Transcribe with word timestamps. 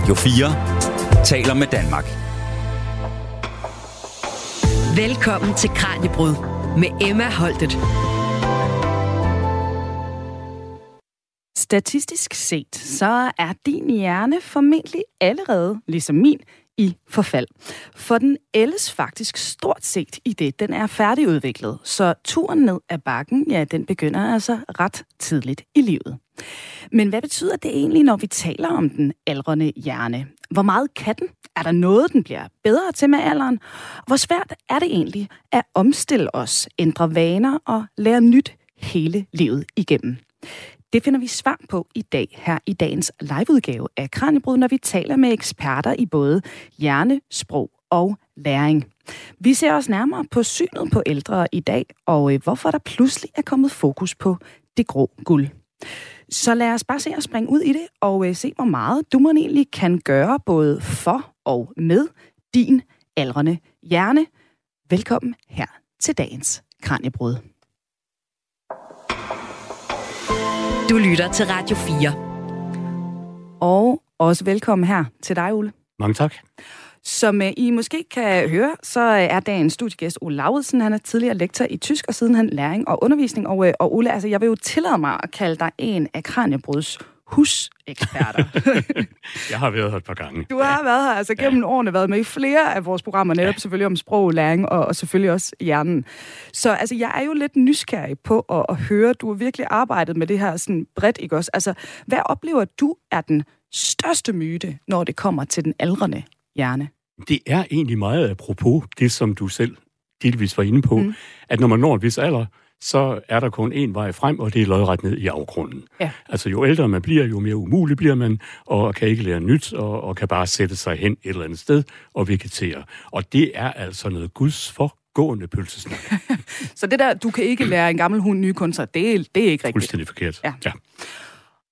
Radio 0.00 0.14
4 0.14 1.24
taler 1.24 1.54
med 1.54 1.66
Danmark. 1.66 2.06
Velkommen 4.96 5.54
til 5.54 5.70
Kranjebrud 5.70 6.34
med 6.78 7.08
Emma 7.08 7.30
Holtet. 7.30 7.72
Statistisk 11.58 12.34
set, 12.34 12.76
så 12.76 13.30
er 13.38 13.52
din 13.66 13.90
hjerne 13.90 14.40
formentlig 14.40 15.02
allerede, 15.20 15.80
ligesom 15.88 16.16
min, 16.16 16.40
i 16.80 16.96
forfald. 17.08 17.46
For 17.96 18.18
den 18.18 18.36
ældes 18.54 18.92
faktisk 18.92 19.36
stort 19.36 19.84
set 19.84 20.18
i 20.24 20.32
det, 20.32 20.60
den 20.60 20.72
er 20.72 20.86
færdigudviklet. 20.86 21.78
Så 21.84 22.14
turen 22.24 22.58
ned 22.58 22.80
ad 22.88 22.98
bakken, 22.98 23.50
ja, 23.50 23.64
den 23.64 23.86
begynder 23.86 24.32
altså 24.32 24.58
ret 24.80 25.04
tidligt 25.18 25.62
i 25.74 25.80
livet. 25.80 26.18
Men 26.92 27.08
hvad 27.08 27.22
betyder 27.22 27.56
det 27.56 27.70
egentlig, 27.70 28.02
når 28.02 28.16
vi 28.16 28.26
taler 28.26 28.68
om 28.68 28.90
den 28.90 29.12
aldrende 29.26 29.72
hjerne? 29.76 30.26
Hvor 30.50 30.62
meget 30.62 30.94
kan 30.94 31.14
den? 31.14 31.28
Er 31.56 31.62
der 31.62 31.72
noget, 31.72 32.12
den 32.12 32.24
bliver 32.24 32.48
bedre 32.64 32.92
til 32.92 33.10
med 33.10 33.18
alderen? 33.18 33.58
Hvor 34.06 34.16
svært 34.16 34.54
er 34.68 34.78
det 34.78 34.88
egentlig 34.88 35.28
at 35.52 35.62
omstille 35.74 36.34
os, 36.34 36.68
ændre 36.78 37.14
vaner 37.14 37.58
og 37.66 37.84
lære 37.98 38.20
nyt 38.20 38.54
hele 38.76 39.26
livet 39.32 39.64
igennem? 39.76 40.16
Det 40.92 41.02
finder 41.04 41.20
vi 41.20 41.26
svar 41.26 41.60
på 41.68 41.86
i 41.94 42.02
dag 42.02 42.38
her 42.38 42.58
i 42.66 42.72
dagens 42.72 43.12
liveudgave 43.20 43.88
af 43.96 44.10
Kranjebrud, 44.10 44.56
når 44.56 44.68
vi 44.68 44.78
taler 44.78 45.16
med 45.16 45.32
eksperter 45.32 45.94
i 45.98 46.06
både 46.06 46.42
hjerne, 46.78 47.20
sprog 47.30 47.70
og 47.90 48.18
læring. 48.36 48.84
Vi 49.38 49.54
ser 49.54 49.72
også 49.72 49.90
nærmere 49.90 50.24
på 50.30 50.42
synet 50.42 50.90
på 50.92 51.02
ældre 51.06 51.46
i 51.52 51.60
dag, 51.60 51.86
og 52.06 52.34
øh, 52.34 52.42
hvorfor 52.42 52.70
der 52.70 52.78
pludselig 52.78 53.30
er 53.34 53.42
kommet 53.42 53.70
fokus 53.70 54.14
på 54.14 54.36
det 54.76 54.86
grå 54.86 55.10
guld. 55.24 55.48
Så 56.30 56.54
lad 56.54 56.72
os 56.72 56.84
bare 56.84 57.00
se 57.00 57.14
at 57.16 57.22
springe 57.22 57.50
ud 57.50 57.60
i 57.60 57.72
det, 57.72 57.86
og 58.00 58.28
øh, 58.28 58.34
se 58.34 58.52
hvor 58.56 58.64
meget 58.64 59.12
du 59.12 59.18
må 59.18 59.30
egentlig 59.30 59.70
kan 59.70 59.98
gøre 59.98 60.38
både 60.46 60.80
for 60.80 61.34
og 61.44 61.72
med 61.76 62.08
din 62.54 62.82
aldrende 63.16 63.58
hjerne. 63.82 64.26
Velkommen 64.90 65.34
her 65.48 65.66
til 66.00 66.18
dagens 66.18 66.62
Kranjebrud. 66.82 67.49
Du 70.90 70.98
lytter 70.98 71.32
til 71.32 71.46
Radio 71.46 71.76
4. 71.76 72.14
Og 73.60 74.02
også 74.18 74.44
velkommen 74.44 74.88
her 74.88 75.04
til 75.22 75.36
dig, 75.36 75.52
Ole. 75.52 75.72
Mange 75.98 76.14
tak. 76.14 76.34
Som 77.04 77.40
uh, 77.40 77.46
I 77.56 77.70
måske 77.70 78.04
kan 78.10 78.48
høre, 78.48 78.76
så 78.82 79.10
uh, 79.10 79.18
er 79.18 79.40
dagens 79.40 79.72
studiegæst 79.72 80.18
Ole 80.20 80.36
Lauritsen. 80.36 80.80
Han 80.80 80.92
er 80.92 80.98
tidligere 80.98 81.34
lektor 81.34 81.66
i 81.70 81.76
tysk, 81.76 82.04
og 82.08 82.14
siden 82.14 82.34
han 82.34 82.48
læring 82.48 82.88
og 82.88 83.04
undervisning. 83.04 83.48
Og, 83.48 83.58
uh, 83.58 83.68
og 83.80 83.94
Ole, 83.94 84.12
altså, 84.12 84.28
jeg 84.28 84.40
vil 84.40 84.46
jo 84.46 84.54
tillade 84.54 84.98
mig 84.98 85.20
at 85.22 85.30
kalde 85.30 85.56
dig 85.56 85.70
en 85.78 86.08
af 86.14 86.24
Kranjebruds 86.24 86.98
huseksperter. 87.30 88.44
jeg 89.50 89.58
har 89.58 89.70
været 89.70 89.90
her 89.90 89.98
et 89.98 90.04
par 90.04 90.14
gange. 90.14 90.46
Du 90.50 90.58
har 90.58 90.78
ja. 90.78 90.84
været 90.84 91.04
her, 91.04 91.12
altså 91.12 91.34
gennem 91.34 91.60
ja. 91.60 91.66
årene 91.66 91.92
været 91.92 92.10
med 92.10 92.18
i 92.18 92.24
flere 92.24 92.74
af 92.74 92.84
vores 92.84 93.02
programmer, 93.02 93.34
netop 93.34 93.54
ja. 93.54 93.58
selvfølgelig 93.58 93.86
om 93.86 93.96
sprog, 93.96 94.30
læring 94.30 94.68
og, 94.68 94.84
og 94.84 94.96
selvfølgelig 94.96 95.32
også 95.32 95.52
hjernen. 95.60 96.04
Så 96.52 96.70
altså, 96.74 96.94
jeg 96.94 97.12
er 97.14 97.24
jo 97.24 97.32
lidt 97.32 97.56
nysgerrig 97.56 98.18
på 98.18 98.40
at, 98.40 98.66
at 98.68 98.76
høre, 98.76 99.12
du 99.12 99.28
har 99.28 99.34
virkelig 99.34 99.66
arbejdet 99.70 100.16
med 100.16 100.26
det 100.26 100.38
her 100.38 100.56
sådan 100.56 100.86
bredt, 100.96 101.18
ikke 101.20 101.36
også? 101.36 101.50
Altså, 101.54 101.74
hvad 102.06 102.18
oplever 102.24 102.64
du 102.64 102.96
er 103.10 103.20
den 103.20 103.44
største 103.72 104.32
myte, 104.32 104.78
når 104.88 105.04
det 105.04 105.16
kommer 105.16 105.44
til 105.44 105.64
den 105.64 105.74
aldrende 105.78 106.22
hjerne? 106.56 106.88
Det 107.28 107.38
er 107.46 107.64
egentlig 107.70 107.98
meget 107.98 108.30
apropos 108.30 108.84
det, 108.98 109.12
som 109.12 109.34
du 109.34 109.48
selv 109.48 109.76
delvis 110.22 110.58
var 110.58 110.64
inde 110.64 110.82
på, 110.82 110.96
mm. 110.96 111.14
at 111.48 111.60
når 111.60 111.66
man 111.66 111.80
når 111.80 111.94
en 111.94 112.02
vis 112.02 112.18
alder, 112.18 112.46
så 112.80 113.20
er 113.28 113.40
der 113.40 113.50
kun 113.50 113.72
én 113.72 113.92
vej 113.92 114.12
frem, 114.12 114.40
og 114.40 114.54
det 114.54 114.62
er 114.62 114.66
lodret 114.66 115.02
ned 115.02 115.16
i 115.16 115.26
afgrunden. 115.26 115.84
Ja. 116.00 116.10
Altså 116.28 116.48
jo 116.48 116.66
ældre 116.66 116.88
man 116.88 117.02
bliver, 117.02 117.24
jo 117.24 117.40
mere 117.40 117.56
umulig 117.56 117.96
bliver 117.96 118.14
man, 118.14 118.40
og 118.66 118.94
kan 118.94 119.08
ikke 119.08 119.22
lære 119.22 119.40
nyt, 119.40 119.72
og, 119.72 120.04
og 120.04 120.16
kan 120.16 120.28
bare 120.28 120.46
sætte 120.46 120.76
sig 120.76 120.96
hen 120.96 121.12
et 121.12 121.28
eller 121.28 121.44
andet 121.44 121.58
sted 121.58 121.82
og 122.14 122.28
vegetere. 122.28 122.82
Og 123.10 123.32
det 123.32 123.52
er 123.54 123.72
altså 123.72 124.08
noget 124.08 124.34
guds 124.34 124.72
for 124.72 124.96
gående 125.14 125.46
pølsesnak. 125.46 125.98
så 126.80 126.86
det 126.86 126.98
der, 126.98 127.14
du 127.14 127.30
kan 127.30 127.44
ikke 127.44 127.64
lære 127.64 127.90
en 127.90 127.96
gammel 127.96 128.20
hund 128.20 128.40
nye 128.40 128.52
kunster, 128.52 128.84
det, 128.84 129.14
er, 129.14 129.24
det 129.34 129.46
er 129.46 129.50
ikke 129.50 129.64
rigtigt. 129.64 129.74
Fuldstændig 129.74 130.06
forkert. 130.06 130.40
Ja. 130.44 130.52
ja. 130.64 130.72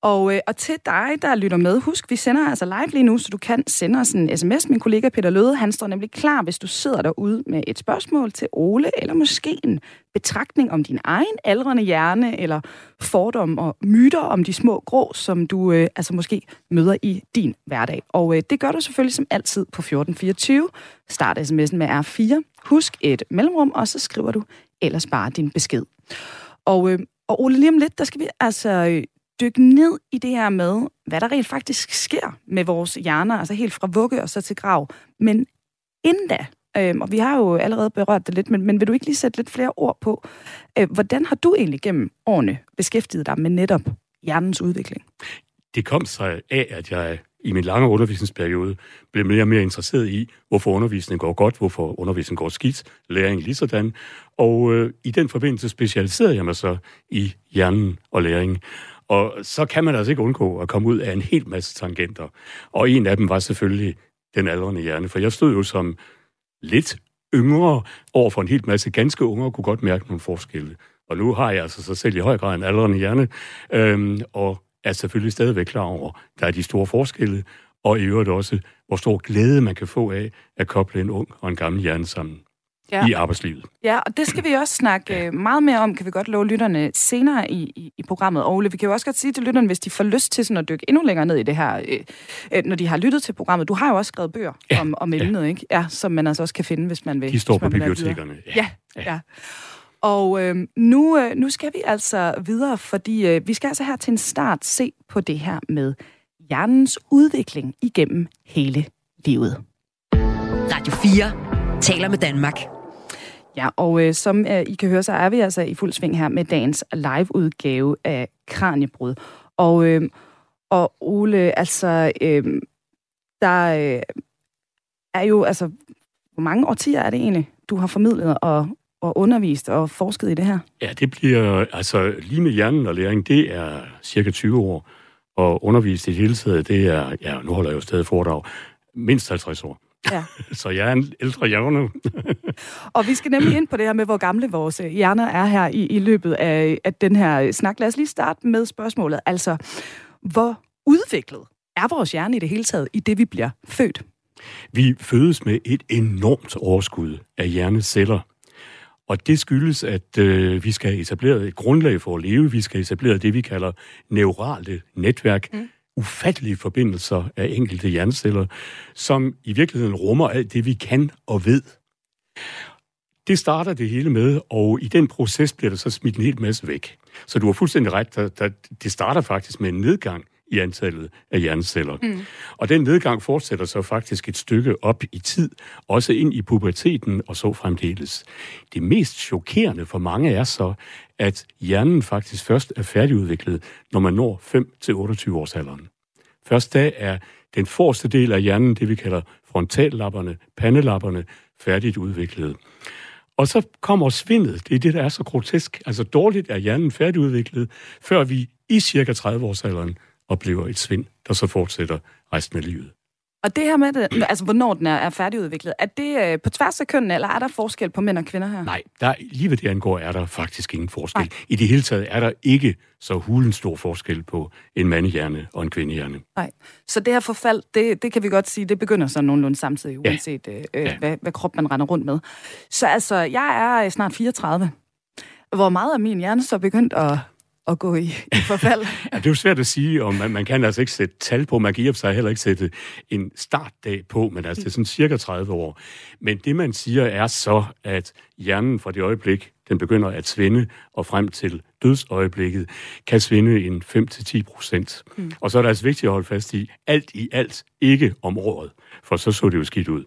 Og, 0.03 0.35
øh, 0.35 0.41
og 0.47 0.57
til 0.57 0.75
dig, 0.87 1.09
der 1.23 1.35
lytter 1.35 1.57
med, 1.57 1.81
husk, 1.81 2.11
vi 2.11 2.17
sender 2.17 2.49
altså 2.49 2.65
live 2.65 2.91
lige 2.91 3.03
nu, 3.03 3.19
så 3.19 3.29
du 3.33 3.39
kan 3.39 3.65
sende 3.67 4.01
os 4.01 4.11
en 4.11 4.37
sms. 4.37 4.69
Min 4.69 4.81
kollega 4.81 5.09
Peter 5.09 5.31
Løde, 5.31 5.57
han 5.57 5.73
står 5.73 5.87
nemlig 5.87 6.11
klar, 6.11 6.43
hvis 6.43 6.59
du 6.59 6.67
sidder 6.67 7.03
derude 7.03 7.43
med 7.47 7.63
et 7.67 7.79
spørgsmål 7.79 8.33
til 8.33 8.49
Ole, 8.53 8.91
eller 8.99 9.15
måske 9.15 9.61
en 9.65 9.81
betragtning 10.15 10.71
om 10.73 10.85
din 10.85 10.99
egen 11.05 11.37
aldrende 11.45 11.83
hjerne, 11.83 12.41
eller 12.41 12.61
fordom 13.01 13.59
og 13.59 13.77
myter 13.83 14.19
om 14.19 14.45
de 14.45 14.53
små 14.53 14.83
grå, 14.87 15.13
som 15.15 15.47
du 15.47 15.73
øh, 15.73 15.89
altså 15.97 16.15
måske 16.15 16.43
møder 16.71 16.97
i 17.03 17.23
din 17.35 17.55
hverdag. 17.67 18.03
Og 18.09 18.37
øh, 18.37 18.43
det 18.51 18.61
gør 18.61 18.73
du 18.73 18.81
selvfølgelig 18.81 19.15
som 19.15 19.27
altid 19.31 19.65
på 19.65 19.81
1424. 19.81 20.69
Start 21.09 21.39
sms'en 21.39 21.77
med 21.77 21.89
R4. 21.89 22.43
Husk 22.65 22.97
et 23.01 23.23
mellemrum, 23.31 23.71
og 23.75 23.89
så 23.89 23.99
skriver 23.99 24.31
du 24.31 24.43
ellers 24.83 25.07
bare 25.07 25.31
din 25.31 25.51
besked. 25.51 25.83
Og, 26.65 26.91
øh, 26.91 26.99
og 27.29 27.43
Ole, 27.43 27.59
lige 27.59 27.69
om 27.69 27.79
lidt, 27.79 27.99
der 27.99 28.05
skal 28.05 28.21
vi 28.21 28.29
altså 28.41 28.71
øh, 28.71 29.03
dykke 29.41 29.63
ned 29.63 29.99
i 30.13 30.19
det 30.19 30.31
her 30.31 30.49
med, 30.49 30.87
hvad 31.07 31.21
der 31.21 31.33
rent 31.33 31.47
faktisk 31.47 31.91
sker 31.91 32.39
med 32.47 32.65
vores 32.65 32.95
hjerner, 32.95 33.39
altså 33.39 33.55
helt 33.55 33.73
fra 33.73 33.89
vugge 33.93 34.23
og 34.23 34.29
så 34.29 34.41
til 34.41 34.57
grav. 34.57 34.89
Men 35.21 35.47
inden 36.05 36.29
da, 36.29 36.47
øh, 36.77 36.95
og 37.01 37.13
vi 37.13 37.19
har 37.19 37.37
jo 37.37 37.57
allerede 37.57 37.91
berørt 37.91 38.27
det 38.27 38.35
lidt, 38.35 38.51
men, 38.51 38.67
men 38.67 38.81
vil 38.81 38.89
du 38.89 38.93
ikke 38.93 39.07
lige 39.07 39.17
sætte 39.17 39.39
lidt 39.39 39.51
flere 39.51 39.73
ord 39.77 39.99
på, 40.01 40.25
øh, 40.79 40.91
hvordan 40.91 41.25
har 41.25 41.37
du 41.37 41.55
egentlig 41.59 41.81
gennem 41.81 42.11
årene 42.27 42.59
beskæftiget 42.77 43.27
dig 43.27 43.41
med 43.41 43.51
netop 43.51 43.83
hjernens 44.23 44.63
udvikling? 44.63 45.05
Det 45.75 45.85
kom 45.85 46.05
sig 46.05 46.41
af, 46.51 46.67
at 46.71 46.91
jeg 46.91 47.19
i 47.45 47.53
min 47.53 47.65
lange 47.65 47.89
undervisningsperiode 47.89 48.77
blev 49.13 49.27
mere 49.27 49.43
og 49.43 49.49
mere 49.49 49.63
interesseret 49.63 50.09
i, 50.09 50.31
hvorfor 50.49 50.71
undervisningen 50.71 51.19
går 51.19 51.33
godt, 51.33 51.59
hvorfor 51.59 52.01
undervisningen 52.01 52.37
går 52.37 52.49
skidt, 52.49 52.83
læring 53.09 53.43
lige 53.43 53.55
sådan. 53.55 53.95
Og 54.39 54.75
øh, 54.75 54.93
i 55.05 55.11
den 55.11 55.29
forbindelse 55.29 55.69
specialiserede 55.69 56.37
jeg 56.37 56.45
mig 56.45 56.57
så 56.57 56.77
i 57.11 57.35
hjernen 57.51 57.99
og 58.11 58.23
læring. 58.23 58.61
Og 59.09 59.35
så 59.43 59.67
kan 59.67 59.85
man 59.85 59.95
altså 59.95 60.11
ikke 60.11 60.23
undgå 60.23 60.59
at 60.59 60.69
komme 60.69 60.89
ud 60.89 60.99
af 60.99 61.13
en 61.13 61.23
hel 61.23 61.49
masse 61.49 61.75
tangenter. 61.75 62.29
Og 62.73 62.91
en 62.91 63.07
af 63.07 63.17
dem 63.17 63.29
var 63.29 63.39
selvfølgelig 63.39 63.97
den 64.35 64.49
aldrende 64.49 64.81
hjerne, 64.81 65.09
for 65.09 65.19
jeg 65.19 65.33
stod 65.33 65.53
jo 65.53 65.63
som 65.63 65.99
lidt 66.63 66.97
yngre 67.35 67.83
over 68.15 68.31
for 68.31 68.41
en 68.41 68.49
helt 68.49 68.67
masse 68.67 68.91
ganske 68.91 69.25
unge 69.25 69.45
og 69.45 69.53
kunne 69.53 69.65
godt 69.65 69.83
mærke 69.83 70.07
nogle 70.07 70.21
forskelle. 70.21 70.77
Og 71.11 71.17
nu 71.17 71.35
har 71.35 71.51
jeg 71.51 71.63
altså 71.63 71.83
sig 71.83 71.97
selv 71.97 72.17
i 72.17 72.21
høj 72.21 72.39
grad 72.39 72.55
en 72.55 72.63
aldrende 72.63 72.99
hjerne, 72.99 73.29
øhm, 73.73 74.21
og 74.33 74.63
er 74.85 74.93
selvfølgelig 74.93 75.33
stadigvæk 75.33 75.67
klar 75.67 75.83
over, 75.83 76.21
der 76.41 76.47
er 76.47 76.51
de 76.51 76.63
store 76.63 76.87
forskelle, 76.87 77.45
og 77.85 77.99
i 78.01 78.03
øvrigt 78.03 78.29
også, 78.29 78.59
hvor 78.87 78.97
stor 78.97 79.19
glæde 79.19 79.61
man 79.61 79.75
kan 79.75 79.87
få 79.87 80.13
af 80.13 80.31
at 80.57 80.69
koble 80.69 81.01
en 81.01 81.11
ung 81.11 81.29
og 81.41 81.49
en 81.49 81.57
gammel 81.57 81.83
hjerne 81.83 82.07
sammen 82.07 82.41
ja. 82.93 83.07
i 83.07 83.13
arbejdslivet. 83.13 83.65
Ja, 83.85 83.99
og 83.99 84.17
det 84.17 84.27
skal 84.27 84.45
vi 84.45 84.53
også 84.53 84.75
snakke 84.75 85.27
øh, 85.27 85.35
meget 85.35 85.63
mere 85.63 85.81
om, 85.81 85.95
kan 85.95 86.07
vi 86.07 86.11
godt 86.11 86.29
love 86.29 86.47
lytterne 86.47 86.91
senere 86.95 87.51
i, 87.51 87.73
i, 87.77 87.93
i 87.99 88.03
programmet. 88.03 88.43
Og 88.43 88.55
Ole, 88.55 88.71
vi 88.71 88.77
kan 88.77 88.87
jo 88.87 88.93
også 88.93 89.07
godt 89.07 89.19
sige 89.19 89.33
til 89.33 89.43
lytterne, 89.43 89.67
hvis 89.67 89.81
de 89.81 89.91
får 89.91 90.05
lyst 90.05 90.33
til 90.33 90.45
sådan 90.45 90.57
at 90.57 90.69
dykke 90.69 90.85
endnu 90.89 91.03
længere 91.03 91.27
ned 91.27 91.37
i 91.37 91.43
det 91.43 91.57
her, 91.57 91.77
øh, 91.89 92.01
øh, 92.53 92.63
når 92.65 92.77
de 92.77 92.87
har 92.87 92.97
lyttet 92.97 93.23
til 93.23 93.33
programmet. 93.33 93.69
Du 93.69 93.75
har 93.75 93.91
jo 93.91 93.97
også 93.97 94.09
skrevet 94.09 94.33
bøger 94.33 94.53
ja. 94.71 94.81
om, 94.81 94.95
om 94.97 95.13
emnet, 95.13 95.43
ja. 95.43 95.47
ikke? 95.47 95.67
Ja, 95.71 95.87
som 95.89 96.13
man 96.13 96.27
altså 96.27 96.43
også 96.43 96.55
kan 96.55 96.65
finde, 96.65 96.87
hvis 96.87 97.07
man 97.07 97.21
vil. 97.21 97.33
De 97.33 97.41
står 97.41 97.59
på 97.59 97.69
bibliotekerne. 97.69 98.37
Ja, 98.47 98.53
ja. 98.57 98.67
ja. 98.97 99.13
ja. 99.13 99.19
Og 100.03 100.43
øh, 100.43 100.57
nu, 100.77 101.19
øh, 101.19 101.37
nu 101.37 101.51
skal 101.51 101.71
vi 101.75 101.83
altså 101.85 102.35
videre, 102.47 102.79
fordi 102.79 103.27
øh, 103.27 103.49
vi 103.49 103.55
skal 103.55 103.69
altså 103.69 103.85
her 103.85 103.97
til 103.97 104.11
en 104.11 104.19
start 104.19 104.65
se 104.65 104.93
på 105.09 105.21
det 105.21 105.39
her 105.39 105.59
med 105.69 105.95
hjernens 106.49 106.99
udvikling 107.11 107.75
igennem 107.83 108.27
hele 108.47 108.85
livet. 109.25 109.57
Radio 110.73 110.93
4 110.93 111.81
taler 111.81 112.09
med 112.09 112.19
Danmark. 112.19 112.78
Ja, 113.59 113.69
og 113.77 114.07
øh, 114.07 114.15
som 114.15 114.47
øh, 114.47 114.63
I 114.67 114.75
kan 114.75 114.89
høre, 114.89 115.03
så 115.03 115.13
er 115.13 115.29
vi 115.29 115.41
altså 115.41 115.63
i 115.63 115.75
fuld 115.75 115.93
sving 115.93 116.19
her 116.19 116.29
med 116.29 116.45
dagens 116.45 116.85
live-udgave 116.93 117.97
af 118.05 118.29
Kranjebrud. 118.47 119.15
Og, 119.57 119.87
øh, 119.87 120.03
og 120.71 120.93
Ole, 121.01 121.59
altså, 121.59 122.13
øh, 122.21 122.45
der 123.43 123.95
øh, 123.97 124.03
er 125.15 125.23
jo, 125.23 125.43
altså, 125.43 125.71
hvor 126.33 126.43
mange 126.43 126.67
årtier 126.69 127.01
er 127.01 127.11
det 127.11 127.21
egentlig, 127.21 127.51
du 127.71 127.77
har 127.77 127.87
formidlet 127.87 128.39
og, 128.43 128.69
og 129.01 129.19
undervist 129.19 129.69
og 129.69 129.91
forsket 129.91 130.31
i 130.31 130.35
det 130.35 130.45
her? 130.45 130.59
Ja, 130.83 130.93
det 130.93 131.11
bliver, 131.11 131.65
altså, 131.73 132.15
lige 132.19 132.41
med 132.41 132.51
hjernen 132.51 132.87
og 132.87 132.95
læring, 132.95 133.29
det 133.29 133.55
er 133.55 133.81
cirka 134.03 134.31
20 134.31 134.59
år. 134.59 134.89
Og 135.37 135.65
undervist 135.65 136.09
i 136.09 136.11
det 136.11 136.19
hele 136.19 136.35
taget, 136.35 136.69
det 136.69 136.87
er, 136.87 137.17
ja, 137.23 137.43
nu 137.43 137.53
holder 137.53 137.71
jeg 137.71 137.77
jo 137.77 137.81
stadig 137.81 138.07
foredrag, 138.07 138.43
mindst 138.95 139.29
50 139.29 139.65
år. 139.65 139.88
Ja. 140.11 140.25
Så 140.53 140.71
jeg 140.71 140.89
er 140.89 140.93
en 140.93 141.13
ældre 141.21 141.49
hjerne. 141.49 141.89
og 142.97 143.07
vi 143.07 143.15
skal 143.15 143.31
nemlig 143.31 143.57
ind 143.57 143.69
på 143.69 143.77
det 143.77 143.87
her 143.87 143.93
med, 143.93 144.05
hvor 144.05 144.17
gamle 144.17 144.51
vores 144.51 144.81
øh, 144.81 144.87
hjerner 144.87 145.27
er 145.27 145.47
her 145.47 145.69
i, 145.69 145.87
i 145.87 145.99
løbet 145.99 146.33
af, 146.33 146.79
af 146.85 146.95
den 146.95 147.17
her 147.17 147.53
snak. 147.53 147.81
Lad 147.81 147.89
os 147.89 147.97
lige 147.97 148.07
starte 148.07 148.47
med 148.47 148.67
spørgsmålet. 148.67 149.21
Altså, 149.27 149.57
hvor 150.23 150.63
udviklet 150.87 151.43
er 151.77 151.89
vores 151.89 152.13
hjerne 152.13 152.37
i 152.37 152.41
det 152.41 152.49
hele 152.49 152.65
taget, 152.65 152.89
i 152.93 153.01
det 153.01 153.19
vi 153.19 153.25
bliver 153.25 153.51
født? 153.69 154.03
Vi 154.73 154.95
fødes 155.01 155.45
med 155.45 155.59
et 155.65 155.83
enormt 155.89 156.57
overskud 156.57 157.19
af 157.39 157.49
hjerneceller. 157.49 158.21
Og 159.09 159.27
det 159.27 159.39
skyldes, 159.39 159.85
at 159.85 160.19
øh, 160.19 160.65
vi 160.65 160.73
skal 160.73 161.01
etablere 161.01 161.47
et 161.47 161.55
grundlag 161.55 162.01
for 162.01 162.17
at 162.17 162.23
leve. 162.23 162.51
Vi 162.51 162.61
skal 162.61 162.81
etablere 162.81 163.19
det, 163.19 163.35
vi 163.35 163.41
kalder 163.41 163.73
neurale 164.11 164.83
netværk, 164.95 165.49
mm 165.53 165.69
ufattelige 165.99 166.57
forbindelser 166.57 167.29
af 167.37 167.47
enkelte 167.51 167.89
hjerneceller, 167.89 168.47
som 168.95 169.35
i 169.45 169.53
virkeligheden 169.53 169.95
rummer 169.95 170.29
alt 170.29 170.53
det, 170.53 170.65
vi 170.65 170.75
kan 170.75 171.11
og 171.27 171.45
ved. 171.47 171.63
Det 173.27 173.39
starter 173.39 173.75
det 173.75 173.91
hele 173.91 174.11
med, 174.11 174.41
og 174.51 174.79
i 174.83 174.89
den 174.89 175.09
proces 175.09 175.53
bliver 175.53 175.71
der 175.71 175.77
så 175.77 175.91
smidt 175.91 176.17
en 176.17 176.25
hel 176.25 176.41
masse 176.41 176.67
væk. 176.67 176.99
Så 177.27 177.39
du 177.39 177.47
har 177.47 177.53
fuldstændig 177.53 177.93
ret, 177.93 178.15
der, 178.15 178.29
der, 178.29 178.51
det 178.83 178.93
starter 178.93 179.21
faktisk 179.21 179.61
med 179.61 179.69
en 179.69 179.81
nedgang 179.81 180.25
i 180.51 180.59
antallet 180.59 181.11
af 181.31 181.41
hjerneceller. 181.41 181.99
Mm. 182.03 182.21
Og 182.57 182.69
den 182.69 182.83
nedgang 182.83 183.23
fortsætter 183.23 183.65
så 183.65 183.83
faktisk 183.83 184.29
et 184.29 184.37
stykke 184.37 184.85
op 184.85 185.03
i 185.13 185.19
tid, 185.19 185.51
også 185.89 186.13
ind 186.13 186.35
i 186.35 186.43
puberteten 186.43 187.23
og 187.29 187.37
så 187.37 187.53
fremdeles. 187.53 188.25
Det 188.75 188.83
mest 188.83 189.19
chokerende 189.19 189.87
for 189.87 189.99
mange 189.99 190.31
er 190.31 190.45
så, 190.45 190.75
at 191.19 191.47
hjernen 191.61 192.03
faktisk 192.03 192.45
først 192.45 192.73
er 192.77 192.83
færdigudviklet, 192.83 193.63
når 193.93 194.01
man 194.01 194.15
når 194.15 194.41
5-28 195.31 195.33
års 195.33 195.57
alderen. 195.57 195.89
Først 196.47 196.75
da 196.75 196.91
er 196.97 197.19
den 197.55 197.67
forreste 197.67 198.09
del 198.09 198.33
af 198.33 198.43
hjernen, 198.43 198.75
det 198.75 198.89
vi 198.89 198.95
kalder 198.95 199.21
frontallapperne, 199.53 200.37
pandelapperne, 200.57 201.25
færdigt 201.61 201.97
udviklet. 201.97 202.57
Og 203.37 203.49
så 203.49 203.63
kommer 203.81 204.11
svindet. 204.11 204.69
Det 204.69 204.75
er 204.75 204.79
det, 204.79 204.95
der 204.95 205.03
er 205.03 205.09
så 205.09 205.25
grotesk. 205.25 205.83
Altså 205.87 206.03
dårligt 206.03 206.51
er 206.51 206.57
hjernen 206.57 206.91
færdigudviklet, 206.91 207.71
før 208.03 208.25
vi 208.25 208.49
i 208.69 208.81
cirka 208.81 209.13
30 209.13 209.47
års 209.47 209.65
alderen 209.65 209.99
oplever 210.29 210.67
et 210.67 210.79
svind, 210.79 211.05
der 211.29 211.35
så 211.35 211.47
fortsætter 211.47 211.99
resten 212.33 212.59
af 212.59 212.65
livet. 212.65 212.93
Og 213.43 213.57
det 213.57 213.65
her 213.65 213.77
med, 213.77 213.93
det, 213.93 214.09
altså 214.31 214.45
hvornår 214.45 214.75
den 214.75 214.87
er, 214.87 214.95
er 214.95 215.11
færdigudviklet, 215.11 215.75
er 215.79 215.87
det 215.87 216.33
øh, 216.33 216.39
på 216.41 216.51
tværs 216.51 216.81
af 216.81 216.87
kønnene, 216.87 217.15
eller 217.15 217.29
er 217.29 217.39
der 217.39 217.49
forskel 217.49 217.91
på 217.91 218.01
mænd 218.01 218.19
og 218.19 218.25
kvinder 218.25 218.49
her? 218.49 218.65
Nej, 218.65 218.83
der, 219.01 219.15
lige 219.33 219.51
ved 219.51 219.57
det 219.57 219.69
angår, 219.69 219.99
er 219.99 220.13
der 220.13 220.27
faktisk 220.27 220.75
ingen 220.75 220.89
forskel. 220.89 221.21
Nej. 221.21 221.29
I 221.49 221.57
det 221.57 221.69
hele 221.69 221.83
taget 221.83 222.07
er 222.11 222.21
der 222.21 222.33
ikke 222.43 222.77
så 223.01 223.15
hulen 223.15 223.53
stor 223.53 223.77
forskel 223.77 224.23
på 224.23 224.51
en 224.77 224.89
mandehjerne 224.89 225.47
og 225.53 225.63
en 225.63 225.71
kvindehjerne. 225.71 226.21
Nej, 226.37 226.51
så 226.89 227.01
det 227.01 227.13
her 227.13 227.21
forfald, 227.21 227.63
det, 227.75 228.03
det 228.03 228.13
kan 228.13 228.23
vi 228.23 228.29
godt 228.29 228.49
sige, 228.49 228.65
det 228.65 228.79
begynder 228.79 229.07
så 229.07 229.21
nogenlunde 229.21 229.57
samtidig, 229.57 229.99
uanset 229.99 230.47
ja. 230.47 230.63
øh, 230.75 230.85
ja. 230.85 230.99
Hvad, 230.99 231.17
hvad 231.23 231.33
krop 231.33 231.57
man 231.57 231.71
render 231.71 231.87
rundt 231.87 232.05
med. 232.05 232.19
Så 232.71 232.87
altså, 232.87 233.17
jeg 233.17 233.57
er 233.63 233.85
øh, 233.85 233.91
snart 233.91 234.13
34. 234.13 234.71
Hvor 235.57 235.69
meget 235.69 235.93
af 235.93 236.01
min 236.01 236.19
hjerne 236.19 236.43
så 236.43 236.59
begyndt 236.59 236.93
at 236.93 237.19
at 237.69 237.79
gå 237.79 237.95
i, 237.95 238.05
i 238.33 238.41
forfald. 238.47 238.81
ja, 239.13 239.17
det 239.17 239.27
er 239.27 239.31
jo 239.31 239.35
svært 239.35 239.59
at 239.59 239.67
sige, 239.67 240.05
og 240.05 240.15
man, 240.15 240.31
man 240.31 240.45
kan 240.45 240.65
altså 240.65 240.81
ikke 240.81 240.93
sætte 240.93 241.15
tal 241.21 241.47
på, 241.47 241.59
man 241.59 241.75
kan 241.75 241.85
i 241.85 241.93
sig 241.93 242.15
heller 242.15 242.29
ikke 242.29 242.41
sætte 242.41 242.71
en 243.09 243.31
startdag 243.37 244.03
på, 244.09 244.29
men 244.29 244.45
altså 244.45 244.61
det 244.61 244.67
er 244.67 244.71
sådan 244.71 244.85
cirka 244.85 245.17
30 245.17 245.53
år. 245.53 245.81
Men 246.21 246.39
det 246.39 246.57
man 246.57 246.73
siger 246.73 247.05
er 247.05 247.27
så, 247.27 247.65
at 247.85 248.13
hjernen 248.39 248.79
fra 248.81 248.93
det 248.93 249.03
øjeblik, 249.03 249.53
den 249.69 249.79
begynder 249.79 250.09
at 250.09 250.29
svinde, 250.29 250.67
og 250.93 251.07
frem 251.07 251.29
til 251.29 251.63
dødsøjeblikket, 251.83 252.71
kan 253.07 253.21
svinde 253.21 253.67
en 253.67 253.83
5-10 253.87 254.43
procent. 254.43 255.03
Mm. 255.17 255.33
Og 255.41 255.51
så 255.51 255.59
er 255.59 255.63
det 255.63 255.69
altså 255.69 255.85
vigtigt 255.85 256.05
at 256.05 256.13
holde 256.13 256.27
fast 256.27 256.55
i, 256.55 256.71
alt 256.87 257.11
i 257.15 257.29
alt 257.33 257.65
ikke 257.81 258.15
om 258.23 258.39
året, 258.39 258.71
for 259.05 259.17
så 259.17 259.33
så 259.33 259.49
det 259.49 259.59
jo 259.59 259.65
skidt 259.65 259.89
ud. 259.89 260.05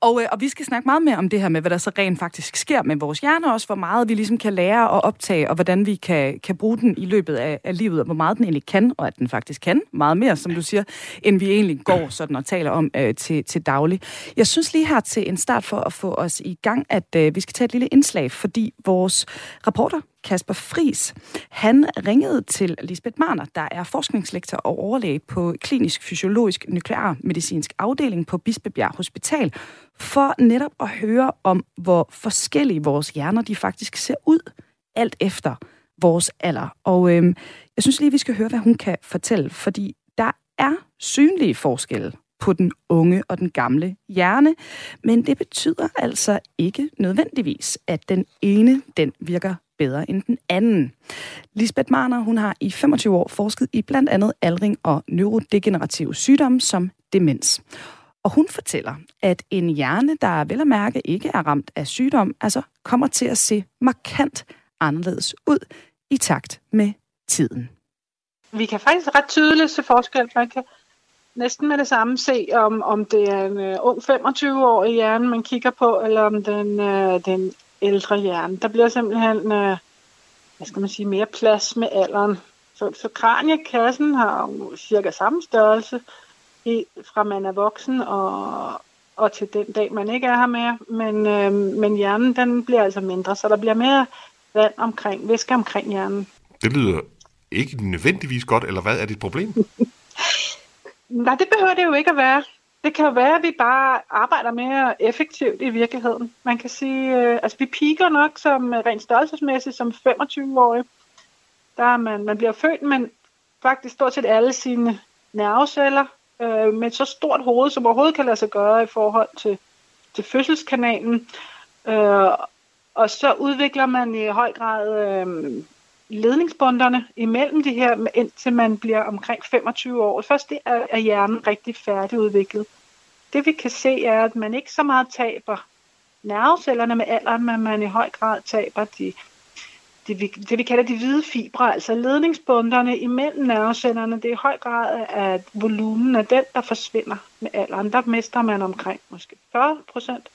Og, 0.00 0.22
øh, 0.22 0.28
og 0.32 0.40
vi 0.40 0.48
skal 0.48 0.66
snakke 0.66 0.86
meget 0.86 1.02
mere 1.02 1.16
om 1.16 1.28
det 1.28 1.40
her 1.40 1.48
med, 1.48 1.60
hvad 1.60 1.70
der 1.70 1.78
så 1.78 1.90
rent 1.98 2.18
faktisk 2.18 2.56
sker 2.56 2.82
med 2.82 2.96
vores 2.96 3.18
hjerne, 3.18 3.52
også 3.52 3.66
hvor 3.66 3.74
meget 3.74 4.08
vi 4.08 4.14
ligesom 4.14 4.38
kan 4.38 4.52
lære 4.52 4.90
og 4.90 5.00
optage, 5.00 5.48
og 5.48 5.54
hvordan 5.54 5.86
vi 5.86 5.94
kan, 5.94 6.38
kan 6.38 6.56
bruge 6.56 6.78
den 6.78 6.94
i 6.98 7.04
løbet 7.04 7.34
af, 7.34 7.60
af 7.64 7.78
livet, 7.78 7.98
og 7.98 8.04
hvor 8.04 8.14
meget 8.14 8.36
den 8.36 8.44
egentlig 8.44 8.66
kan, 8.66 8.92
og 8.98 9.06
at 9.06 9.18
den 9.18 9.28
faktisk 9.28 9.60
kan 9.60 9.80
meget 9.92 10.16
mere, 10.16 10.36
som 10.36 10.54
du 10.54 10.62
siger, 10.62 10.84
end 11.22 11.38
vi 11.38 11.50
egentlig 11.50 11.80
går 11.84 12.08
sådan 12.08 12.36
og 12.36 12.44
taler 12.44 12.70
om 12.70 12.90
øh, 12.96 13.14
til, 13.14 13.44
til 13.44 13.62
daglig. 13.62 14.00
Jeg 14.36 14.46
synes 14.46 14.72
lige 14.72 14.86
her 14.86 15.00
til 15.00 15.28
en 15.28 15.36
start 15.36 15.64
for 15.64 15.76
at 15.76 15.92
få 15.92 16.14
os 16.14 16.40
i 16.40 16.58
gang, 16.62 16.86
at 16.88 17.16
øh, 17.16 17.34
vi 17.34 17.40
skal 17.40 17.52
tage 17.52 17.64
et 17.64 17.72
lille 17.72 17.86
indslag, 17.86 18.30
fordi 18.30 18.74
vores 18.84 19.26
rapporter 19.66 20.00
Kasper 20.24 20.54
Fris, 20.54 21.14
han 21.50 21.86
ringede 22.06 22.42
til 22.42 22.76
Lisbeth 22.82 23.18
Marner, 23.18 23.44
der 23.54 23.68
er 23.70 23.84
forskningslektor 23.84 24.56
og 24.56 24.78
overlæge 24.78 25.18
på 25.18 25.54
klinisk 25.60 26.02
fysiologisk 26.02 26.64
nuklear 26.68 27.16
medicinsk 27.20 27.72
afdeling 27.78 28.26
på 28.26 28.38
Bispebjerg 28.38 28.96
Hospital, 28.96 29.52
for 29.96 30.34
netop 30.38 30.72
at 30.80 30.88
høre 30.88 31.32
om, 31.44 31.64
hvor 31.76 32.08
forskellige 32.10 32.84
vores 32.84 33.10
hjerner 33.10 33.42
de 33.42 33.56
faktisk 33.56 33.96
ser 33.96 34.14
ud, 34.26 34.50
alt 34.96 35.16
efter 35.20 35.54
vores 36.02 36.30
alder. 36.40 36.68
Og 36.84 37.12
øhm, 37.12 37.36
jeg 37.76 37.82
synes 37.82 38.00
lige, 38.00 38.10
vi 38.10 38.18
skal 38.18 38.36
høre, 38.36 38.48
hvad 38.48 38.58
hun 38.58 38.74
kan 38.74 38.96
fortælle, 39.02 39.50
fordi 39.50 39.96
der 40.18 40.30
er 40.58 40.74
synlige 40.98 41.54
forskelle 41.54 42.12
på 42.40 42.52
den 42.52 42.72
unge 42.88 43.22
og 43.28 43.38
den 43.38 43.50
gamle 43.50 43.96
hjerne, 44.08 44.54
men 45.04 45.26
det 45.26 45.38
betyder 45.38 45.88
altså 45.96 46.38
ikke 46.58 46.90
nødvendigvis, 46.98 47.78
at 47.86 48.08
den 48.08 48.24
ene 48.42 48.82
den 48.96 49.12
virker 49.20 49.54
bedre 49.78 50.10
end 50.10 50.22
den 50.22 50.38
anden. 50.48 50.92
Lisbeth 51.54 51.90
Marner, 51.90 52.20
hun 52.20 52.38
har 52.38 52.56
i 52.60 52.70
25 52.70 53.16
år 53.16 53.28
forsket 53.28 53.68
i 53.72 53.82
blandt 53.82 54.08
andet 54.08 54.32
aldring 54.42 54.78
og 54.82 55.04
neurodegenerative 55.08 56.14
sygdomme 56.14 56.60
som 56.60 56.90
demens. 57.12 57.62
Og 58.24 58.34
hun 58.34 58.48
fortæller, 58.48 58.94
at 59.22 59.42
en 59.50 59.70
hjerne, 59.70 60.16
der 60.20 60.44
vel 60.44 60.60
at 60.60 60.66
mærke 60.66 61.00
ikke 61.04 61.30
er 61.34 61.46
ramt 61.46 61.70
af 61.76 61.86
sygdom, 61.86 62.34
altså 62.40 62.62
kommer 62.82 63.06
til 63.06 63.26
at 63.26 63.38
se 63.38 63.64
markant 63.80 64.44
anderledes 64.80 65.34
ud 65.46 65.58
i 66.10 66.16
takt 66.16 66.60
med 66.72 66.92
tiden. 67.28 67.68
Vi 68.52 68.66
kan 68.66 68.80
faktisk 68.80 69.08
ret 69.14 69.28
tydeligt 69.28 69.70
se 69.70 69.82
forskel. 69.82 70.30
Man 70.34 70.48
kan 70.48 70.62
næsten 71.34 71.68
med 71.68 71.78
det 71.78 71.86
samme 71.86 72.18
se, 72.18 72.48
om, 72.52 72.82
om 72.82 73.04
det 73.04 73.28
er 73.28 73.44
en 73.44 73.56
uh, 73.58 73.86
ung 73.86 73.98
25-årig 73.98 74.92
hjerne, 74.92 75.28
man 75.28 75.42
kigger 75.42 75.70
på, 75.70 76.00
eller 76.00 76.22
om 76.22 76.44
den, 76.44 76.80
uh, 76.80 77.20
den 77.24 77.52
ældre 77.82 78.20
hjerne. 78.20 78.56
Der 78.56 78.68
bliver 78.68 78.88
simpelthen, 78.88 79.36
uh, 79.36 79.76
hvad 80.56 80.66
skal 80.66 80.80
man 80.80 80.88
sige, 80.88 81.06
mere 81.06 81.26
plads 81.26 81.76
med 81.76 81.88
alderen. 81.92 82.38
Så, 82.74 82.92
så 83.02 83.08
kraniekassen 83.08 84.14
har 84.14 84.50
cirka 84.76 85.10
samme 85.10 85.42
størrelse, 85.42 86.00
i, 86.64 86.84
fra 87.14 87.22
man 87.22 87.44
er 87.44 87.52
voksen 87.52 88.00
og, 88.00 88.72
og 89.16 89.32
til 89.32 89.48
den 89.52 89.72
dag, 89.72 89.92
man 89.92 90.08
ikke 90.08 90.26
er 90.26 90.36
her 90.36 90.46
mere. 90.46 90.78
Men, 90.88 91.26
øh, 91.26 91.52
men 91.52 91.96
hjernen, 91.96 92.36
den 92.36 92.64
bliver 92.64 92.82
altså 92.82 93.00
mindre, 93.00 93.36
så 93.36 93.48
der 93.48 93.56
bliver 93.56 93.74
mere 93.74 94.06
vand 94.54 94.72
omkring, 94.76 95.28
væske 95.28 95.54
omkring 95.54 95.88
hjernen. 95.88 96.26
Det 96.62 96.72
lyder 96.72 97.00
ikke 97.50 97.90
nødvendigvis 97.90 98.44
godt, 98.44 98.64
eller 98.64 98.80
hvad 98.80 98.98
er 98.98 99.06
dit 99.06 99.18
problem? 99.18 99.54
Nej, 101.08 101.34
det 101.34 101.48
behøver 101.52 101.74
det 101.74 101.84
jo 101.84 101.92
ikke 101.92 102.10
at 102.10 102.16
være. 102.16 102.42
Det 102.84 102.94
kan 102.94 103.04
jo 103.04 103.10
være, 103.10 103.36
at 103.36 103.42
vi 103.42 103.54
bare 103.58 104.00
arbejder 104.10 104.50
mere 104.50 105.02
effektivt 105.02 105.62
i 105.62 105.70
virkeligheden. 105.70 106.34
Man 106.42 106.58
kan 106.58 106.70
sige, 106.70 107.16
øh, 107.16 107.38
altså 107.42 107.58
vi 107.58 107.66
piker 107.66 108.08
nok 108.08 108.38
som 108.38 108.74
øh, 108.74 108.80
rent 108.86 109.02
størrelsesmæssigt 109.02 109.76
som 109.76 109.92
25-årige. 110.08 110.84
Der 111.76 111.84
er 111.84 111.96
man, 111.96 112.24
man 112.24 112.36
bliver 112.36 112.52
født, 112.52 112.82
men 112.82 113.10
faktisk 113.62 113.94
stort 113.94 114.14
set 114.14 114.26
alle 114.26 114.52
sine 114.52 115.00
nerveceller 115.32 116.04
øh, 116.40 116.74
med 116.74 116.90
så 116.90 117.04
stort 117.04 117.44
hoved, 117.44 117.70
som 117.70 117.86
overhovedet 117.86 118.14
kan 118.14 118.26
lade 118.26 118.36
sig 118.36 118.50
gøre 118.50 118.82
i 118.82 118.86
forhold 118.86 119.28
til, 119.36 119.58
til 120.14 120.24
fødselskanalen. 120.24 121.28
Øh, 121.86 122.30
og 122.94 123.10
så 123.10 123.32
udvikler 123.32 123.86
man 123.86 124.14
i 124.14 124.26
høj 124.26 124.52
grad 124.52 125.06
øh, 125.06 125.64
ledningsbunderne 126.12 127.06
imellem 127.16 127.62
de 127.62 127.72
her, 127.72 128.06
indtil 128.14 128.52
man 128.52 128.78
bliver 128.78 129.02
omkring 129.02 129.44
25 129.44 130.02
år. 130.02 130.22
Først 130.22 130.50
det 130.50 130.58
er, 130.64 130.86
er 130.90 130.98
hjernen 130.98 131.46
rigtig 131.46 131.76
færdigudviklet. 131.76 132.66
Det 133.32 133.46
vi 133.46 133.52
kan 133.52 133.70
se 133.70 134.04
er, 134.04 134.24
at 134.24 134.36
man 134.36 134.54
ikke 134.54 134.72
så 134.72 134.82
meget 134.82 135.06
taber 135.16 135.66
nervecellerne 136.22 136.94
med 136.94 137.04
alderen, 137.08 137.44
men 137.44 137.60
man 137.60 137.82
i 137.82 137.86
høj 137.86 138.10
grad 138.10 138.40
taber 138.44 138.84
de 138.84 139.12
det 140.06 140.20
vi, 140.20 140.26
det, 140.26 140.58
vi 140.58 140.62
kalder 140.62 140.84
de 140.84 140.96
hvide 140.96 141.22
fibre, 141.22 141.74
altså 141.74 141.94
ledningsbunderne 141.94 142.98
imellem 142.98 143.46
nervecellerne, 143.46 144.16
det 144.16 144.24
er 144.24 144.32
i 144.32 144.42
høj 144.42 144.58
grad 144.58 145.06
at 145.08 145.44
volumen 145.52 146.16
af 146.16 146.26
den, 146.26 146.44
der 146.54 146.60
forsvinder 146.60 147.16
med 147.40 147.50
alderen. 147.54 147.92
Der 147.92 148.02
mister 148.06 148.42
man 148.42 148.62
omkring 148.62 149.00
måske 149.08 149.36
40 149.52 149.78
procent, 149.92 150.28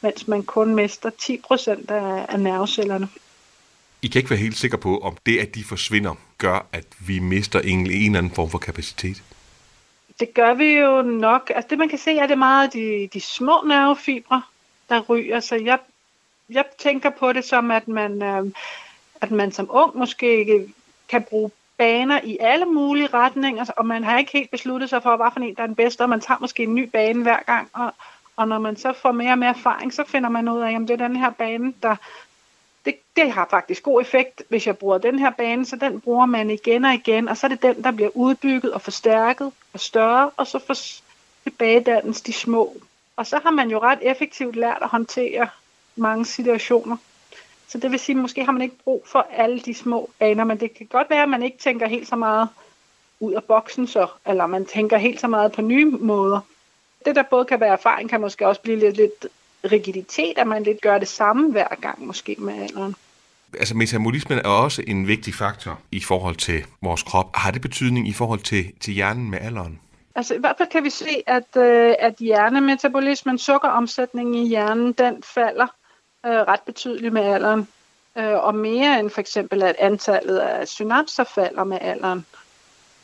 mens 0.00 0.28
man 0.28 0.42
kun 0.42 0.74
mister 0.74 1.10
10 1.10 1.38
procent 1.38 1.90
af, 1.90 2.26
af 2.28 2.40
nervecellerne. 2.40 3.08
I 4.02 4.08
kan 4.08 4.18
ikke 4.18 4.30
være 4.30 4.38
helt 4.38 4.56
sikre 4.56 4.78
på, 4.78 4.98
om 4.98 5.16
det, 5.26 5.38
at 5.38 5.54
de 5.54 5.64
forsvinder, 5.64 6.14
gør, 6.38 6.66
at 6.72 6.86
vi 7.06 7.18
mister 7.18 7.60
en, 7.60 7.78
en 7.78 7.86
eller 7.86 8.18
anden 8.18 8.34
form 8.34 8.50
for 8.50 8.58
kapacitet? 8.58 9.22
Det 10.20 10.34
gør 10.34 10.54
vi 10.54 10.72
jo 10.72 11.02
nok. 11.02 11.52
Altså 11.54 11.66
det, 11.70 11.78
man 11.78 11.88
kan 11.88 11.98
se, 11.98 12.18
er 12.18 12.26
det 12.26 12.38
meget 12.38 12.72
de, 12.72 13.08
de 13.12 13.20
små 13.20 13.62
nervefibre, 13.66 14.42
der 14.88 15.00
ryger. 15.00 15.40
Så 15.40 15.56
jeg, 15.56 15.78
jeg 16.50 16.64
tænker 16.78 17.10
på 17.10 17.32
det 17.32 17.44
som, 17.44 17.70
at 17.70 17.88
man... 17.88 18.22
Øh, 18.22 18.52
at 19.20 19.30
man 19.30 19.52
som 19.52 19.66
ung 19.70 19.96
måske 19.96 20.38
ikke 20.38 20.68
kan 21.08 21.22
bruge 21.22 21.50
baner 21.76 22.20
i 22.24 22.36
alle 22.40 22.66
mulige 22.66 23.06
retninger, 23.06 23.64
og 23.76 23.86
man 23.86 24.04
har 24.04 24.18
ikke 24.18 24.32
helt 24.32 24.50
besluttet 24.50 24.90
sig 24.90 25.02
for, 25.02 25.16
hvad 25.16 25.26
for 25.32 25.40
en, 25.40 25.54
der 25.54 25.62
er 25.62 25.66
den 25.66 25.74
bedste, 25.74 26.02
og 26.02 26.08
man 26.08 26.20
tager 26.20 26.38
måske 26.40 26.62
en 26.62 26.74
ny 26.74 26.88
bane 26.92 27.22
hver 27.22 27.42
gang, 27.46 27.68
og, 27.72 27.94
og 28.36 28.48
når 28.48 28.58
man 28.58 28.76
så 28.76 28.92
får 29.02 29.12
mere 29.12 29.32
og 29.32 29.38
mere 29.38 29.50
erfaring, 29.50 29.94
så 29.94 30.04
finder 30.06 30.28
man 30.28 30.48
ud 30.48 30.60
af, 30.60 30.74
at 30.74 30.80
det 30.80 30.90
er 30.90 31.08
den 31.08 31.16
her 31.16 31.30
bane, 31.30 31.74
der 31.82 31.96
det, 32.88 32.96
det 33.16 33.32
har 33.32 33.46
faktisk 33.50 33.82
god 33.82 34.00
effekt, 34.00 34.42
hvis 34.48 34.66
jeg 34.66 34.78
bruger 34.78 34.98
den 34.98 35.18
her 35.18 35.30
bane, 35.30 35.66
så 35.66 35.76
den 35.76 36.00
bruger 36.00 36.26
man 36.26 36.50
igen 36.50 36.84
og 36.84 36.94
igen, 36.94 37.28
og 37.28 37.36
så 37.36 37.46
er 37.46 37.48
det 37.48 37.62
den, 37.62 37.84
der 37.84 37.90
bliver 37.90 38.10
udbygget 38.14 38.72
og 38.72 38.82
forstærket 38.82 39.52
og 39.72 39.80
større, 39.80 40.30
og 40.36 40.46
så 40.46 40.58
får 40.58 40.76
tilbagedannelse 41.44 42.24
de 42.24 42.32
små. 42.32 42.76
Og 43.16 43.26
så 43.26 43.40
har 43.42 43.50
man 43.50 43.70
jo 43.70 43.78
ret 43.78 43.98
effektivt 44.02 44.56
lært 44.56 44.78
at 44.82 44.88
håndtere 44.88 45.48
mange 45.96 46.24
situationer. 46.24 46.96
Så 47.68 47.78
det 47.78 47.90
vil 47.90 47.98
sige, 47.98 48.16
at 48.16 48.22
måske 48.22 48.44
har 48.44 48.52
man 48.52 48.62
ikke 48.62 48.76
brug 48.84 49.02
for 49.06 49.26
alle 49.30 49.60
de 49.60 49.74
små 49.74 50.10
baner, 50.18 50.44
men 50.44 50.60
det 50.60 50.74
kan 50.74 50.86
godt 50.86 51.10
være, 51.10 51.22
at 51.22 51.28
man 51.28 51.42
ikke 51.42 51.58
tænker 51.58 51.88
helt 51.88 52.08
så 52.08 52.16
meget 52.16 52.48
ud 53.20 53.32
af 53.32 53.44
boksen 53.44 53.86
så, 53.86 54.06
eller 54.26 54.46
man 54.46 54.66
tænker 54.66 54.96
helt 54.96 55.20
så 55.20 55.28
meget 55.28 55.52
på 55.52 55.62
nye 55.62 55.84
måder. 55.84 56.40
Det, 57.04 57.16
der 57.16 57.22
både 57.22 57.44
kan 57.44 57.60
være 57.60 57.72
erfaring, 57.72 58.10
kan 58.10 58.20
måske 58.20 58.46
også 58.46 58.60
blive 58.60 58.78
lidt, 58.78 58.96
lidt 58.96 59.26
rigiditet, 59.64 60.38
at 60.38 60.46
man 60.46 60.62
lidt 60.62 60.80
gør 60.80 60.98
det 60.98 61.08
samme 61.08 61.52
hver 61.52 61.74
gang, 61.80 62.06
måske 62.06 62.36
med 62.38 62.62
alderen. 62.62 62.94
Altså 63.58 63.76
metabolismen 63.76 64.38
er 64.38 64.48
også 64.48 64.82
en 64.86 65.06
vigtig 65.06 65.34
faktor 65.34 65.80
i 65.92 66.00
forhold 66.00 66.36
til 66.36 66.64
vores 66.82 67.02
krop. 67.02 67.36
Har 67.36 67.50
det 67.50 67.62
betydning 67.62 68.08
i 68.08 68.12
forhold 68.12 68.40
til, 68.40 68.72
til 68.80 68.94
hjernen 68.94 69.30
med 69.30 69.38
alderen? 69.38 69.80
Altså 70.14 70.34
i 70.34 70.38
hvert 70.38 70.54
fald 70.58 70.68
kan 70.68 70.84
vi 70.84 70.90
se, 70.90 71.22
at, 71.26 71.56
øh, 71.56 71.94
at 71.98 72.14
hjernemetabolismen, 72.18 73.38
sukkeromsætningen 73.38 74.34
i 74.34 74.48
hjernen, 74.48 74.92
den 74.92 75.22
falder 75.22 75.66
øh, 76.26 76.32
ret 76.32 76.60
betydeligt 76.66 77.12
med 77.12 77.22
alderen. 77.22 77.68
Øh, 78.18 78.44
og 78.44 78.54
mere 78.54 79.00
end 79.00 79.10
for 79.10 79.20
eksempel, 79.20 79.62
at 79.62 79.76
antallet 79.78 80.38
af 80.38 80.68
synapser 80.68 81.24
falder 81.24 81.64
med 81.64 81.78
alderen. 81.80 82.26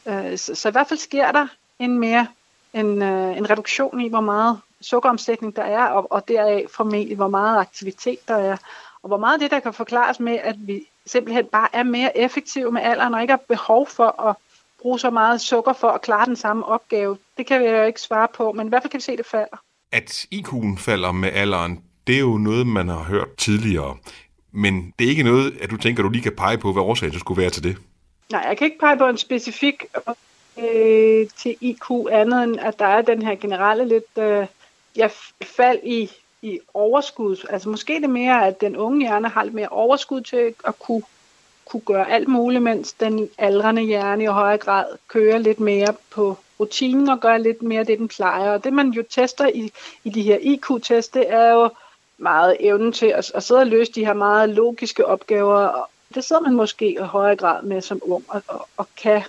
Øh, 0.06 0.38
så, 0.38 0.54
så 0.54 0.68
i 0.68 0.72
hvert 0.72 0.88
fald 0.88 0.98
sker 0.98 1.32
der 1.32 1.46
en 1.78 1.98
mere 1.98 2.26
en, 2.74 3.02
øh, 3.02 3.36
en 3.36 3.50
reduktion 3.50 4.00
i, 4.00 4.08
hvor 4.08 4.20
meget 4.20 4.60
sukkeromsætning 4.84 5.56
der 5.56 5.62
er, 5.62 5.84
og, 5.84 6.12
og 6.12 6.28
deraf 6.28 6.66
formentlig, 6.70 7.16
hvor 7.16 7.28
meget 7.28 7.58
aktivitet 7.58 8.28
der 8.28 8.36
er. 8.36 8.56
Og 9.02 9.08
hvor 9.08 9.18
meget 9.18 9.40
det, 9.40 9.50
der 9.50 9.60
kan 9.60 9.74
forklares 9.74 10.20
med, 10.20 10.38
at 10.42 10.56
vi 10.58 10.80
simpelthen 11.06 11.46
bare 11.52 11.68
er 11.72 11.82
mere 11.82 12.18
effektive 12.18 12.72
med 12.72 12.82
alderen, 12.82 13.14
og 13.14 13.20
ikke 13.20 13.32
har 13.32 13.40
behov 13.48 13.86
for 13.86 14.28
at 14.28 14.36
bruge 14.82 14.98
så 14.98 15.10
meget 15.10 15.40
sukker 15.40 15.72
for 15.72 15.88
at 15.88 16.02
klare 16.02 16.26
den 16.26 16.36
samme 16.36 16.66
opgave. 16.66 17.18
Det 17.38 17.46
kan 17.46 17.60
vi 17.60 17.66
jo 17.66 17.82
ikke 17.82 18.00
svare 18.00 18.28
på, 18.34 18.52
men 18.52 18.66
i 18.66 18.68
hvert 18.68 18.82
fald 18.82 18.90
kan 18.90 18.98
vi 18.98 19.02
se, 19.02 19.12
at 19.12 19.18
det 19.18 19.26
falder. 19.26 19.62
At 19.92 20.26
IQ'en 20.34 20.78
falder 20.78 21.12
med 21.12 21.30
alderen, 21.32 21.82
det 22.06 22.14
er 22.14 22.20
jo 22.20 22.38
noget, 22.38 22.66
man 22.66 22.88
har 22.88 23.02
hørt 23.02 23.36
tidligere. 23.36 23.96
Men 24.52 24.94
det 24.98 25.04
er 25.04 25.08
ikke 25.08 25.22
noget, 25.22 25.58
at 25.60 25.70
du 25.70 25.76
tænker, 25.76 26.02
du 26.02 26.08
lige 26.08 26.22
kan 26.22 26.36
pege 26.36 26.58
på, 26.58 26.72
hvad 26.72 26.82
årsagen 26.82 27.18
skulle 27.18 27.42
være 27.42 27.50
til 27.50 27.62
det? 27.62 27.76
Nej, 28.30 28.44
jeg 28.48 28.58
kan 28.58 28.64
ikke 28.64 28.78
pege 28.78 28.98
på 28.98 29.08
en 29.08 29.18
specifik 29.18 29.84
øh, 30.58 31.26
til 31.36 31.56
IQ 31.60 31.90
andet 32.12 32.42
end, 32.44 32.60
at 32.60 32.78
der 32.78 32.86
er 32.86 33.02
den 33.02 33.22
her 33.22 33.34
generelle 33.34 33.88
lidt 33.88 34.18
øh, 34.18 34.46
ja, 34.96 35.08
fald 35.42 35.78
i, 35.82 36.10
i 36.42 36.60
overskud. 36.74 37.46
Altså 37.50 37.68
måske 37.68 38.00
det 38.00 38.10
mere, 38.10 38.46
at 38.46 38.60
den 38.60 38.76
unge 38.76 39.00
hjerne 39.00 39.28
har 39.28 39.44
lidt 39.44 39.54
mere 39.54 39.68
overskud 39.68 40.20
til 40.20 40.54
at 40.64 40.78
kunne, 40.78 41.02
kunne 41.64 41.80
gøre 41.80 42.10
alt 42.10 42.28
muligt, 42.28 42.62
mens 42.62 42.92
den 42.92 43.30
aldrende 43.38 43.82
hjerne 43.82 44.24
i 44.24 44.26
højere 44.26 44.58
grad 44.58 44.86
kører 45.08 45.38
lidt 45.38 45.60
mere 45.60 45.94
på 46.10 46.36
rutinen 46.60 47.08
og 47.08 47.20
gør 47.20 47.36
lidt 47.36 47.62
mere 47.62 47.84
det, 47.84 47.98
den 47.98 48.08
plejer. 48.08 48.50
Og 48.50 48.64
det 48.64 48.72
man 48.72 48.90
jo 48.90 49.04
tester 49.10 49.46
i, 49.46 49.72
i 50.04 50.10
de 50.10 50.22
her 50.22 50.38
IQ-test, 50.40 51.14
det 51.14 51.30
er 51.32 51.50
jo 51.50 51.70
meget 52.18 52.56
evnen 52.60 52.92
til 52.92 53.06
at, 53.06 53.32
at 53.34 53.42
sidde 53.42 53.60
og 53.60 53.66
løse 53.66 53.92
de 53.92 54.06
her 54.06 54.14
meget 54.14 54.48
logiske 54.48 55.06
opgaver. 55.06 55.88
Det 56.14 56.24
sidder 56.24 56.42
man 56.42 56.54
måske 56.54 56.92
i 56.92 56.96
højere 56.96 57.36
grad 57.36 57.62
med 57.62 57.80
som 57.80 58.00
ung 58.02 58.24
og, 58.28 58.42
og, 58.48 58.68
og 58.76 58.86
kan 58.96 59.22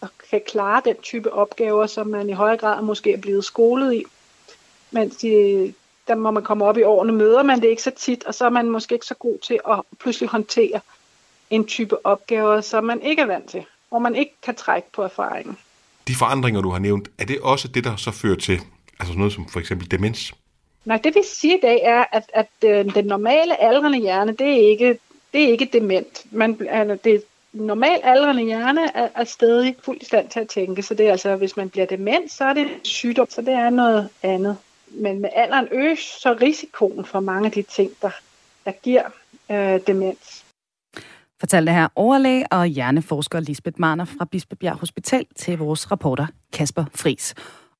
og 0.00 0.08
kan 0.30 0.40
klare 0.46 0.82
den 0.84 0.96
type 0.96 1.32
opgaver, 1.32 1.86
som 1.86 2.06
man 2.06 2.30
i 2.30 2.32
højere 2.32 2.56
grad 2.56 2.82
måske 2.82 3.12
er 3.12 3.20
blevet 3.20 3.44
skolet 3.44 3.94
i. 3.94 4.04
Men 4.90 5.08
de, 5.08 5.74
der 6.08 6.14
må 6.14 6.30
man 6.30 6.42
komme 6.42 6.64
op 6.64 6.78
i 6.78 6.82
årene, 6.82 7.12
møder 7.12 7.42
man 7.42 7.60
det 7.60 7.68
ikke 7.68 7.82
så 7.82 7.90
tit, 7.90 8.24
og 8.24 8.34
så 8.34 8.44
er 8.44 8.50
man 8.50 8.70
måske 8.70 8.92
ikke 8.94 9.06
så 9.06 9.14
god 9.14 9.38
til 9.38 9.60
at 9.68 9.80
pludselig 10.00 10.28
håndtere 10.28 10.80
en 11.50 11.66
type 11.66 12.06
opgaver, 12.06 12.60
som 12.60 12.84
man 12.84 13.02
ikke 13.02 13.22
er 13.22 13.26
vant 13.26 13.50
til, 13.50 13.64
hvor 13.88 13.98
man 13.98 14.14
ikke 14.14 14.32
kan 14.42 14.54
trække 14.54 14.88
på 14.92 15.02
erfaringen. 15.02 15.58
De 16.08 16.14
forandringer, 16.14 16.60
du 16.60 16.70
har 16.70 16.78
nævnt, 16.78 17.08
er 17.18 17.24
det 17.24 17.40
også 17.40 17.68
det, 17.68 17.84
der 17.84 17.96
så 17.96 18.10
fører 18.10 18.36
til 18.36 18.60
altså 19.00 19.14
noget 19.14 19.32
som 19.32 19.48
for 19.48 19.60
eksempel 19.60 19.90
demens? 19.90 20.32
Nej, 20.84 21.00
det 21.04 21.14
vi 21.14 21.20
siger 21.24 21.56
i 21.56 21.60
dag 21.62 21.80
er, 21.82 22.04
at, 22.12 22.30
at 22.34 22.48
øh, 22.64 22.94
den 22.94 23.04
normale 23.04 23.62
aldrende 23.62 23.98
hjerne, 23.98 24.32
det 24.32 24.46
er 24.46 24.70
ikke, 24.70 24.98
det 25.32 25.44
er 25.44 25.48
ikke 25.48 25.70
dement. 25.72 26.24
Man, 26.30 26.68
altså, 26.70 26.98
det, 27.04 27.22
normal 27.52 28.00
aldrende 28.02 28.44
hjerne 28.44 28.96
er, 28.96 29.08
er 29.14 29.24
stadig 29.24 29.76
fuldt 29.84 30.02
i 30.02 30.04
stand 30.04 30.28
til 30.28 30.40
at 30.40 30.48
tænke, 30.48 30.82
så 30.82 30.94
det 30.94 31.06
er 31.06 31.10
altså, 31.10 31.36
hvis 31.36 31.56
man 31.56 31.70
bliver 31.70 31.86
dement, 31.86 32.32
så 32.32 32.44
er 32.44 32.52
det 32.52 32.68
sygdom, 32.82 33.30
så 33.30 33.42
det 33.42 33.54
er 33.54 33.70
noget 33.70 34.08
andet. 34.22 34.56
Men 34.90 35.20
med 35.20 35.30
alderen 35.34 35.68
øges 35.72 35.98
så 35.98 36.36
risikoen 36.40 37.04
for 37.04 37.20
mange 37.20 37.46
af 37.46 37.52
de 37.52 37.62
ting, 37.62 37.90
der, 38.02 38.10
der 38.64 38.72
giver 38.82 39.02
øh, 39.50 39.80
demens. 39.86 40.44
Fortalte 41.40 41.72
her 41.72 41.88
overlæge 41.94 42.52
og 42.52 42.66
hjerneforsker 42.66 43.40
Lisbeth 43.40 43.80
Marner 43.80 44.04
fra 44.04 44.24
Bispebjerg 44.24 44.76
Hospital 44.76 45.26
til 45.36 45.58
vores 45.58 45.92
reporter 45.92 46.26
Kasper 46.52 46.84
Fris. 46.94 47.34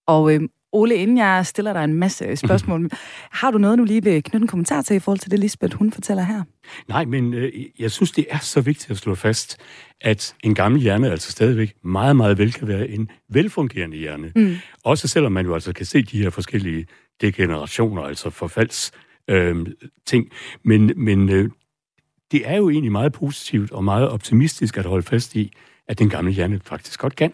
Og 0.06 0.34
øh, 0.34 0.40
Ole, 0.72 0.94
inden 0.94 1.18
jeg 1.18 1.46
stiller 1.46 1.72
dig 1.72 1.84
en 1.84 1.94
masse 1.94 2.36
spørgsmål, 2.36 2.90
har 3.30 3.50
du 3.50 3.58
noget, 3.58 3.78
du 3.78 3.84
lige 3.84 4.04
vil 4.04 4.22
knytte 4.22 4.44
en 4.44 4.48
kommentar 4.48 4.82
til 4.82 4.96
i 4.96 4.98
forhold 4.98 5.18
til 5.18 5.30
det, 5.30 5.38
Lisbeth, 5.38 5.76
hun 5.76 5.92
fortæller 5.92 6.22
her? 6.22 6.42
Nej, 6.88 7.04
men 7.04 7.34
øh, 7.34 7.52
jeg 7.78 7.90
synes, 7.90 8.12
det 8.12 8.26
er 8.30 8.38
så 8.38 8.60
vigtigt 8.60 8.90
at 8.90 8.96
slå 8.96 9.14
fast, 9.14 9.56
at 10.00 10.34
en 10.44 10.54
gammel 10.54 10.80
hjerne 10.80 11.10
altså 11.10 11.32
stadigvæk 11.32 11.74
meget, 11.84 12.16
meget 12.16 12.38
vel 12.38 12.52
kan 12.52 12.68
være 12.68 12.88
en 12.88 13.10
velfungerende 13.28 13.96
hjerne. 13.96 14.32
Mm. 14.36 14.54
Også 14.84 15.08
selvom 15.08 15.32
man 15.32 15.46
jo 15.46 15.54
altså 15.54 15.72
kan 15.72 15.86
se 15.86 16.02
de 16.02 16.22
her 16.22 16.30
forskellige 16.30 16.86
degenerationer, 17.20 18.02
altså 18.02 18.30
forfalds 18.30 18.92
øh, 19.28 19.66
ting. 20.06 20.30
Men, 20.64 20.92
men 20.96 21.28
øh, 21.28 21.50
det 22.32 22.48
er 22.48 22.56
jo 22.56 22.70
egentlig 22.70 22.92
meget 22.92 23.12
positivt 23.12 23.72
og 23.72 23.84
meget 23.84 24.08
optimistisk 24.08 24.78
at 24.78 24.84
holde 24.84 25.02
fast 25.02 25.36
i, 25.36 25.52
at 25.88 25.98
den 25.98 26.10
gamle 26.10 26.32
hjerne 26.32 26.60
faktisk 26.64 27.00
godt 27.00 27.16
kan. 27.16 27.32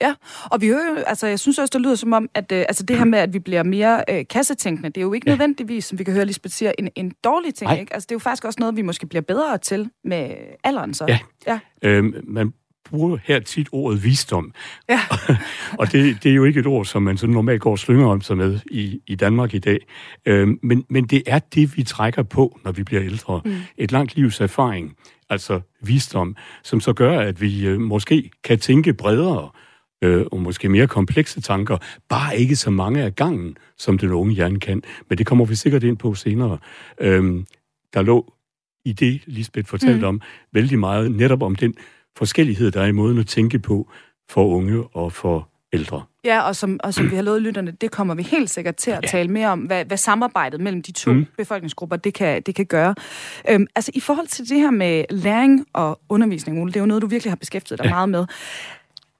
Ja, 0.00 0.14
og 0.50 0.60
vi 0.60 0.66
hører 0.68 0.88
jo, 0.88 0.96
altså 1.06 1.26
jeg 1.26 1.40
synes 1.40 1.58
også, 1.58 1.72
det 1.72 1.80
lyder 1.80 1.94
som 1.94 2.12
om, 2.12 2.28
at 2.34 2.52
øh, 2.52 2.58
altså 2.58 2.82
det 2.82 2.98
her 2.98 3.04
med, 3.04 3.18
at 3.18 3.32
vi 3.32 3.38
bliver 3.38 3.62
mere 3.62 4.04
øh, 4.10 4.24
kassetænkende, 4.30 4.88
det 4.88 4.96
er 4.96 5.02
jo 5.02 5.12
ikke 5.12 5.24
ja. 5.26 5.32
nødvendigvis, 5.32 5.84
som 5.84 5.98
vi 5.98 6.04
kan 6.04 6.14
høre 6.14 6.24
Lisbeth 6.24 6.54
siger, 6.54 6.72
en, 6.78 6.88
en 6.96 7.12
dårlig 7.24 7.54
ting, 7.54 7.70
Nej. 7.70 7.80
ikke? 7.80 7.94
Altså 7.94 8.06
det 8.06 8.12
er 8.12 8.16
jo 8.16 8.20
faktisk 8.20 8.44
også 8.44 8.56
noget, 8.60 8.76
vi 8.76 8.82
måske 8.82 9.06
bliver 9.06 9.22
bedre 9.22 9.58
til 9.58 9.90
med 10.04 10.30
alderen 10.64 10.94
så. 10.94 11.04
Ja, 11.08 11.18
ja. 11.46 11.58
Øhm, 11.82 12.14
man 12.24 12.52
bruger 12.84 13.18
her 13.24 13.40
tit 13.40 13.68
ordet 13.72 14.04
visdom. 14.04 14.52
Ja. 14.88 15.00
og 15.78 15.92
det, 15.92 16.22
det 16.22 16.30
er 16.30 16.34
jo 16.34 16.44
ikke 16.44 16.60
et 16.60 16.66
ord, 16.66 16.84
som 16.84 17.02
man 17.02 17.16
så 17.16 17.26
normalt 17.26 17.60
går 17.60 17.70
og 17.70 17.78
slynger 17.78 18.06
om 18.06 18.20
sig 18.20 18.36
med 18.36 18.58
i, 18.70 19.00
i 19.06 19.14
Danmark 19.14 19.54
i 19.54 19.58
dag. 19.58 19.78
Øhm, 20.26 20.58
men, 20.62 20.84
men 20.90 21.04
det 21.04 21.22
er 21.26 21.38
det, 21.38 21.76
vi 21.76 21.82
trækker 21.82 22.22
på, 22.22 22.58
når 22.64 22.72
vi 22.72 22.82
bliver 22.82 23.02
ældre. 23.02 23.40
Mm. 23.44 23.54
Et 23.76 23.92
langt 23.92 24.16
livs 24.16 24.40
erfaring, 24.40 24.96
altså 25.30 25.60
visdom, 25.80 26.36
som 26.62 26.80
så 26.80 26.92
gør, 26.92 27.18
at 27.18 27.40
vi 27.40 27.66
øh, 27.66 27.80
måske 27.80 28.30
kan 28.44 28.58
tænke 28.58 28.94
bredere, 28.94 29.50
øh, 30.04 30.26
og 30.32 30.40
måske 30.40 30.68
mere 30.68 30.86
komplekse 30.86 31.40
tanker, 31.40 31.78
bare 32.08 32.38
ikke 32.38 32.56
så 32.56 32.70
mange 32.70 33.02
af 33.02 33.16
gangen, 33.16 33.56
som 33.78 33.98
den 33.98 34.10
unge 34.10 34.34
hjerne 34.34 34.60
kan. 34.60 34.82
Men 35.08 35.18
det 35.18 35.26
kommer 35.26 35.44
vi 35.44 35.54
sikkert 35.54 35.84
ind 35.84 35.96
på 35.96 36.14
senere. 36.14 36.58
Øh, 37.00 37.44
der 37.94 38.02
lå 38.02 38.32
i 38.84 38.92
det, 38.92 39.20
Lisbeth 39.26 39.68
fortalte 39.68 39.98
mm. 39.98 40.04
om, 40.04 40.20
vældig 40.52 40.78
meget 40.78 41.12
netop 41.12 41.42
om 41.42 41.56
den 41.56 41.74
forskellighed, 42.16 42.70
der 42.70 42.82
er 42.82 42.86
i 42.86 42.92
måden 42.92 43.18
at 43.18 43.26
tænke 43.26 43.58
på 43.58 43.90
for 44.30 44.46
unge 44.46 44.82
og 44.82 45.12
for 45.12 45.48
ældre. 45.72 46.02
Ja, 46.24 46.40
og 46.40 46.56
som, 46.56 46.80
og 46.82 46.94
som 46.94 47.10
vi 47.10 47.16
har 47.16 47.22
lovet 47.22 47.42
lytterne, 47.42 47.70
det 47.70 47.90
kommer 47.90 48.14
vi 48.14 48.22
helt 48.22 48.50
sikkert 48.50 48.76
til 48.76 48.90
at 48.90 49.02
ja. 49.02 49.08
tale 49.08 49.28
mere 49.28 49.48
om, 49.48 49.60
hvad, 49.60 49.84
hvad 49.84 49.96
samarbejdet 49.96 50.60
mellem 50.60 50.82
de 50.82 50.92
to 50.92 51.12
mm. 51.12 51.26
befolkningsgrupper, 51.36 51.96
det 51.96 52.14
kan, 52.14 52.42
det 52.42 52.54
kan 52.54 52.66
gøre. 52.66 52.94
Øhm, 53.50 53.66
altså 53.76 53.90
i 53.94 54.00
forhold 54.00 54.26
til 54.26 54.48
det 54.48 54.60
her 54.60 54.70
med 54.70 55.04
læring 55.10 55.66
og 55.72 56.00
undervisning, 56.08 56.60
Ole, 56.60 56.72
det 56.72 56.76
er 56.76 56.80
jo 56.80 56.86
noget, 56.86 57.02
du 57.02 57.06
virkelig 57.06 57.30
har 57.30 57.36
beskæftiget 57.36 57.78
dig 57.78 57.84
ja. 57.84 57.90
meget 57.90 58.08
med 58.08 58.26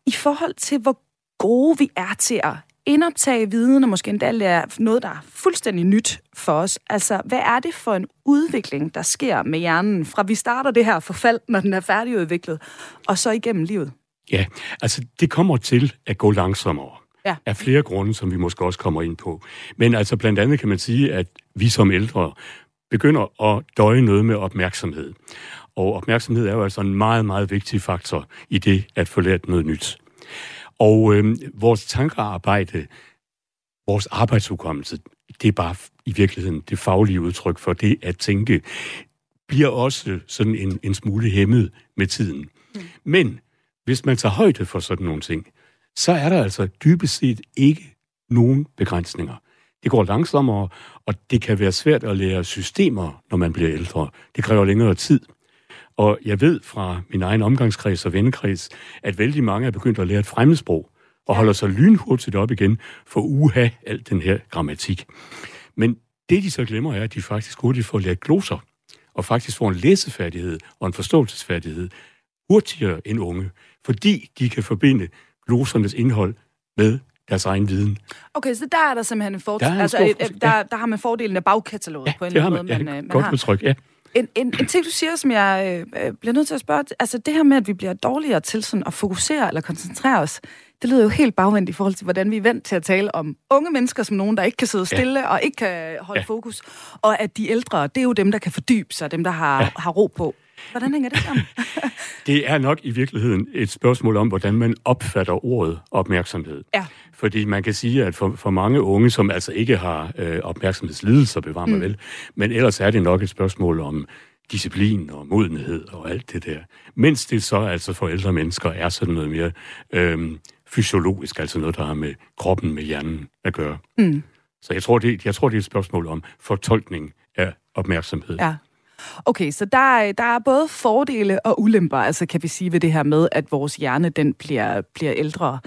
i 0.07 0.13
forhold 0.13 0.55
til, 0.55 0.79
hvor 0.79 1.03
gode 1.39 1.79
vi 1.79 1.91
er 1.97 2.15
til 2.19 2.41
at 2.45 2.55
indoptage 2.87 3.51
viden, 3.51 3.85
og 3.85 3.91
måske 3.91 4.11
endda 4.11 4.31
lære 4.31 4.65
noget, 4.79 5.03
der 5.03 5.09
er 5.09 5.25
fuldstændig 5.29 5.85
nyt 5.85 6.21
for 6.37 6.53
os. 6.53 6.79
Altså, 6.91 7.21
hvad 7.25 7.39
er 7.39 7.61
det 7.61 7.75
for 7.75 7.95
en 7.95 8.07
udvikling, 8.25 8.95
der 8.95 9.03
sker 9.03 9.43
med 9.43 9.59
hjernen, 9.59 10.05
fra 10.05 10.23
vi 10.23 10.35
starter 10.35 10.71
det 10.71 10.85
her 10.85 11.01
forfald, 11.01 11.41
når 11.49 11.61
den 11.61 11.73
er 11.73 11.81
færdigudviklet, 11.81 12.63
og 13.07 13.19
så 13.19 13.31
igennem 13.31 13.65
livet? 13.65 13.93
Ja, 14.33 14.47
altså 14.83 15.03
det 15.21 15.31
kommer 15.31 15.57
til 15.57 15.93
at 16.07 16.19
gå 16.19 16.31
langsommere. 16.31 16.91
Ja. 17.27 17.37
Af 17.47 17.57
flere 17.57 17.83
grunde, 17.83 18.15
som 18.15 18.31
vi 18.31 18.37
måske 18.37 18.65
også 18.65 18.79
kommer 18.79 19.03
ind 19.03 19.17
på. 19.17 19.43
Men 19.77 19.95
altså 19.95 20.17
blandt 20.17 20.39
andet 20.39 20.61
kan 20.61 20.69
man 20.69 20.79
sige, 20.79 21.13
at 21.13 21.27
vi 21.55 21.69
som 21.69 21.91
ældre 21.91 22.33
begynder 22.91 23.43
at 23.43 23.65
døje 23.77 24.01
noget 24.01 24.25
med 24.25 24.37
opmærksomhed. 24.37 25.13
Og 25.77 25.95
opmærksomhed 25.95 26.47
er 26.47 26.53
jo 26.53 26.63
altså 26.63 26.81
en 26.81 26.95
meget, 26.95 27.25
meget 27.25 27.51
vigtig 27.51 27.81
faktor 27.81 28.29
i 28.51 28.59
det 28.59 28.87
at 28.97 29.09
få 29.09 29.21
lært 29.21 29.49
noget 29.49 29.67
nyt. 29.67 29.99
Og 30.79 31.15
øh, 31.15 31.37
vores 31.55 31.87
tankearbejde, 31.87 32.87
vores 33.87 34.07
arbejdsudkommelse, 34.07 34.99
det 35.43 35.49
er 35.49 35.53
bare 35.53 35.75
i 36.07 36.13
virkeligheden 36.13 36.61
det 36.61 36.79
faglige 36.79 37.21
udtryk 37.21 37.59
for 37.59 37.73
det 37.73 37.99
at 38.03 38.19
tænke, 38.19 38.63
bliver 39.49 39.69
også 39.69 40.19
sådan 40.27 40.55
en, 40.55 40.81
en 40.83 40.95
smule 40.95 41.31
hæmmet 41.31 41.73
med 41.97 42.07
tiden. 42.07 42.49
Mm. 42.75 42.81
Men 43.05 43.41
hvis 43.85 44.05
man 44.05 44.17
tager 44.17 44.33
højde 44.33 44.67
for 44.67 44.79
sådan 44.79 45.07
nogle 45.07 45.21
ting, 45.21 45.47
så 45.97 46.13
er 46.13 46.29
der 46.29 46.43
altså 46.43 46.69
dybest 46.85 47.17
set 47.17 47.41
ikke 47.57 47.97
nogen 48.31 48.67
begrænsninger. 48.77 49.35
Det 49.83 49.91
går 49.91 50.05
langsommere, 50.05 50.69
og 51.07 51.15
det 51.31 51.43
kan 51.43 51.59
være 51.59 51.73
svært 51.73 52.05
at 52.05 52.17
lære 52.17 52.45
systemer, 52.45 53.23
når 53.31 53.37
man 53.37 53.53
bliver 53.53 53.71
ældre. 53.71 54.09
Det 54.37 54.45
kræver 54.45 54.65
længere 54.65 54.95
tid. 54.95 55.21
Og 55.97 56.19
jeg 56.25 56.41
ved 56.41 56.61
fra 56.63 57.01
min 57.09 57.23
egen 57.23 57.43
omgangskreds 57.43 58.07
og 58.07 58.13
vennekreds, 58.13 58.69
at 59.03 59.19
vældig 59.19 59.45
mange 59.45 59.67
er 59.67 59.71
begyndt 59.71 59.99
at 59.99 60.07
lære 60.07 60.21
et 60.21 60.27
fremmedsprog, 60.27 60.91
og 61.27 61.37
holder 61.37 61.53
sig 61.53 61.69
lynhurtigt 61.69 62.37
op 62.37 62.51
igen 62.51 62.79
for 63.07 63.21
uha 63.21 63.69
alt 63.87 64.11
den 64.11 64.23
her 64.23 64.39
grammatik. 64.51 65.05
Men 65.77 65.97
det, 66.29 66.43
de 66.43 66.51
så 66.51 66.65
glemmer, 66.65 66.95
er, 66.95 67.03
at 67.03 67.15
de 67.15 67.23
faktisk 67.23 67.61
hurtigt 67.61 67.87
får 67.87 67.99
lært 67.99 68.21
gloser, 68.21 68.59
og 69.15 69.25
faktisk 69.25 69.57
får 69.57 69.69
en 69.69 69.75
læsefærdighed 69.75 70.59
og 70.81 70.87
en 70.87 70.93
forståelsesfærdighed, 70.93 71.89
hurtigere 72.51 73.01
end 73.09 73.21
unge, 73.21 73.51
fordi 73.87 74.31
de 74.39 74.49
kan 74.51 74.63
forbinde 74.63 75.09
glosernes 75.47 75.93
indhold 75.95 76.35
med 76.77 76.99
deres 77.29 77.47
egen 77.47 77.69
viden. 77.69 77.99
Okay, 78.35 78.55
så 78.55 78.69
der 78.73 78.91
er 78.91 78.95
der 78.95 79.03
simpelthen 79.03 79.35
en 79.35 79.41
fordel. 79.41 79.67
Der 79.67 79.71
er 79.73 79.75
en 79.75 79.81
altså, 79.81 80.05
et, 80.05 80.31
et, 80.31 80.43
der, 80.43 80.63
der 80.63 80.77
har 80.77 80.87
man 80.87 80.99
fordelen 80.99 81.37
af 81.37 81.45
bagkataloget 81.45 82.07
Ja, 82.07 82.13
på 82.19 82.25
en 82.25 82.37
eller 82.37 82.47
anden 82.47 82.55
man, 82.55 82.67
måde. 82.67 82.73
ja, 82.73 82.79
man, 82.79 82.89
øh, 82.89 82.95
man 82.95 83.09
godt 83.09 83.25
har. 83.25 83.33
udtryk, 83.33 83.63
ja. 83.63 83.75
En, 84.15 84.29
en, 84.35 84.55
en 84.61 84.67
ting, 84.67 84.85
du 84.85 84.91
siger, 84.91 85.17
som 85.17 85.31
jeg 85.31 85.85
øh, 85.97 86.13
bliver 86.13 86.33
nødt 86.33 86.47
til 86.47 86.55
at 86.55 86.61
spørge, 86.61 86.85
altså 87.01 87.19
det 87.19 87.35
her 87.35 87.43
med, 87.43 87.57
at 87.57 87.67
vi 87.67 87.73
bliver 87.73 87.93
dårligere 87.93 88.41
til 88.41 88.63
sådan 88.65 88.83
at 88.87 88.95
fokusere 88.95 89.49
eller 89.49 89.61
koncentrere 89.61 90.21
os, 90.21 90.41
det 90.83 90.91
lyder 90.91 91.03
jo 91.03 91.09
helt 91.09 91.37
bagvendt 91.37 91.69
i 91.69 91.73
forhold 91.73 91.95
til, 91.95 92.05
hvordan 92.05 92.31
vi 92.31 92.37
er 92.37 92.43
vant 92.43 92.65
til 92.65 92.77
at 92.77 92.83
tale 92.83 93.15
om 93.15 93.37
unge 93.51 93.71
mennesker 93.71 94.03
som 94.03 94.17
nogen, 94.17 94.37
der 94.37 94.43
ikke 94.43 94.57
kan 94.57 94.67
sidde 94.67 94.87
stille 94.87 95.21
ja. 95.21 95.29
og 95.29 95.41
ikke 95.43 95.57
kan 95.57 95.97
holde 96.01 96.21
Ja. 96.21 96.25
fokus, 96.25 96.63
og 97.03 97.21
at 97.21 97.37
de 97.37 97.51
ældre, 97.51 97.83
det 97.83 97.97
er 97.97 98.03
jo 98.03 98.13
dem, 98.13 98.33
der 98.33 98.39
kan 98.39 98.53
fordybe 98.53 98.95
sig, 98.95 99.11
dem, 99.11 99.25
der 99.25 99.31
har, 99.31 99.63
ja. 99.63 99.69
har 99.77 99.91
ro 99.91 100.07
på. 100.07 100.35
Hvordan 100.71 100.93
hænger 100.93 101.09
det 101.09 101.19
sammen? 101.19 101.45
Det 102.27 102.51
er 102.51 102.59
nok 102.59 102.79
i 102.83 102.91
virkeligheden 102.91 103.49
et 103.55 103.71
spørgsmål 103.71 104.17
om, 104.17 104.29
hvordan 104.29 104.55
man 104.55 104.75
opfatter 104.85 105.45
ordet 105.45 105.81
opmærksomhed. 105.91 106.65
Ja. 106.75 106.87
Fordi 107.13 107.45
man 107.45 107.63
kan 107.63 107.75
sige, 107.75 108.05
at 108.05 108.15
for, 108.15 108.35
for 108.37 108.51
mange 108.51 108.83
unge, 108.83 109.11
som 109.11 109.31
altså 109.31 109.53
ikke 109.53 109.77
har 109.77 110.13
øh, 110.19 110.41
opmærksomhedslidelser, 110.43 111.41
bevarer 111.41 111.67
mig 111.67 111.77
mm. 111.77 111.83
vel, 111.83 111.97
men 112.35 112.53
ellers 112.53 112.81
er 112.81 112.91
det 112.91 113.03
nok 113.03 113.23
et 113.23 113.29
spørgsmål 113.29 113.81
om 113.81 114.07
disciplin 114.53 115.11
og 115.11 115.27
modenhed 115.27 115.89
og 115.89 116.11
alt 116.11 116.33
det 116.33 116.45
der. 116.45 116.59
Mens 116.95 117.27
det 117.27 117.43
så 117.43 117.61
altså 117.61 117.93
for 117.93 118.09
ældre 118.09 118.33
mennesker 118.33 118.71
er 118.71 118.89
sådan 118.89 119.15
noget 119.15 119.31
mere 119.31 119.53
øh, 119.93 120.31
fysiologisk, 120.67 121.39
altså 121.39 121.59
noget, 121.59 121.77
der 121.77 121.85
har 121.85 121.95
med 121.95 122.15
kroppen, 122.39 122.75
med 122.75 122.83
hjernen 122.83 123.29
at 123.45 123.55
gøre. 123.55 123.79
Mm. 123.99 124.23
Så 124.63 124.73
jeg 124.73 124.83
tror, 124.83 124.99
det, 124.99 125.25
jeg 125.25 125.35
tror, 125.35 125.49
det 125.49 125.57
er 125.57 125.59
et 125.59 125.65
spørgsmål 125.65 126.07
om 126.07 126.23
fortolkning 126.41 127.13
af 127.37 127.55
opmærksomhed. 127.75 128.37
Ja. 128.37 128.55
Okay, 129.25 129.51
så 129.51 129.65
der, 129.65 130.13
der 130.19 130.25
er 130.25 130.39
både 130.45 130.69
fordele 130.69 131.47
og 131.47 131.61
ulemper, 131.61 131.97
altså 131.97 132.27
kan 132.27 132.43
vi 132.43 132.49
sige 132.49 132.73
ved 132.73 132.81
det 132.81 132.93
her 132.93 133.03
med, 133.03 133.29
at 133.33 133.53
vores 133.53 133.77
hjerne 133.77 134.09
den 134.09 134.35
bliver, 134.35 134.81
bliver 134.95 135.13
ældre. 135.17 135.59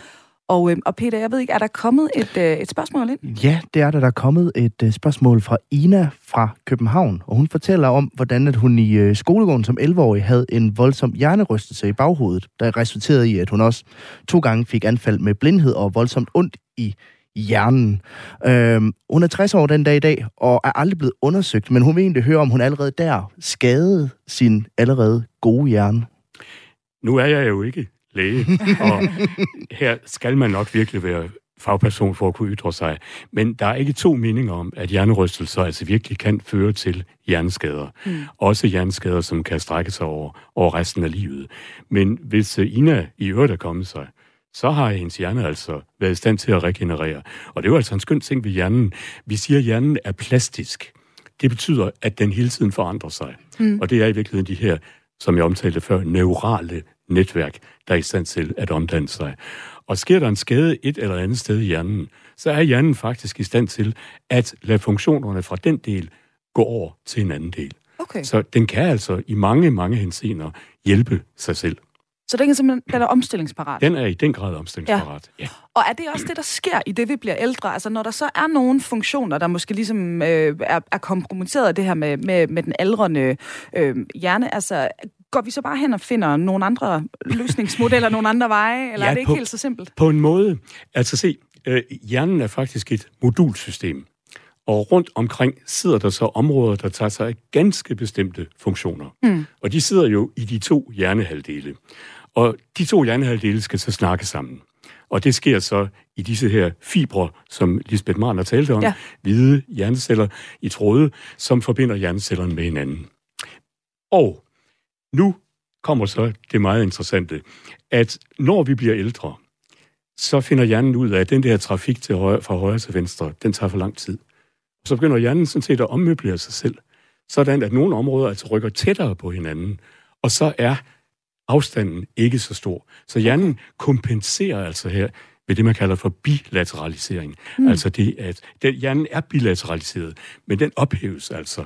Og, 0.49 0.71
øhm, 0.71 0.81
og 0.85 0.95
Peter, 0.95 1.19
jeg 1.19 1.31
ved 1.31 1.39
ikke, 1.39 1.53
er 1.53 1.57
der 1.57 1.67
kommet 1.67 2.09
et, 2.15 2.37
øh, 2.37 2.57
et 2.57 2.69
spørgsmål 2.69 3.09
ind? 3.09 3.37
Ja, 3.43 3.59
det 3.73 3.81
er 3.81 3.91
der. 3.91 3.99
Der 3.99 4.07
er 4.07 4.11
kommet 4.11 4.51
et 4.55 4.83
øh, 4.83 4.91
spørgsmål 4.91 5.41
fra 5.41 5.57
Ina 5.71 6.09
fra 6.27 6.49
København, 6.65 7.21
og 7.27 7.35
hun 7.35 7.47
fortæller 7.47 7.87
om, 7.87 8.11
hvordan 8.13 8.47
at 8.47 8.55
hun 8.55 8.79
i 8.79 9.09
uh, 9.09 9.15
skolegården 9.15 9.63
som 9.63 9.77
11-årig 9.81 10.23
havde 10.23 10.45
en 10.49 10.77
voldsom 10.77 11.11
hjernerystelse 11.11 11.89
i 11.89 11.93
baghovedet, 11.93 12.47
der 12.59 12.77
resulterede 12.77 13.29
i, 13.29 13.39
at 13.39 13.49
hun 13.49 13.61
også 13.61 13.83
to 14.27 14.39
gange 14.39 14.65
fik 14.65 14.85
anfald 14.85 15.19
med 15.19 15.33
blindhed 15.33 15.73
og 15.73 15.95
voldsomt 15.95 16.29
ondt 16.33 16.57
i 16.77 16.95
hjernen. 17.41 18.01
Øhm, 18.45 18.93
hun 19.09 19.23
er 19.23 19.27
60 19.27 19.53
år 19.53 19.67
den 19.67 19.83
dag 19.83 19.95
i 19.95 19.99
dag, 19.99 20.25
og 20.37 20.61
er 20.63 20.71
aldrig 20.75 20.97
blevet 20.97 21.13
undersøgt, 21.21 21.71
men 21.71 21.83
hun 21.83 21.95
vil 21.95 22.01
egentlig 22.01 22.23
høre, 22.23 22.37
om 22.37 22.49
hun 22.49 22.61
allerede 22.61 22.91
der 22.97 23.31
skadede 23.39 24.09
sin 24.27 24.67
allerede 24.77 25.23
gode 25.41 25.69
hjerne. 25.69 26.05
Nu 27.03 27.15
er 27.15 27.25
jeg 27.25 27.47
jo 27.47 27.63
ikke 27.63 27.87
læge, 28.13 28.45
og 28.81 29.01
her 29.79 29.97
skal 30.05 30.37
man 30.37 30.51
nok 30.51 30.73
virkelig 30.73 31.03
være 31.03 31.29
fagperson 31.59 32.15
for 32.15 32.27
at 32.27 32.33
kunne 32.33 32.51
ytre 32.51 32.73
sig. 32.73 32.97
Men 33.31 33.53
der 33.53 33.65
er 33.65 33.75
ikke 33.75 33.93
to 33.93 34.13
meninger 34.13 34.53
om, 34.53 34.73
at 34.75 34.89
hjernerystelser 34.89 35.63
altså 35.63 35.85
virkelig 35.85 36.17
kan 36.17 36.41
føre 36.41 36.73
til 36.73 37.03
hjerneskader. 37.27 37.87
Mm. 38.05 38.23
Også 38.37 38.67
hjerneskader, 38.67 39.21
som 39.21 39.43
kan 39.43 39.59
strække 39.59 39.91
sig 39.91 40.05
over, 40.05 40.39
over 40.55 40.75
resten 40.75 41.03
af 41.03 41.11
livet. 41.11 41.47
Men 41.89 42.19
hvis 42.21 42.59
øh, 42.59 42.77
Ina 42.77 43.07
i 43.17 43.27
øvrigt 43.27 43.51
er 43.51 43.57
kommet 43.57 43.87
sig, 43.87 44.07
så 44.59 44.71
har 44.71 44.91
hendes 44.91 45.17
hjerne 45.17 45.47
altså 45.47 45.81
været 45.99 46.11
i 46.11 46.15
stand 46.15 46.37
til 46.37 46.51
at 46.51 46.63
regenerere. 46.63 47.21
Og 47.53 47.63
det 47.63 47.69
er 47.69 47.71
jo 47.71 47.75
altså 47.75 47.93
en 47.93 47.99
skøn 47.99 48.21
ting 48.21 48.43
ved 48.43 48.51
hjernen. 48.51 48.93
Vi 49.25 49.35
siger, 49.35 49.57
at 49.57 49.63
hjernen 49.63 49.97
er 50.03 50.11
plastisk. 50.11 50.91
Det 51.41 51.49
betyder, 51.49 51.89
at 52.01 52.19
den 52.19 52.31
hele 52.33 52.49
tiden 52.49 52.71
forandrer 52.71 53.09
sig. 53.09 53.35
Mm. 53.59 53.79
Og 53.81 53.89
det 53.89 54.03
er 54.03 54.07
i 54.07 54.11
virkeligheden 54.11 54.45
de 54.45 54.55
her, 54.55 54.77
som 55.19 55.35
jeg 55.35 55.43
omtalte 55.43 55.81
før, 55.81 56.03
neurale 56.03 56.83
netværk, 57.09 57.57
der 57.87 57.93
er 57.93 57.97
i 57.97 58.01
stand 58.01 58.25
til 58.25 58.53
at 58.57 58.71
omdanne 58.71 59.07
sig. 59.07 59.35
Og 59.87 59.97
sker 59.97 60.19
der 60.19 60.27
en 60.27 60.35
skade 60.35 60.77
et 60.83 60.97
eller 60.97 61.17
andet 61.17 61.39
sted 61.39 61.59
i 61.59 61.65
hjernen, 61.65 62.09
så 62.37 62.51
er 62.51 62.61
hjernen 62.61 62.95
faktisk 62.95 63.39
i 63.39 63.43
stand 63.43 63.67
til 63.67 63.95
at 64.29 64.55
lade 64.61 64.79
funktionerne 64.79 65.43
fra 65.43 65.55
den 65.55 65.77
del 65.77 66.09
gå 66.53 66.63
over 66.63 66.91
til 67.05 67.23
en 67.23 67.31
anden 67.31 67.51
del. 67.51 67.71
Okay. 67.99 68.23
Så, 68.23 68.29
Så 68.29 68.41
den 68.41 68.67
kan 68.67 68.89
altså 68.89 69.21
i 69.27 69.33
mange, 69.33 69.71
mange 69.71 69.97
henseender 69.97 70.51
hjælpe 70.85 71.21
sig 71.35 71.55
selv. 71.57 71.77
Så 72.29 72.37
den 72.37 72.49
er 72.49 72.53
simpelthen 72.53 72.81
den 72.93 73.01
er 73.01 73.05
omstillingsparat. 73.05 73.81
Den 73.81 73.95
er 73.95 74.05
i 74.05 74.13
den 74.13 74.33
grad 74.33 74.55
omstillingsparat. 74.55 75.29
Ja. 75.39 75.43
ja. 75.43 75.49
Og 75.73 75.83
er 75.89 75.93
det 75.93 76.05
også 76.13 76.25
det, 76.27 76.35
der 76.35 76.41
sker 76.43 76.79
i 76.85 76.91
det, 76.91 77.09
vi 77.09 77.15
bliver 77.15 77.35
ældre? 77.39 77.73
Altså 77.73 77.89
når 77.89 78.03
der 78.03 78.11
så 78.11 78.25
er 78.35 78.47
nogle 78.53 78.81
funktioner, 78.81 79.37
der 79.37 79.47
måske 79.47 79.73
ligesom 79.73 80.21
øh, 80.21 80.55
er, 80.59 80.79
er 80.91 80.97
kompromitteret 80.97 81.67
af 81.67 81.75
det 81.75 81.83
her 81.85 81.93
med, 81.93 82.17
med, 82.17 82.47
med 82.47 82.63
den 82.63 82.73
aldrende 82.79 83.37
øh, 83.75 83.95
hjerne, 84.15 84.53
altså 84.53 84.87
går 85.31 85.41
vi 85.41 85.51
så 85.51 85.61
bare 85.61 85.77
hen 85.77 85.93
og 85.93 86.01
finder 86.01 86.37
nogle 86.37 86.65
andre 86.65 87.03
løsningsmodeller, 87.25 88.09
nogle 88.09 88.29
andre 88.29 88.49
veje, 88.49 88.93
eller 88.93 89.05
Ja, 89.05 89.09
er 89.09 89.13
det 89.13 89.19
ikke 89.21 89.29
på- 89.29 89.35
helt 89.35 89.49
så 89.49 89.57
simpelt? 89.57 89.93
På 89.95 90.09
en 90.09 90.19
måde. 90.19 90.57
Altså 90.95 91.17
se, 91.17 91.35
øh, 91.67 91.81
hjernen 92.03 92.41
er 92.41 92.47
faktisk 92.47 92.91
et 92.91 93.07
modulsystem. 93.23 94.05
Og 94.67 94.91
rundt 94.91 95.09
omkring 95.15 95.53
sidder 95.65 95.97
der 95.97 96.09
så 96.09 96.25
områder, 96.25 96.75
der 96.75 96.89
tager 96.89 97.09
sig 97.09 97.27
af 97.27 97.33
ganske 97.51 97.95
bestemte 97.95 98.47
funktioner. 98.59 99.05
Mm. 99.23 99.45
Og 99.61 99.71
de 99.71 99.81
sidder 99.81 100.07
jo 100.07 100.31
i 100.37 100.45
de 100.45 100.59
to 100.59 100.91
hjernehalvdele. 100.95 101.75
Og 102.37 102.55
de 102.77 102.85
to 102.85 103.03
hjernehalvdele 103.03 103.61
skal 103.61 103.79
så 103.79 103.91
snakke 103.91 104.25
sammen. 104.25 104.61
Og 105.09 105.23
det 105.23 105.35
sker 105.35 105.59
så 105.59 105.87
i 106.15 106.21
disse 106.21 106.49
her 106.49 106.71
fibre, 106.81 107.29
som 107.49 107.81
Lisbeth 107.85 108.19
Marner 108.19 108.43
talte 108.43 108.73
om, 108.73 108.81
Ja. 108.83 108.93
hvide 109.21 109.61
hjerneceller 109.67 110.27
i 110.61 110.69
tråde, 110.69 111.11
som 111.37 111.61
forbinder 111.61 111.95
hjernecellerne 111.95 112.55
med 112.55 112.63
hinanden. 112.63 113.07
Og 114.11 114.43
nu 115.13 115.35
kommer 115.83 116.05
så 116.05 116.33
det 116.51 116.61
meget 116.61 116.83
interessante, 116.83 117.41
at 117.91 118.17
når 118.39 118.63
vi 118.63 118.75
bliver 118.75 118.95
ældre, 118.95 119.35
så 120.17 120.41
finder 120.41 120.63
hjernen 120.63 120.95
ud 120.95 121.09
af, 121.09 121.19
at 121.19 121.29
den 121.29 121.43
der 121.43 121.57
trafik 121.57 122.01
til 122.01 122.15
højre, 122.15 122.41
fra 122.41 122.55
højre 122.55 122.79
til 122.79 122.93
venstre, 122.93 123.33
den 123.43 123.53
tager 123.53 123.69
for 123.69 123.77
lang 123.77 123.97
tid. 123.97 124.17
Og 124.83 124.87
så 124.87 124.95
begynder 124.95 125.17
hjernen 125.17 125.45
sådan 125.45 125.61
set 125.61 125.81
at 125.81 125.89
ommøblere 125.89 126.37
sig 126.37 126.53
selv, 126.53 126.75
sådan 127.29 127.63
at 127.63 127.73
nogle 127.73 127.95
områder 127.95 128.29
altså 128.29 128.47
rykker 128.47 128.69
tættere 128.69 129.15
på 129.15 129.31
hinanden, 129.31 129.79
og 130.23 130.31
så 130.31 130.53
er 130.57 130.75
afstanden 131.47 132.05
ikke 132.17 132.39
så 132.39 132.53
stor. 132.53 132.87
Så 133.07 133.19
hjernen 133.19 133.59
kompenserer 133.77 134.65
altså 134.65 134.89
her 134.89 135.07
ved 135.47 135.55
det, 135.55 135.65
man 135.65 135.75
kalder 135.75 135.95
for 135.95 136.09
bilateralisering. 136.09 137.35
Mm. 137.57 137.67
Altså 137.67 137.89
det, 137.89 138.15
at 138.19 138.41
den, 138.61 138.73
hjernen 138.75 139.07
er 139.11 139.21
bilateraliseret, 139.21 140.17
men 140.47 140.59
den 140.59 140.71
ophæves 140.75 141.31
altså. 141.31 141.65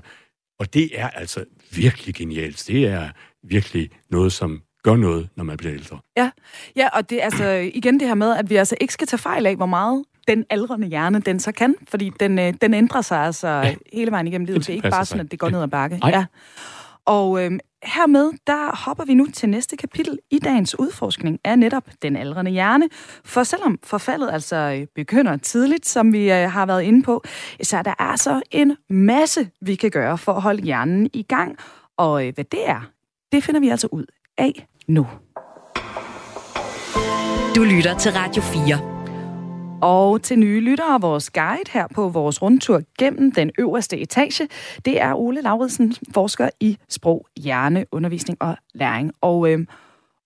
Og 0.60 0.74
det 0.74 1.00
er 1.00 1.10
altså 1.10 1.46
virkelig 1.76 2.16
genialt. 2.16 2.64
Det 2.68 2.88
er 2.88 3.10
virkelig 3.44 3.90
noget, 4.12 4.34
som 4.34 4.62
gør 4.84 4.96
noget, 4.96 5.30
når 5.36 5.44
man 5.44 5.58
bliver 5.58 5.74
ældre. 5.74 6.00
Ja, 6.18 6.32
ja 6.76 6.88
og 6.94 7.10
det 7.10 7.22
er 7.22 7.24
altså 7.26 7.46
igen 7.80 8.00
det 8.00 8.08
her 8.08 8.16
med, 8.16 8.38
at 8.38 8.50
vi 8.50 8.56
altså 8.56 8.76
ikke 8.82 8.94
skal 8.94 9.08
tage 9.08 9.18
fejl 9.20 9.46
af, 9.46 9.56
hvor 9.56 9.66
meget 9.66 10.04
den 10.28 10.46
aldrende 10.50 10.88
hjerne, 10.88 11.20
den 11.20 11.40
så 11.40 11.52
kan, 11.52 11.76
fordi 11.88 12.12
den, 12.20 12.40
øh, 12.40 12.54
den 12.62 12.74
ændrer 12.74 13.02
sig 13.02 13.20
altså 13.20 13.48
ja. 13.48 13.76
hele 13.94 14.12
vejen 14.12 14.28
igennem 14.28 14.46
livet. 14.46 14.60
Det 14.62 14.70
er 14.70 14.74
ikke 14.74 14.90
bare 14.90 15.06
sådan, 15.06 15.20
sig. 15.20 15.26
at 15.26 15.32
det 15.32 15.40
går 15.40 15.48
Ja. 15.48 15.52
ned 15.52 15.62
ad 15.64 15.68
bakke. 15.68 15.98
Nej. 15.98 16.10
Ja. 16.10 16.26
Og 17.06 17.44
øhm, 17.46 17.60
hermed, 17.84 18.32
der 18.48 18.76
hopper 18.76 19.06
vi 19.06 19.14
nu 19.14 19.28
til 19.34 19.50
næste 19.50 19.78
kapitel 19.78 20.20
i 20.32 20.40
dagens 20.40 20.80
udforskning 20.80 21.40
af 21.44 21.60
netop 21.60 21.84
den 22.02 22.16
aldrende 22.16 22.52
hjerne. 22.52 22.90
For 23.26 23.44
selvom 23.44 23.80
forfaldet 23.84 24.30
altså 24.32 24.56
øh, 24.56 24.88
begynder 24.96 25.38
tidligt, 25.38 25.86
som 25.88 26.14
vi 26.14 26.32
øh, 26.32 26.52
har 26.52 26.66
været 26.66 26.82
inde 26.82 27.04
på, 27.04 27.24
så 27.62 27.82
der 27.84 27.94
er 28.00 28.16
så 28.16 28.32
altså 28.32 28.42
en 28.52 28.78
masse, 28.90 29.50
vi 29.62 29.76
kan 29.76 29.92
gøre 29.92 30.18
for 30.18 30.34
at 30.34 30.42
holde 30.42 30.62
hjernen 30.62 31.10
i 31.14 31.24
gang. 31.24 31.58
Og 31.98 32.28
øh, 32.28 32.34
hvad 32.34 32.46
det 32.46 32.70
er, 32.70 32.90
det 33.32 33.44
finder 33.44 33.60
vi 33.60 33.70
altså 33.70 33.88
ud 33.92 34.06
af 34.38 34.68
nu. 34.88 35.08
Du 37.56 37.64
lytter 37.64 37.98
til 37.98 38.12
Radio 38.12 38.42
4. 38.42 38.91
Og 39.82 40.22
til 40.22 40.40
nye 40.40 40.60
lyttere, 40.60 41.02
vores 41.02 41.30
guide 41.30 41.72
her 41.72 41.88
på 41.96 42.10
vores 42.10 42.42
rundtur 42.42 42.82
gennem 43.00 43.32
den 43.32 43.52
øverste 43.60 44.00
etage, 44.00 44.48
det 44.86 45.02
er 45.02 45.14
Ole 45.14 45.42
Lauridsen, 45.42 45.96
forsker 46.14 46.50
i 46.60 46.78
sprog, 46.90 47.28
hjerne, 47.40 47.86
undervisning 47.92 48.42
og 48.42 48.58
læring. 48.74 49.12
Og, 49.22 49.52
øhm, 49.52 49.68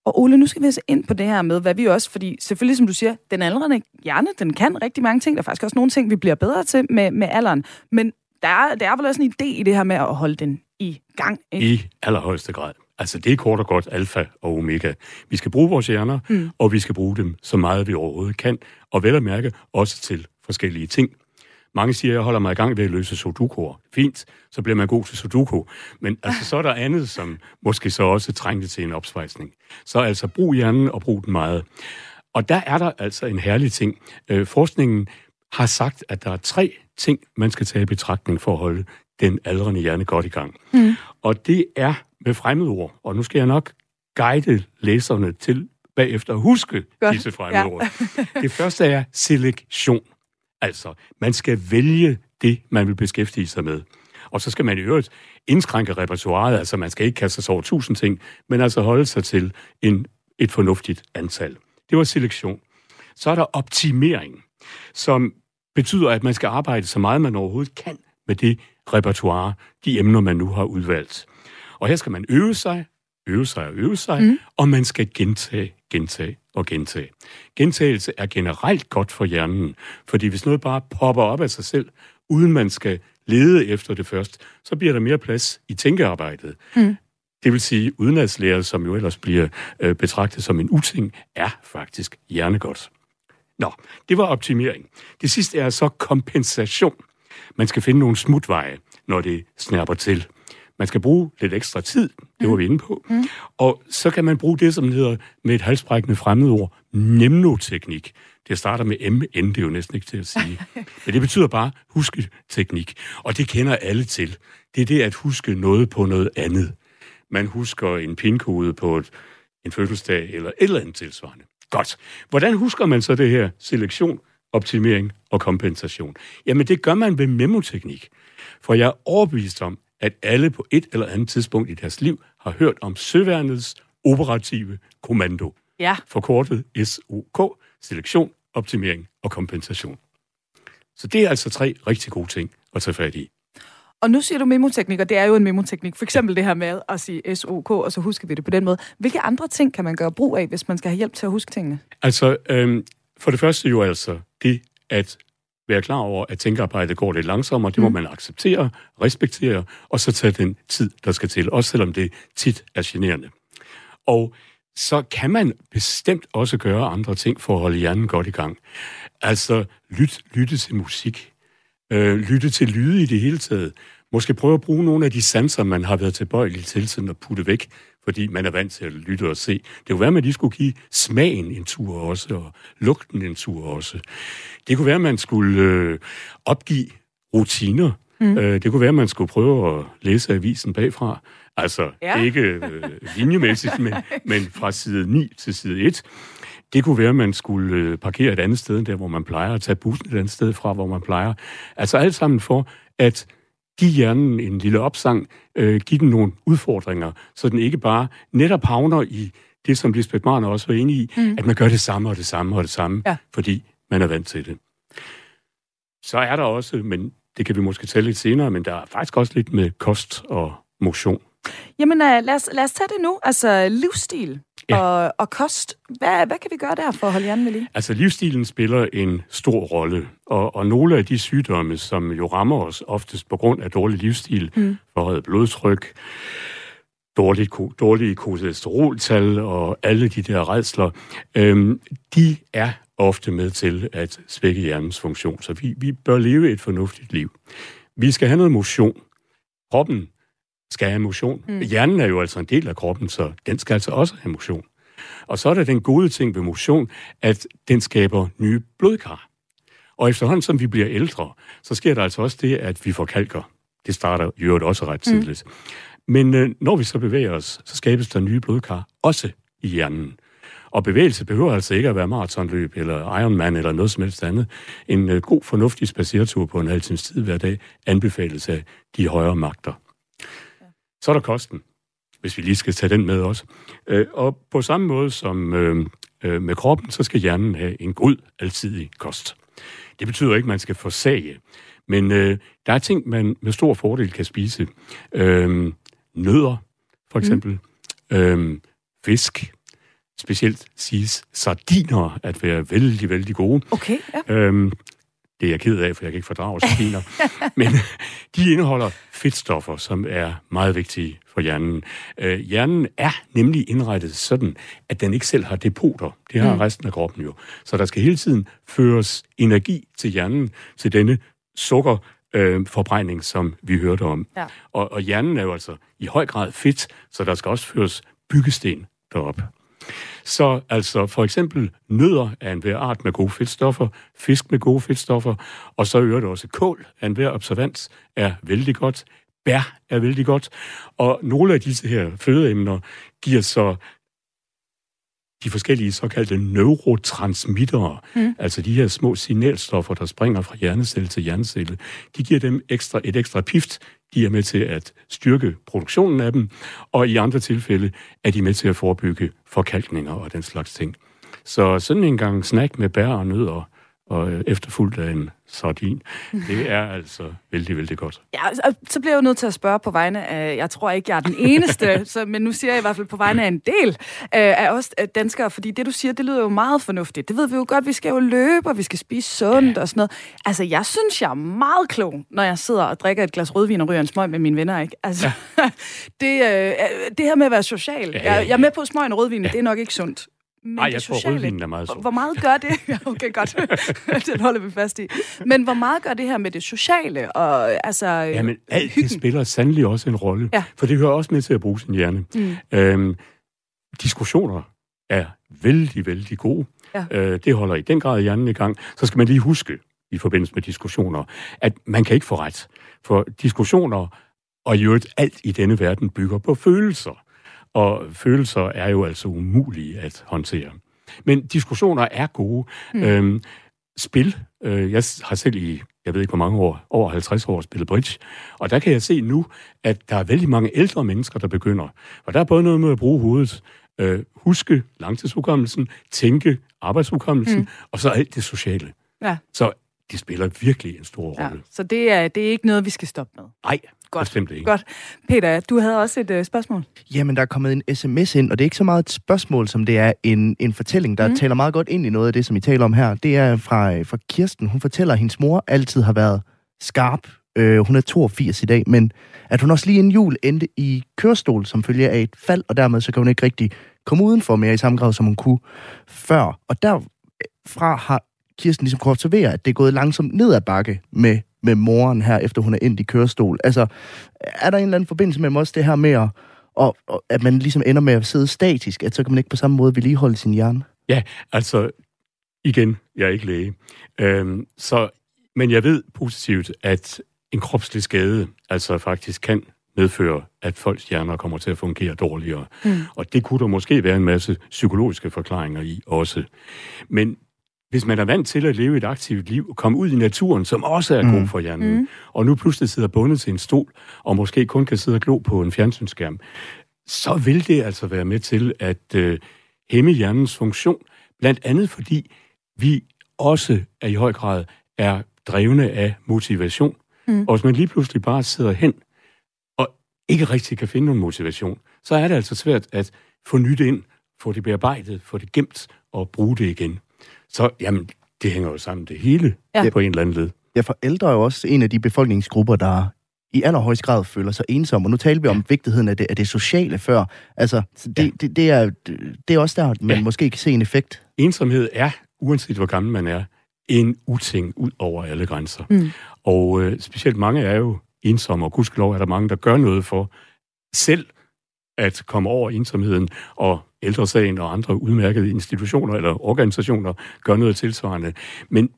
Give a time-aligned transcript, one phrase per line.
[0.05, 2.37] og Ole, nu skal vi altså ind på det her med, hvad vi også, fordi
[2.41, 5.37] selvfølgelig, som du siger, den aldrende hjerne, den kan rigtig mange ting.
[5.37, 7.65] Der er faktisk også nogle ting, vi bliver bedre til med, med alderen.
[7.91, 10.35] Men der er, der er vel også en idé i det her med at holde
[10.35, 11.39] den i gang.
[11.51, 11.67] Ikke?
[11.67, 12.84] I allerhøjeste grad.
[12.99, 14.93] Altså, det er kort og godt alfa og omega.
[15.29, 16.49] Vi skal bruge vores hjerner, mm.
[16.59, 18.57] og vi skal bruge dem så meget, vi overhovedet kan.
[18.91, 21.09] Og vel at mærke, også til forskellige ting.
[21.75, 23.81] Mange siger, at jeg holder mig i gang ved at løse sudokuer.
[23.93, 25.63] Fint, så bliver man god til sudoku.
[26.01, 29.51] Men altså, så er der andet, som måske så også trængte til en opsvejsning.
[29.85, 31.63] Så altså, brug hjernen og brug den meget.
[32.33, 33.99] Og der er der altså en herlig ting.
[34.29, 35.07] Øh, forskningen
[35.53, 38.85] har sagt, at der er tre ting, man skal tage i betragtning for at holde
[39.19, 40.55] den aldrende hjerne godt i gang.
[40.73, 40.93] Mm.
[41.21, 41.93] Og det er
[42.25, 43.71] med fremmedord, og nu skal jeg nok
[44.15, 47.13] guide læserne til bagefter at huske Godt.
[47.13, 47.87] disse fremmedord.
[48.17, 48.41] Ja.
[48.41, 50.01] det første er selektion.
[50.61, 53.81] Altså, man skal vælge det, man vil beskæftige sig med.
[54.31, 55.09] Og så skal man i øvrigt
[55.47, 59.23] indskrænke repertoireet, altså man skal ikke kaste sig over tusind ting, men altså holde sig
[59.23, 60.05] til en,
[60.39, 61.57] et fornuftigt antal.
[61.89, 62.59] Det var selektion.
[63.15, 64.43] Så er der optimering,
[64.93, 65.33] som
[65.75, 67.97] betyder, at man skal arbejde så meget, man overhovedet kan
[68.27, 68.59] med det
[68.93, 69.53] repertoire,
[69.85, 71.25] de emner, man nu har udvalgt.
[71.79, 72.85] Og her skal man øve sig,
[73.27, 74.39] øve sig og øve sig, mm.
[74.57, 77.09] og man skal gentage, gentage og gentage.
[77.55, 79.75] Gentagelse er generelt godt for hjernen,
[80.07, 81.89] fordi hvis noget bare popper op af sig selv,
[82.29, 86.55] uden man skal lede efter det først, så bliver der mere plads i tænkearbejdet.
[86.75, 86.95] Mm.
[87.43, 89.47] Det vil sige, udenadslærer, som jo ellers bliver
[89.79, 92.89] øh, betragtet som en uting, er faktisk hjernegodt.
[93.59, 93.71] Nå,
[94.09, 94.89] det var optimering.
[95.21, 96.95] Det sidste er så kompensation.
[97.55, 100.27] Man skal finde nogle smutveje, når det snærper til.
[100.79, 102.09] Man skal bruge lidt ekstra tid,
[102.39, 103.05] det var vi inde på.
[103.09, 103.23] Mm.
[103.57, 108.13] Og så kan man bruge det, som hedder med et halsbrækkende fremmedord, nemnoteknik.
[108.47, 110.59] Det starter med MN, det er jo næsten ikke til at sige.
[111.05, 112.93] Men det betyder bare husketeknik.
[113.23, 114.37] Og det kender alle til.
[114.75, 116.73] Det er det at huske noget på noget andet.
[117.31, 119.09] Man husker en pinkode på et,
[119.65, 121.45] en fødselsdag eller et eller andet tilsvarende.
[121.69, 121.97] Godt.
[122.29, 124.19] Hvordan husker man så det her selektion,
[124.53, 126.15] optimering og kompensation?
[126.45, 128.09] Jamen det gør man ved memoteknik.
[128.61, 132.23] For jeg er overbevist om, at alle på et eller andet tidspunkt i deres liv
[132.39, 135.53] har hørt om Søværnets operative kommando.
[135.79, 135.95] Ja.
[136.07, 139.97] Forkortet SOK, selektion, optimering og kompensation.
[140.95, 143.29] Så det er altså tre rigtig gode ting at tage fat i.
[144.01, 145.95] Og nu siger du memoteknik, og det er jo en memoteknik.
[145.95, 148.65] For eksempel det her med at sige SOK, og så husker vi det på den
[148.65, 148.77] måde.
[148.97, 151.31] Hvilke andre ting kan man gøre brug af, hvis man skal have hjælp til at
[151.31, 151.79] huske tingene?
[152.01, 152.85] Altså, øhm,
[153.17, 155.17] for det første jo altså det at
[155.67, 157.71] være klar over, at tænkearbejdet går lidt langsommere.
[157.71, 157.93] Det må mm.
[157.93, 158.69] man acceptere,
[159.01, 163.29] respektere, og så tage den tid, der skal til, også selvom det tit er generende.
[164.07, 164.33] Og
[164.75, 168.57] så kan man bestemt også gøre andre ting for at holde hjernen godt i gang.
[169.21, 171.31] Altså, lyt, lytte til musik.
[171.91, 173.73] Øh, lytte til lyde i det hele taget.
[174.11, 177.17] Måske prøve at bruge nogle af de sanser, man har været tilbøjelig til sådan at
[177.17, 177.67] putte væk,
[178.05, 179.53] fordi man er vant til at lytte og se.
[179.53, 183.35] Det kunne være, at man lige skulle give smagen en tur også, og lugten en
[183.35, 183.99] tur også.
[184.67, 185.99] Det kunne være, at man skulle øh,
[186.45, 186.87] opgive
[187.33, 187.91] rutiner.
[188.19, 188.37] Mm.
[188.37, 191.19] Øh, det kunne være, at man skulle prøve at læse avisen bagfra.
[191.57, 192.23] Altså, ja.
[192.23, 192.83] ikke øh,
[193.17, 193.93] linjemæssigt, men,
[194.25, 196.01] men fra side 9 til side 1.
[196.73, 199.23] Det kunne være, at man skulle øh, parkere et andet sted, end der hvor man
[199.23, 201.33] plejer, at tage bussen et andet sted fra, hvor man plejer.
[201.75, 202.67] Altså alt sammen for
[202.99, 203.25] at
[203.79, 208.63] give hjernen en lille opsang, øh, give den nogle udfordringer, så den ikke bare netop
[208.63, 209.31] havner i
[209.65, 211.35] det, som Lisbeth Marner også var inde i, mm.
[211.37, 213.17] at man gør det samme og det samme og det samme, ja.
[213.33, 214.57] fordi man er vant til det.
[216.03, 218.85] Så er der også, men det kan vi måske tale lidt senere, men der er
[218.85, 221.21] faktisk også lidt med kost og motion.
[221.79, 223.19] Jamen, uh, lad, os, lad os tage det nu.
[223.23, 224.77] Altså, livsstil ja.
[224.77, 225.77] og, og kost.
[225.89, 227.67] Hvad, hvad kan vi gøre der for at holde hjernen ved lige?
[227.73, 230.07] Altså, livsstilen spiller en stor rolle.
[230.25, 233.99] Og, og nogle af de sygdomme, som jo rammer os oftest på grund af dårlig
[233.99, 234.77] livsstil, mm.
[234.93, 235.93] forhøjet blodtryk,
[237.17, 240.89] dårlige, dårlige kolesteroltal og alle de der redsler,
[241.35, 241.81] øhm,
[242.15, 245.41] de er ofte med til at svække hjernens funktion.
[245.41, 247.31] Så vi, vi bør leve et fornuftigt liv.
[247.97, 249.01] Vi skal have noget motion.
[249.71, 250.07] Kroppen
[250.71, 251.43] skal have motion.
[251.47, 251.59] Mm.
[251.59, 254.63] Hjernen er jo altså en del af kroppen, så den skal altså også have motion.
[255.27, 256.89] Og så er der den gode ting ved motion,
[257.21, 259.29] at den skaber nye blodkar.
[259.97, 263.05] Og efterhånden, som vi bliver ældre, så sker der altså også det, at vi får
[263.05, 263.51] kalker.
[263.85, 265.11] Det starter i øvrigt også ret mm.
[265.11, 265.43] tidligt.
[265.45, 265.51] Mm.
[266.07, 269.29] Men øh, når vi så bevæger os, så skabes der nye blodkar, også
[269.61, 270.19] i hjernen.
[270.71, 274.47] Og bevægelse behøver altså ikke at være maratonløb eller Ironman eller noget som helst andet.
[274.87, 278.63] En øh, god, fornuftig spacertur på en halv times tid hver dag anbefales af
[278.97, 279.73] de højere magter.
[281.05, 281.61] Så er der kosten,
[282.21, 283.43] hvis vi lige skal tage den med også.
[283.87, 285.85] Øh, og på samme måde som øh,
[286.23, 289.35] øh, med kroppen, så skal hjernen have en god, altidig kost.
[289.99, 291.39] Det betyder ikke, at man skal forsage.
[291.87, 294.67] Men øh, der er ting, man med stor fordel kan spise.
[295.11, 295.73] Øh,
[296.15, 296.57] nødder,
[297.11, 297.59] for eksempel.
[298.11, 298.17] Mm.
[298.17, 298.57] Øh,
[299.05, 299.53] fisk.
[300.19, 303.61] Specielt siges sardiner at være vældig, vældig gode.
[303.71, 304.33] Okay, ja.
[304.33, 304.71] Øh,
[305.41, 307.01] det er jeg ked af, for jeg kan ikke fordrage sardiner.
[307.59, 307.71] Men
[308.35, 311.83] de indeholder fedtstoffer, som er meget vigtige for hjernen.
[312.17, 314.57] Øh, hjernen er nemlig indrettet sådan,
[314.89, 316.17] at den ikke selv har depoter.
[316.33, 316.59] Det har mm.
[316.59, 317.33] resten af kroppen jo.
[317.65, 321.17] Så der skal hele tiden føres energi til hjernen, til denne
[321.55, 321.97] sukker,
[322.33, 324.27] øh, forbrænding, som vi hørte om.
[324.37, 324.45] Ja.
[324.73, 328.01] Og, og hjernen er jo altså i høj grad fedt, så der skal også føres
[328.29, 329.41] byggesten derop.
[330.25, 334.81] Så altså for eksempel nødder er en hver art med gode fedtstoffer, fisk med gode
[334.81, 335.35] fedtstoffer,
[335.77, 339.05] og så øger det også kål af en hver observans er vældig godt,
[339.45, 340.49] bær er vældig godt,
[340.97, 342.79] og nogle af disse her fødeemner
[343.21, 343.75] giver så
[345.43, 348.35] de forskellige såkaldte neurotransmittere, mm.
[348.39, 351.77] altså de her små signalstoffer, der springer fra hjernecelle til hjernecelle,
[352.17, 353.79] de giver dem ekstra, et ekstra pift.
[354.13, 356.49] De er med til at styrke produktionen af dem,
[356.91, 357.91] og i andre tilfælde
[358.23, 360.95] er de med til at forebygge forkalkninger og den slags ting.
[361.43, 363.69] Så sådan en gang snack med bær og nødder,
[364.09, 366.01] og øh, efterfulgt af en sardin.
[366.31, 368.21] Det er altså vældig, vældig godt.
[368.33, 370.91] Ja, og så bliver jeg jo nødt til at spørge på vegne af, jeg tror
[370.91, 373.43] ikke, jeg er den eneste, så, men nu siger jeg i hvert fald på vegne
[373.43, 373.89] af en del
[374.21, 377.27] øh, af os øh, danskere, fordi det, du siger, det lyder jo meget fornuftigt.
[377.27, 379.81] Det ved vi jo godt, vi skal jo løbe, og vi skal spise sundt ja.
[379.81, 380.11] og sådan noget.
[380.45, 383.81] Altså, jeg synes, jeg er meget klog, når jeg sidder og drikker et glas rødvin
[383.81, 384.95] og ryger en smøg med mine venner, ikke?
[385.03, 385.69] Altså, ja.
[386.21, 386.73] det, øh,
[387.17, 388.09] det her med at være social.
[388.09, 388.33] Ja, ja, ja.
[388.33, 389.49] Jeg, jeg er med på smøgen og rødvin, ja.
[389.49, 390.27] det er nok ikke sundt.
[390.65, 392.01] Nej, jeg sociale, tror, rødvinen er meget sund.
[392.01, 392.71] Hvor meget gør det?
[393.11, 393.55] okay, godt.
[394.33, 395.07] Den holder vi fast i.
[395.45, 397.31] Men hvor meget gør det her med det sociale?
[397.31, 399.09] Og, altså, ja, men alt hyggen?
[399.09, 400.49] det spiller sandelig også en rolle.
[400.53, 400.63] Ja.
[400.77, 402.25] For det hører også med til at bruge sin hjerne.
[402.35, 402.55] Mm.
[402.71, 403.15] Øhm,
[404.03, 404.61] diskussioner
[405.09, 405.25] er
[405.61, 406.65] vældig, vældig gode.
[406.95, 407.05] Ja.
[407.11, 408.77] Øh, det holder i den grad hjernen i gang.
[408.97, 409.79] Så skal man lige huske,
[410.11, 411.23] i forbindelse med diskussioner,
[411.61, 412.67] at man kan ikke få ret.
[413.05, 414.07] For diskussioner,
[414.65, 417.24] og i øvrigt alt i denne verden, bygger på følelser
[417.75, 420.71] og følelser er jo altså umulige at håndtere.
[421.23, 422.67] Men diskussioner er gode.
[422.93, 423.03] Mm.
[423.03, 423.41] Øhm,
[423.97, 427.61] spil, øh, jeg har selv i, jeg ved ikke hvor mange år, over 50 år
[427.61, 428.19] spillet bridge,
[428.59, 429.45] og der kan jeg se nu,
[429.83, 431.87] at der er vældig mange ældre mennesker, der begynder.
[432.25, 433.63] Og der er både noget med at bruge hovedet,
[433.99, 437.67] øh, huske langtidshukommelsen, tænke arbejdshukommelsen, mm.
[437.91, 438.93] og så alt det sociale.
[439.21, 439.37] Ja.
[439.53, 439.71] Så
[440.11, 441.57] det spiller virkelig en stor rolle.
[441.57, 443.45] Ja, så det er, det er ikke noget, vi skal stoppe med?
[443.65, 443.79] Nej,
[444.15, 444.25] Godt.
[444.25, 444.65] Bestemt ikke.
[444.65, 444.83] Godt.
[445.27, 446.83] Peter, du havde også et øh, spørgsmål.
[447.13, 449.67] Jamen, der er kommet en sms ind, og det er ikke så meget et spørgsmål,
[449.67, 451.35] som det er en, en fortælling, der mm.
[451.35, 453.15] taler meget godt ind i noget af det, som I taler om her.
[453.15, 454.67] Det er fra, øh, fra Kirsten.
[454.67, 456.41] Hun fortæller, at hendes mor altid har været
[456.81, 457.19] skarp.
[457.55, 459.11] Øh, hun er 82 i dag, men
[459.49, 462.77] at hun også lige en jul endte i kørestol, som følger af et fald, og
[462.77, 463.71] dermed så kan hun ikke rigtig
[464.05, 465.59] komme udenfor mere i samme grad, som hun kunne
[466.07, 466.59] før.
[466.67, 468.23] Og derfra har
[468.59, 472.21] Kirsten ligesom kunne observere, at det er gået langsomt ned ad bakke med med moren
[472.21, 473.59] her, efter hun er ind i kørestol.
[473.63, 473.87] Altså,
[474.41, 476.29] er der en eller anden forbindelse med også det her med, at,
[476.75, 479.49] og, og, at man ligesom ender med at sidde statisk, at så kan man ikke
[479.49, 480.83] på samme måde vedligeholde sin hjerne?
[481.09, 481.89] Ja, altså,
[482.63, 483.73] igen, jeg er ikke læge.
[484.19, 485.09] Øhm, så,
[485.55, 489.63] men jeg ved positivt, at en kropslig skade altså faktisk kan
[489.97, 492.65] medføre, at folks hjerner kommer til at fungere dårligere.
[492.85, 492.91] Mm.
[493.15, 496.43] Og det kunne der måske være en masse psykologiske forklaringer i også.
[497.09, 497.37] Men
[497.89, 500.65] hvis man er vant til at leve et aktivt liv, og komme ud i naturen,
[500.65, 501.31] som også er mm.
[501.31, 502.07] god for hjernen, mm.
[502.33, 503.91] og nu pludselig sidder bundet til en stol,
[504.23, 506.39] og måske kun kan sidde og glo på en fjernsynsskærm,
[507.07, 509.39] så vil det altså være med til at øh,
[509.89, 510.97] hæmme hjernens funktion,
[511.39, 512.31] blandt andet fordi
[512.77, 513.03] vi
[513.37, 514.65] også er i høj grad
[514.97, 516.95] er drevne af motivation.
[517.27, 517.45] Mm.
[517.47, 518.93] Og hvis man lige pludselig bare sidder hen
[519.77, 519.95] og
[520.29, 523.11] ikke rigtig kan finde nogen motivation, så er det altså svært at
[523.47, 524.03] få nyt ind,
[524.41, 526.99] få det bearbejdet, få det gemt og bruge det igen.
[527.49, 528.09] Så jamen,
[528.41, 529.89] det hænger jo sammen det hele ja.
[529.89, 530.49] på en eller anden led.
[530.75, 533.07] Ja, for ældre er jo også en af de befolkningsgrupper, der
[533.53, 535.05] i allerhøjst grad føler sig ensomme.
[535.05, 537.25] Og nu taler vi om vigtigheden af det, af det sociale før.
[537.57, 538.29] Altså, det, ja.
[538.41, 538.91] det, det, er,
[539.47, 540.23] det er også der, man ja.
[540.23, 541.23] måske kan se en effekt.
[541.37, 543.43] Ensomhed er, uanset hvor gammel man er,
[543.89, 545.83] en uting ud over alle grænser.
[545.89, 546.09] Mm.
[546.43, 550.05] Og øh, specielt mange er jo ensomme, og gudskelov er der mange, der gør noget
[550.05, 550.31] for
[550.93, 551.25] selv
[551.97, 558.33] at komme over ensomheden, og ældresagen og andre udmærkede institutioner eller organisationer gør noget tilsvarende.
[558.69, 558.89] Men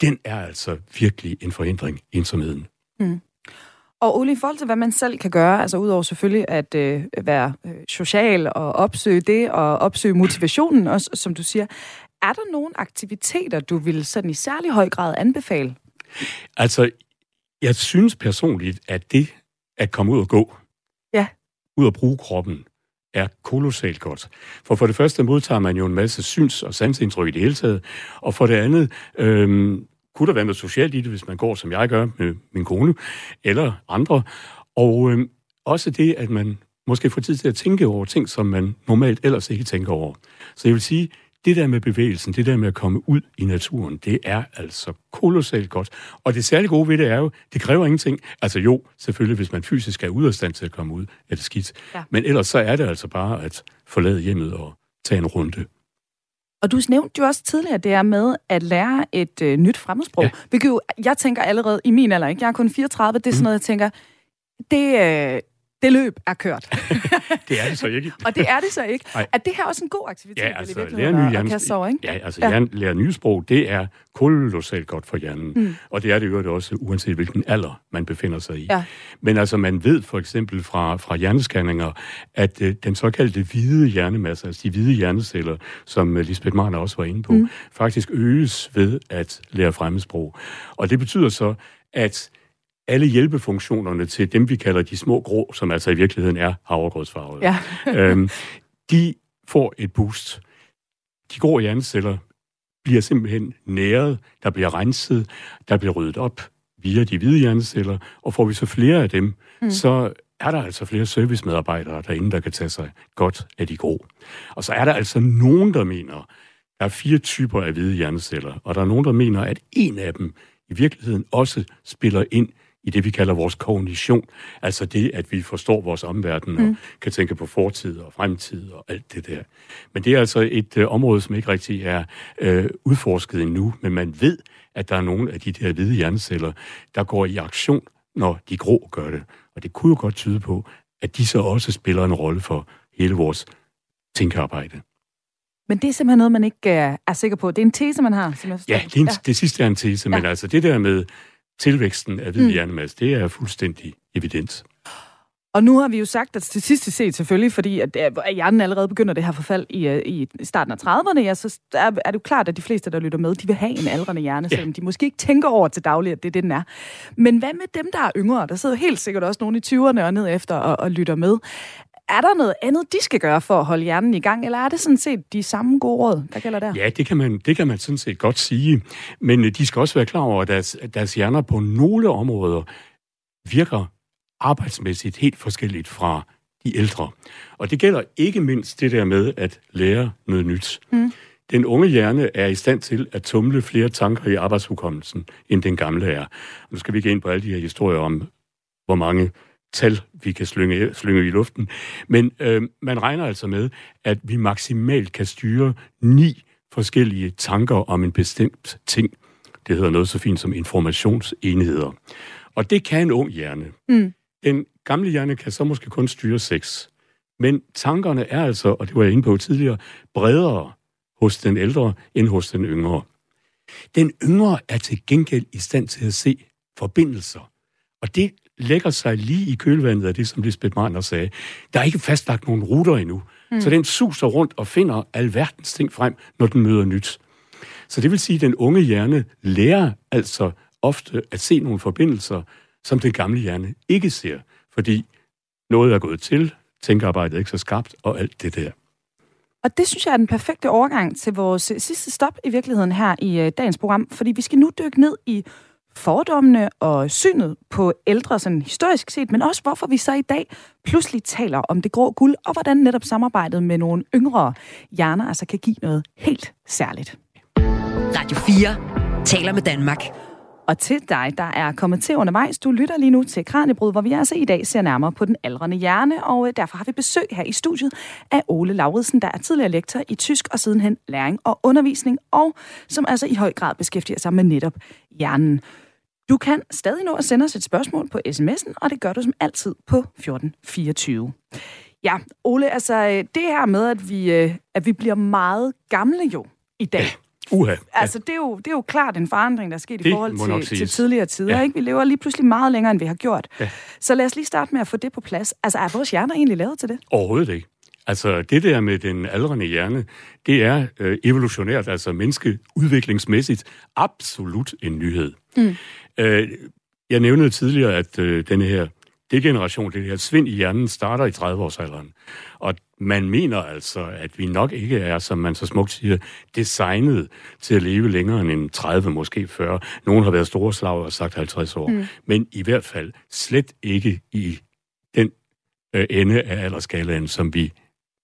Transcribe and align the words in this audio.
den 0.00 0.18
er 0.24 0.46
altså 0.46 0.76
virkelig 0.98 1.36
en 1.40 1.52
forhindring, 1.52 2.00
ensomheden. 2.12 2.66
Mm. 3.00 3.20
Og 4.00 4.18
Ole, 4.18 4.32
i 4.32 4.36
forhold 4.40 4.58
til, 4.58 4.66
hvad 4.66 4.76
man 4.76 4.92
selv 4.92 5.18
kan 5.18 5.30
gøre, 5.30 5.62
altså 5.62 5.76
udover 5.76 6.02
selvfølgelig 6.02 6.44
at 6.48 6.74
øh, 6.74 7.04
være 7.22 7.52
øh, 7.66 7.72
social 7.88 8.46
og 8.46 8.72
opsøge 8.72 9.20
det, 9.20 9.50
og 9.50 9.78
opsøge 9.78 10.14
motivationen 10.14 10.86
også, 10.86 11.10
som 11.14 11.34
du 11.34 11.42
siger, 11.42 11.66
er 12.22 12.32
der 12.32 12.52
nogle 12.52 12.70
aktiviteter, 12.80 13.60
du 13.60 13.78
vil 13.78 14.04
sådan 14.04 14.30
i 14.30 14.34
særlig 14.34 14.70
høj 14.70 14.88
grad 14.88 15.14
anbefale? 15.18 15.74
Altså, 16.56 16.90
jeg 17.62 17.74
synes 17.74 18.16
personligt, 18.16 18.80
at 18.88 19.12
det 19.12 19.34
at 19.76 19.90
komme 19.90 20.12
ud 20.12 20.20
og 20.20 20.28
gå 20.28 20.56
ud 21.76 21.86
at 21.86 21.92
bruge 21.92 22.16
kroppen, 22.18 22.64
er 23.14 23.28
kolossalt 23.42 24.00
godt. 24.00 24.28
For 24.64 24.74
for 24.74 24.86
det 24.86 24.96
første 24.96 25.22
modtager 25.22 25.58
man 25.58 25.76
jo 25.76 25.86
en 25.86 25.94
masse 25.94 26.22
syns- 26.22 26.62
og 26.62 26.74
sansindtryk 26.74 27.28
i 27.28 27.30
det 27.30 27.42
hele 27.42 27.54
taget, 27.54 27.84
og 28.20 28.34
for 28.34 28.46
det 28.46 28.54
andet 28.54 28.92
øhm, 29.18 29.86
kunne 30.14 30.26
der 30.26 30.32
være 30.32 30.44
noget 30.44 30.56
socialt 30.56 30.94
i 30.94 31.00
det, 31.00 31.10
hvis 31.10 31.26
man 31.26 31.36
går, 31.36 31.54
som 31.54 31.72
jeg 31.72 31.88
gør 31.88 32.08
med 32.18 32.34
min 32.54 32.64
kone, 32.64 32.94
eller 33.44 33.72
andre. 33.88 34.22
Og 34.76 35.10
øhm, 35.10 35.30
også 35.64 35.90
det, 35.90 36.14
at 36.18 36.30
man 36.30 36.58
måske 36.86 37.10
får 37.10 37.20
tid 37.20 37.36
til 37.36 37.48
at 37.48 37.54
tænke 37.54 37.86
over 37.86 38.04
ting, 38.04 38.28
som 38.28 38.46
man 38.46 38.74
normalt 38.88 39.20
ellers 39.22 39.50
ikke 39.50 39.64
tænker 39.64 39.92
over. 39.92 40.14
Så 40.56 40.68
jeg 40.68 40.72
vil 40.72 40.82
sige, 40.82 41.08
det 41.44 41.56
der 41.56 41.66
med 41.66 41.80
bevægelsen, 41.80 42.32
det 42.32 42.46
der 42.46 42.56
med 42.56 42.68
at 42.68 42.74
komme 42.74 43.08
ud 43.08 43.20
i 43.38 43.44
naturen, 43.44 43.96
det 43.96 44.18
er 44.24 44.44
altså 44.56 44.92
kolossalt 45.12 45.70
godt. 45.70 45.88
Og 46.24 46.34
det 46.34 46.44
særligt 46.44 46.70
gode 46.70 46.88
ved 46.88 46.98
det 46.98 47.08
er 47.08 47.16
jo, 47.16 47.30
det 47.52 47.60
kræver 47.60 47.84
ingenting. 47.84 48.20
Altså 48.42 48.58
jo, 48.58 48.82
selvfølgelig, 48.98 49.36
hvis 49.36 49.52
man 49.52 49.62
fysisk 49.62 50.02
er 50.02 50.08
ude 50.08 50.28
af 50.28 50.34
stand 50.34 50.52
til 50.52 50.64
at 50.64 50.72
komme 50.72 50.94
ud, 50.94 51.06
er 51.30 51.34
det 51.34 51.44
skidt. 51.44 51.72
Ja. 51.94 52.02
Men 52.10 52.24
ellers 52.24 52.46
så 52.46 52.58
er 52.58 52.76
det 52.76 52.88
altså 52.88 53.08
bare 53.08 53.44
at 53.44 53.62
forlade 53.86 54.20
hjemmet 54.20 54.52
og 54.52 54.74
tage 55.04 55.18
en 55.18 55.26
runde. 55.26 55.64
Og 56.62 56.72
du 56.72 56.80
nævnte 56.88 57.18
jo 57.18 57.24
også 57.24 57.42
tidligere 57.42 57.78
det 57.78 57.92
er 57.92 58.02
med 58.02 58.36
at 58.48 58.62
lære 58.62 59.04
et 59.12 59.42
øh, 59.42 59.56
nyt 59.56 59.76
fremmedsprog. 59.76 60.24
Ja. 60.24 60.30
Hvilket 60.50 60.68
jo, 60.68 60.80
jeg 61.04 61.18
tænker 61.18 61.42
allerede 61.42 61.80
i 61.84 61.90
min 61.90 62.12
alder, 62.12 62.28
ikke? 62.28 62.42
jeg 62.42 62.48
er 62.48 62.52
kun 62.52 62.70
34, 62.70 63.18
det 63.18 63.26
er 63.26 63.30
sådan 63.30 63.40
mm. 63.40 63.44
noget, 63.44 63.54
jeg 63.54 63.60
tænker, 63.60 63.90
det, 64.70 65.34
øh, 65.34 65.40
det 65.84 65.92
løb 65.92 66.20
er 66.26 66.34
kørt. 66.34 66.68
det 67.48 67.60
er 67.60 67.68
det 67.68 67.78
så 67.78 67.86
ikke. 67.86 68.12
og 68.24 68.36
det 68.36 68.46
er 68.48 68.60
det 68.60 68.72
så 68.72 68.84
ikke. 68.84 69.04
Nej. 69.14 69.26
Er 69.32 69.38
det 69.38 69.52
her 69.56 69.64
også 69.64 69.84
en 69.84 69.88
god 69.88 70.06
aktivitet, 70.08 70.44
Ja, 70.44 70.58
altså, 70.58 70.86
lære 70.90 71.12
nye 71.12 71.38
at 71.38 71.46
kaste 71.46 71.74
over, 71.74 71.86
ikke? 71.86 71.98
Ja, 72.04 72.12
altså 72.12 72.40
Ja. 72.42 72.50
ja. 72.50 72.64
lære 72.72 72.94
nye 72.94 73.12
sprog, 73.12 73.44
det 73.48 73.70
er 73.70 73.86
kolossalt 74.14 74.86
godt 74.86 75.06
for 75.06 75.16
hjernen. 75.16 75.52
Mm. 75.56 75.76
Og 75.90 76.02
det 76.02 76.12
er 76.12 76.18
det 76.18 76.26
jo 76.26 76.54
også, 76.54 76.74
uanset 76.80 77.14
hvilken 77.14 77.44
alder 77.46 77.80
man 77.92 78.06
befinder 78.06 78.38
sig 78.38 78.58
i. 78.58 78.66
Ja. 78.70 78.84
Men 79.20 79.36
altså, 79.36 79.56
man 79.56 79.84
ved 79.84 80.02
for 80.02 80.18
eksempel 80.18 80.62
fra, 80.62 80.96
fra 80.96 81.16
hjerneskanninger, 81.16 81.92
at 82.34 82.62
øh, 82.62 82.74
den 82.84 82.94
såkaldte 82.94 83.42
hvide 83.42 83.88
hjernemasse, 83.88 84.46
altså 84.46 84.60
de 84.64 84.70
hvide 84.70 84.92
hjerneceller, 84.92 85.56
som 85.84 86.16
øh, 86.16 86.26
Lisbeth 86.26 86.56
Marner 86.56 86.78
også 86.78 86.96
var 86.96 87.04
inde 87.04 87.22
på, 87.22 87.32
mm. 87.32 87.48
faktisk 87.72 88.10
øges 88.12 88.70
ved 88.74 89.00
at 89.10 89.40
lære 89.50 89.72
fremmedsprog. 89.72 90.36
Og 90.76 90.90
det 90.90 90.98
betyder 90.98 91.28
så, 91.28 91.54
at 91.92 92.30
alle 92.88 93.06
hjælpefunktionerne 93.06 94.06
til 94.06 94.32
dem, 94.32 94.48
vi 94.48 94.56
kalder 94.56 94.82
de 94.82 94.96
små 94.96 95.20
grå, 95.20 95.52
som 95.52 95.70
altså 95.70 95.90
i 95.90 95.94
virkeligheden 95.94 96.36
er 96.36 96.54
havregrødsfarvede, 96.64 97.40
Ja. 97.42 97.58
øhm, 98.00 98.28
de 98.90 99.14
får 99.48 99.74
et 99.78 99.92
boost. 99.92 100.40
De 101.34 101.38
grå 101.38 101.58
hjerneceller 101.58 102.16
bliver 102.84 103.00
simpelthen 103.00 103.54
næret, 103.66 104.18
der 104.42 104.50
bliver 104.50 104.74
renset, 104.74 105.30
der 105.68 105.76
bliver 105.76 105.92
ryddet 105.92 106.16
op 106.16 106.40
via 106.78 107.04
de 107.04 107.18
hvide 107.18 107.38
hjerneceller, 107.38 107.98
og 108.22 108.34
får 108.34 108.44
vi 108.44 108.54
så 108.54 108.66
flere 108.66 109.02
af 109.02 109.10
dem, 109.10 109.34
mm. 109.62 109.70
så 109.70 110.12
er 110.40 110.50
der 110.50 110.62
altså 110.62 110.84
flere 110.84 111.06
servicemedarbejdere 111.06 112.02
derinde, 112.02 112.30
der 112.30 112.40
kan 112.40 112.52
tage 112.52 112.68
sig 112.68 112.90
godt 113.14 113.46
af 113.58 113.66
de 113.66 113.76
grå. 113.76 114.06
Og 114.50 114.64
så 114.64 114.72
er 114.72 114.84
der 114.84 114.92
altså 114.92 115.20
nogen, 115.20 115.74
der 115.74 115.84
mener, 115.84 116.28
der 116.78 116.84
er 116.84 116.88
fire 116.88 117.18
typer 117.18 117.62
af 117.62 117.72
hvide 117.72 117.94
hjerneceller, 117.94 118.60
og 118.64 118.74
der 118.74 118.80
er 118.80 118.84
nogen, 118.84 119.04
der 119.04 119.12
mener, 119.12 119.40
at 119.40 119.60
en 119.72 119.98
af 119.98 120.14
dem 120.14 120.34
i 120.68 120.74
virkeligheden 120.74 121.24
også 121.32 121.64
spiller 121.84 122.24
ind 122.32 122.48
i 122.84 122.90
det, 122.90 123.04
vi 123.04 123.10
kalder 123.10 123.34
vores 123.34 123.54
kognition. 123.54 124.24
Altså 124.62 124.86
det, 124.86 125.10
at 125.14 125.32
vi 125.32 125.42
forstår 125.42 125.80
vores 125.80 126.04
omverden 126.04 126.58
og 126.58 126.76
kan 127.00 127.12
tænke 127.12 127.34
på 127.34 127.46
fortid 127.46 127.98
og 127.98 128.12
fremtid 128.12 128.70
og 128.70 128.84
alt 128.88 129.12
det 129.14 129.26
der. 129.26 129.42
Men 129.94 130.04
det 130.04 130.12
er 130.14 130.18
altså 130.20 130.48
et 130.52 130.76
øh, 130.76 130.92
område, 130.92 131.20
som 131.20 131.34
ikke 131.34 131.48
rigtig 131.48 131.82
er 131.82 132.04
øh, 132.40 132.70
udforsket 132.84 133.42
endnu, 133.42 133.74
men 133.80 133.92
man 133.92 134.14
ved, 134.20 134.38
at 134.74 134.88
der 134.88 134.96
er 134.96 135.00
nogle 135.00 135.32
af 135.32 135.40
de 135.40 135.52
der 135.52 135.72
hvide 135.72 135.94
hjerneceller, 135.94 136.52
der 136.94 137.04
går 137.04 137.26
i 137.26 137.36
aktion, 137.36 137.80
når 138.16 138.40
de 138.48 138.56
grå 138.56 138.88
gør 138.90 139.10
det. 139.10 139.22
Og 139.56 139.62
det 139.62 139.72
kunne 139.72 139.90
jo 139.90 139.96
godt 140.00 140.14
tyde 140.14 140.40
på, 140.40 140.64
at 141.02 141.16
de 141.16 141.26
så 141.26 141.38
også 141.40 141.72
spiller 141.72 142.04
en 142.04 142.14
rolle 142.14 142.40
for 142.40 142.68
hele 142.98 143.14
vores 143.14 143.46
tænkearbejde. 144.16 144.80
Men 145.68 145.78
det 145.78 145.88
er 145.88 145.92
simpelthen 145.92 146.18
noget, 146.18 146.32
man 146.32 146.44
ikke 146.44 146.70
er 147.06 147.12
sikker 147.12 147.36
på. 147.36 147.50
Det 147.50 147.62
er 147.62 147.66
en 147.66 147.72
tese, 147.72 148.02
man 148.02 148.12
har, 148.12 148.32
som 148.32 148.50
jeg 148.50 148.58
forstår. 148.58 148.74
Ja, 148.74 148.80
det, 148.84 148.96
er 148.96 149.00
en, 149.00 149.06
ja. 149.06 149.12
det 149.26 149.36
sidste 149.36 149.62
er 149.62 149.66
en 149.66 149.74
tese, 149.76 150.08
men 150.08 150.22
Ja. 150.22 150.28
altså 150.28 150.46
det 150.46 150.62
der 150.62 150.78
med 150.78 151.04
tilvæksten 151.60 152.20
af 152.20 152.32
hvid 152.32 152.42
Mm. 152.46 152.52
hjernemasse, 152.52 152.96
det 153.00 153.14
er 153.14 153.28
fuldstændig 153.28 153.92
evidens. 154.14 154.64
Og 155.54 155.64
nu 155.64 155.78
har 155.78 155.88
vi 155.88 155.98
jo 155.98 156.04
sagt, 156.04 156.36
at 156.36 156.44
statistisk 156.44 156.96
set 156.96 157.14
selvfølgelig, 157.14 157.52
fordi 157.52 157.80
at, 157.80 157.96
at 157.96 158.34
hjernen 158.34 158.60
allerede 158.60 158.88
begynder 158.88 159.14
det 159.14 159.24
her 159.24 159.32
forfald 159.32 159.66
i, 159.70 159.86
øh, 159.88 160.02
i 160.04 160.28
starten 160.42 160.72
af 160.72 160.76
30'erne, 160.86 161.20
ja, 161.20 161.34
så 161.34 161.58
er, 161.74 161.78
er 161.78 162.10
det 162.10 162.14
jo 162.14 162.18
klart, 162.18 162.48
at 162.48 162.56
de 162.56 162.62
fleste, 162.62 162.90
der 162.90 163.00
lytter 163.00 163.18
med, 163.18 163.34
de 163.34 163.46
vil 163.46 163.56
have 163.56 163.70
en 163.70 163.88
aldrende 163.88 164.22
hjerne, 164.22 164.48
selvom 164.48 164.72
de 164.72 164.80
måske 164.84 165.06
ikke 165.06 165.16
tænker 165.16 165.48
over 165.48 165.68
til 165.68 165.84
daglig, 165.84 166.12
at 166.12 166.22
det 166.22 166.28
er 166.28 166.32
det, 166.32 166.42
den 166.42 166.52
er. 166.52 166.62
Men 167.16 167.38
hvad 167.38 167.52
med 167.52 167.66
dem, 167.82 167.90
der 167.92 167.98
er 167.98 168.10
yngre? 168.16 168.46
Der 168.46 168.54
sidder 168.54 168.74
helt 168.76 169.00
sikkert 169.00 169.24
også 169.24 169.38
nogle 169.40 169.58
i 169.58 169.60
20'erne 169.74 170.00
og 170.02 170.14
ned 170.14 170.28
efter 170.28 170.54
og, 170.54 170.80
og 170.80 170.90
lytter 170.90 171.14
med. 171.14 171.36
Er 172.08 172.20
der 172.20 172.34
noget 172.34 172.54
andet, 172.62 172.92
de 172.92 172.98
skal 173.00 173.20
gøre 173.20 173.40
for 173.40 173.58
at 173.60 173.64
holde 173.64 173.84
hjernen 173.84 174.14
i 174.14 174.20
gang, 174.20 174.44
eller 174.44 174.58
er 174.58 174.68
det 174.68 174.80
sådan 174.80 174.96
set 174.96 175.32
de 175.32 175.42
samme 175.42 175.78
gode 175.78 175.96
råd, 175.96 176.22
der 176.32 176.40
gælder 176.40 176.58
der? 176.58 176.72
Ja, 176.76 176.88
det 176.88 177.06
kan 177.06 177.16
man, 177.16 177.38
det 177.38 177.56
kan 177.56 177.68
man 177.68 177.78
sådan 177.78 177.98
set 177.98 178.18
godt 178.18 178.38
sige. 178.38 178.82
Men 179.20 179.44
øh, 179.44 179.50
de 179.50 179.66
skal 179.66 179.80
også 179.80 179.94
være 179.94 180.06
klar 180.06 180.20
over, 180.20 180.42
at 180.42 180.48
deres, 180.48 180.76
deres 180.94 181.14
hjerner 181.14 181.42
på 181.42 181.60
nogle 181.60 182.10
områder 182.10 182.62
virker 183.50 183.92
arbejdsmæssigt 184.40 185.16
helt 185.16 185.36
forskelligt 185.36 185.88
fra 185.88 186.22
de 186.64 186.76
ældre. 186.76 187.10
Og 187.58 187.70
det 187.70 187.78
gælder 187.78 188.02
ikke 188.16 188.40
mindst 188.40 188.80
det 188.80 188.92
der 188.92 189.04
med 189.04 189.32
at 189.36 189.60
lære 189.70 190.12
noget 190.26 190.46
nyt. 190.46 190.80
Mm. 190.92 191.12
Den 191.50 191.64
unge 191.64 191.88
hjerne 191.88 192.36
er 192.36 192.46
i 192.46 192.54
stand 192.54 192.80
til 192.80 193.08
at 193.12 193.22
tumle 193.22 193.62
flere 193.62 193.88
tanker 193.88 194.30
i 194.30 194.34
arbejdshukommelsen, 194.34 195.26
end 195.48 195.62
den 195.62 195.76
gamle 195.76 196.12
er. 196.12 196.26
Nu 196.70 196.78
skal 196.78 196.94
vi 196.94 196.98
ikke 196.98 197.10
ind 197.10 197.22
på 197.22 197.28
alle 197.28 197.42
de 197.42 197.52
her 197.52 197.58
historier 197.58 197.98
om, 197.98 198.28
hvor 198.86 198.94
mange 198.94 199.30
tal 199.74 200.00
vi 200.12 200.32
kan 200.32 200.46
slynge, 200.46 200.94
slynge 200.94 201.26
i 201.26 201.30
luften. 201.30 201.68
Men 202.08 202.30
øh, 202.40 202.62
man 202.82 203.02
regner 203.02 203.26
altså 203.26 203.46
med, 203.46 203.70
at 204.04 204.18
vi 204.22 204.36
maksimalt 204.36 205.12
kan 205.12 205.26
styre 205.26 205.74
ni 206.00 206.42
forskellige 206.72 207.30
tanker 207.30 207.76
om 207.90 208.04
en 208.04 208.12
bestemt 208.12 208.78
ting. 208.86 209.10
Det 209.66 209.76
hedder 209.76 209.90
noget 209.90 210.08
så 210.08 210.18
fint 210.18 210.40
som 210.40 210.52
informationsenheder. 210.52 211.94
Og 212.54 212.70
det 212.70 212.84
kan 212.84 213.02
en 213.02 213.10
ung 213.10 213.30
hjerne. 213.30 213.72
Mm. 213.88 214.14
Den 214.44 214.66
gamle 214.84 215.10
hjerne 215.10 215.36
kan 215.36 215.52
så 215.52 215.64
måske 215.64 215.90
kun 215.90 216.08
styre 216.08 216.38
seks. 216.38 216.90
Men 217.38 217.62
tankerne 217.74 218.26
er 218.30 218.44
altså, 218.44 218.68
og 218.68 218.88
det 218.88 218.94
var 218.94 219.02
jeg 219.02 219.12
inde 219.12 219.22
på 219.22 219.36
tidligere, 219.36 219.78
bredere 220.14 220.72
hos 221.20 221.38
den 221.38 221.56
ældre 221.56 221.94
end 222.14 222.28
hos 222.28 222.50
den 222.50 222.64
yngre. 222.64 223.02
Den 223.94 224.12
yngre 224.22 224.58
er 224.68 224.78
til 224.78 225.06
gengæld 225.06 225.46
i 225.52 225.58
stand 225.58 225.88
til 225.88 226.06
at 226.06 226.14
se 226.14 226.44
forbindelser. 226.78 227.50
Og 228.02 228.14
det 228.14 228.30
lægger 228.58 228.90
sig 228.90 229.16
lige 229.16 229.52
i 229.52 229.54
kølvandet 229.54 230.06
af 230.06 230.14
det, 230.14 230.28
som 230.28 230.42
Lisbeth 230.42 230.76
Marner 230.76 231.00
sagde. 231.00 231.30
Der 231.74 231.80
er 231.80 231.84
ikke 231.84 231.98
fastlagt 231.98 232.46
nogen 232.46 232.64
ruter 232.64 232.96
endnu. 232.96 233.22
Mm. 233.50 233.60
Så 233.60 233.70
den 233.70 233.84
suser 233.84 234.26
rundt 234.26 234.54
og 234.56 234.66
finder 234.66 235.02
alverdens 235.12 235.72
ting 235.72 235.92
frem, 235.92 236.14
når 236.38 236.46
den 236.46 236.62
møder 236.62 236.84
nyt. 236.84 237.18
Så 237.88 238.00
det 238.00 238.10
vil 238.10 238.18
sige, 238.18 238.34
at 238.34 238.40
den 238.40 238.54
unge 238.54 238.80
hjerne 238.80 239.24
lærer 239.42 239.92
altså 240.12 240.50
ofte 240.82 241.22
at 241.30 241.40
se 241.40 241.60
nogle 241.60 241.78
forbindelser, 241.78 242.42
som 242.84 242.98
den 242.98 243.12
gamle 243.12 243.40
hjerne 243.40 243.74
ikke 243.88 244.10
ser, 244.10 244.38
fordi 244.74 245.04
noget 245.70 245.94
er 245.94 245.98
gået 245.98 246.20
til, 246.20 246.54
tænkearbejdet 246.82 247.34
er 247.34 247.38
ikke 247.38 247.50
så 247.50 247.58
skarpt, 247.58 247.94
og 248.02 248.20
alt 248.20 248.42
det 248.42 248.54
der. 248.54 248.70
Og 249.64 249.76
det 249.76 249.88
synes 249.88 250.06
jeg 250.06 250.12
er 250.12 250.16
den 250.16 250.26
perfekte 250.26 250.70
overgang 250.70 251.16
til 251.16 251.32
vores 251.32 251.62
sidste 251.62 252.10
stop 252.10 252.38
i 252.44 252.50
virkeligheden 252.50 252.92
her 252.92 253.16
i 253.18 253.40
øh, 253.40 253.52
dagens 253.58 253.78
program, 253.78 254.08
fordi 254.10 254.32
vi 254.32 254.42
skal 254.42 254.58
nu 254.58 254.70
dykke 254.78 255.00
ned 255.00 255.16
i 255.26 255.44
fordommene 255.96 256.68
og 256.80 257.10
synet 257.10 257.56
på 257.70 257.92
ældre 258.06 258.38
sådan 258.38 258.62
historisk 258.62 259.10
set, 259.10 259.32
men 259.32 259.42
også 259.42 259.62
hvorfor 259.62 259.86
vi 259.86 259.96
så 259.96 260.12
i 260.12 260.22
dag 260.22 260.46
pludselig 260.84 261.22
taler 261.22 261.58
om 261.58 261.82
det 261.82 261.92
grå 261.92 262.10
guld, 262.10 262.34
og 262.46 262.52
hvordan 262.52 262.76
netop 262.76 263.04
samarbejdet 263.04 263.62
med 263.62 263.78
nogle 263.78 264.04
yngre 264.14 264.52
hjerner 264.90 265.28
altså 265.28 265.46
kan 265.46 265.58
give 265.58 265.76
noget 265.82 266.04
helt 266.16 266.54
særligt. 266.66 267.18
Radio 268.16 268.36
4 268.36 269.24
taler 269.24 269.52
med 269.52 269.62
Danmark. 269.62 270.04
Og 270.66 270.78
til 270.78 271.00
dig, 271.08 271.32
der 271.38 271.44
er 271.44 271.72
kommet 271.72 272.02
til 272.02 272.16
undervejs, 272.16 272.58
du 272.58 272.70
lytter 272.70 272.98
lige 272.98 273.10
nu 273.10 273.22
til 273.22 273.44
Kranjebrud, 273.44 273.92
hvor 273.92 274.00
vi 274.00 274.12
altså 274.12 274.34
i 274.34 274.44
dag 274.44 274.66
ser 274.66 274.82
nærmere 274.82 275.12
på 275.12 275.24
den 275.24 275.36
aldrende 275.42 275.76
hjerne, 275.76 276.24
og 276.24 276.46
øh, 276.46 276.52
derfor 276.56 276.76
har 276.76 276.84
vi 276.84 276.92
besøg 276.92 277.24
her 277.30 277.42
i 277.42 277.52
studiet 277.52 277.92
af 278.30 278.42
Ole 278.48 278.72
Lauridsen, 278.72 279.22
der 279.22 279.30
er 279.34 279.38
tidligere 279.38 279.70
lektor 279.70 280.02
i 280.08 280.14
tysk 280.14 280.48
og 280.52 280.58
sidenhen 280.58 280.96
læring 281.08 281.38
og 281.44 281.60
undervisning, 281.62 282.18
og 282.30 282.54
som 282.88 283.04
altså 283.08 283.26
i 283.26 283.34
høj 283.34 283.52
grad 283.52 283.74
beskæftiger 283.74 284.18
sig 284.18 284.34
med 284.34 284.44
netop 284.44 284.74
hjernen. 285.10 285.60
Du 286.28 286.36
kan 286.36 286.62
stadig 286.70 287.04
nå 287.04 287.14
at 287.14 287.24
sende 287.24 287.44
os 287.44 287.56
et 287.56 287.62
spørgsmål 287.62 288.08
på 288.08 288.20
sms'en, 288.28 288.72
og 288.76 288.90
det 288.90 289.00
gør 289.00 289.12
du 289.12 289.22
som 289.22 289.32
altid 289.40 289.74
på 289.86 289.98
1424. 289.98 291.32
Ja, 292.04 292.16
Ole, 292.44 292.70
altså 292.70 292.94
øh, 292.94 293.24
det 293.34 293.42
her 293.42 293.66
med, 293.66 293.86
at 293.86 294.08
vi, 294.08 294.32
øh, 294.32 294.54
at 294.74 294.86
vi 294.86 294.92
bliver 294.92 295.14
meget 295.14 295.72
gamle 295.88 296.30
jo 296.34 296.46
i 296.78 296.84
dag. 296.84 297.06
Uha. 297.50 297.74
Altså, 297.92 298.18
det 298.18 298.28
er, 298.28 298.36
jo, 298.36 298.56
det 298.56 298.66
er 298.66 298.70
jo 298.70 298.80
klart 298.80 299.16
en 299.16 299.28
forandring, 299.28 299.70
der 299.70 299.74
er 299.74 299.78
sket 299.78 300.00
i 300.00 300.04
Det 300.04 300.12
forhold 300.12 300.32
må 300.32 300.46
nok 300.46 300.62
til, 300.62 300.78
til 300.78 300.88
tidligere 300.88 301.26
tider. 301.26 301.56
Ja. 301.56 301.62
Ikke? 301.62 301.74
Vi 301.74 301.80
lever 301.80 302.04
lige 302.04 302.16
pludselig 302.16 302.46
meget 302.46 302.72
længere, 302.72 302.90
end 302.90 303.00
vi 303.00 303.06
har 303.06 303.14
gjort. 303.14 303.48
Ja. 303.60 303.70
Så 304.00 304.14
lad 304.14 304.26
os 304.26 304.36
lige 304.36 304.46
starte 304.46 304.72
med 304.74 304.80
at 304.80 304.88
få 304.88 304.96
det 304.96 305.12
på 305.12 305.20
plads. 305.20 305.54
Altså, 305.62 305.78
er 305.78 305.88
vores 305.88 306.10
hjerner 306.10 306.34
egentlig 306.34 306.56
lavet 306.56 306.78
til 306.78 306.88
det? 306.88 306.98
Overhovedet 307.10 307.48
ikke. 307.54 307.68
Altså, 308.06 308.42
det 308.42 308.62
der 308.62 308.80
med 308.80 308.98
den 308.98 309.26
aldrende 309.26 309.66
hjerne, 309.66 310.04
det 310.46 310.62
er 310.62 310.86
øh, 311.00 311.18
evolutionært, 311.24 311.88
altså 311.88 312.12
menneskeudviklingsmæssigt, 312.12 313.64
absolut 313.96 314.74
en 314.82 314.98
nyhed. 314.98 315.32
Mm. 315.56 315.76
Øh, 316.20 316.48
jeg 317.10 317.20
nævnede 317.20 317.50
tidligere, 317.50 317.96
at 317.96 318.18
øh, 318.18 318.48
denne 318.48 318.64
her 318.64 318.86
degeneration, 319.30 319.92
det 319.92 320.04
her 320.04 320.16
svind 320.16 320.48
i 320.48 320.54
hjernen, 320.54 320.88
starter 320.88 321.24
i 321.24 321.30
30-årsalderen. 321.30 322.12
Og 322.58 322.74
man 323.00 323.30
mener 323.30 323.58
altså, 323.58 324.06
at 324.06 324.38
vi 324.38 324.46
nok 324.46 324.72
ikke 324.72 324.98
er, 324.98 325.18
som 325.18 325.38
man 325.38 325.54
så 325.54 325.66
smukt 325.66 325.90
siger, 325.90 326.18
designet 326.56 327.28
til 327.60 327.74
at 327.74 327.82
leve 327.82 328.10
længere 328.10 328.40
end 328.40 328.50
en 328.50 328.68
30, 328.68 329.10
måske 329.10 329.48
40. 329.48 329.80
Nogen 330.06 330.24
har 330.24 330.30
været 330.30 330.46
store 330.46 330.72
slag 330.72 331.04
og 331.04 331.12
sagt 331.12 331.34
50 331.34 331.76
år. 331.76 331.88
Mm. 331.88 332.04
Men 332.26 332.46
i 332.52 332.62
hvert 332.62 332.84
fald 332.84 333.12
slet 333.30 333.72
ikke 333.82 334.20
i 334.32 334.58
den 335.14 335.30
øh, 335.94 336.06
ende 336.10 336.42
af 336.42 336.64
alderskalaen, 336.64 337.28
som 337.28 337.54
vi 337.54 337.72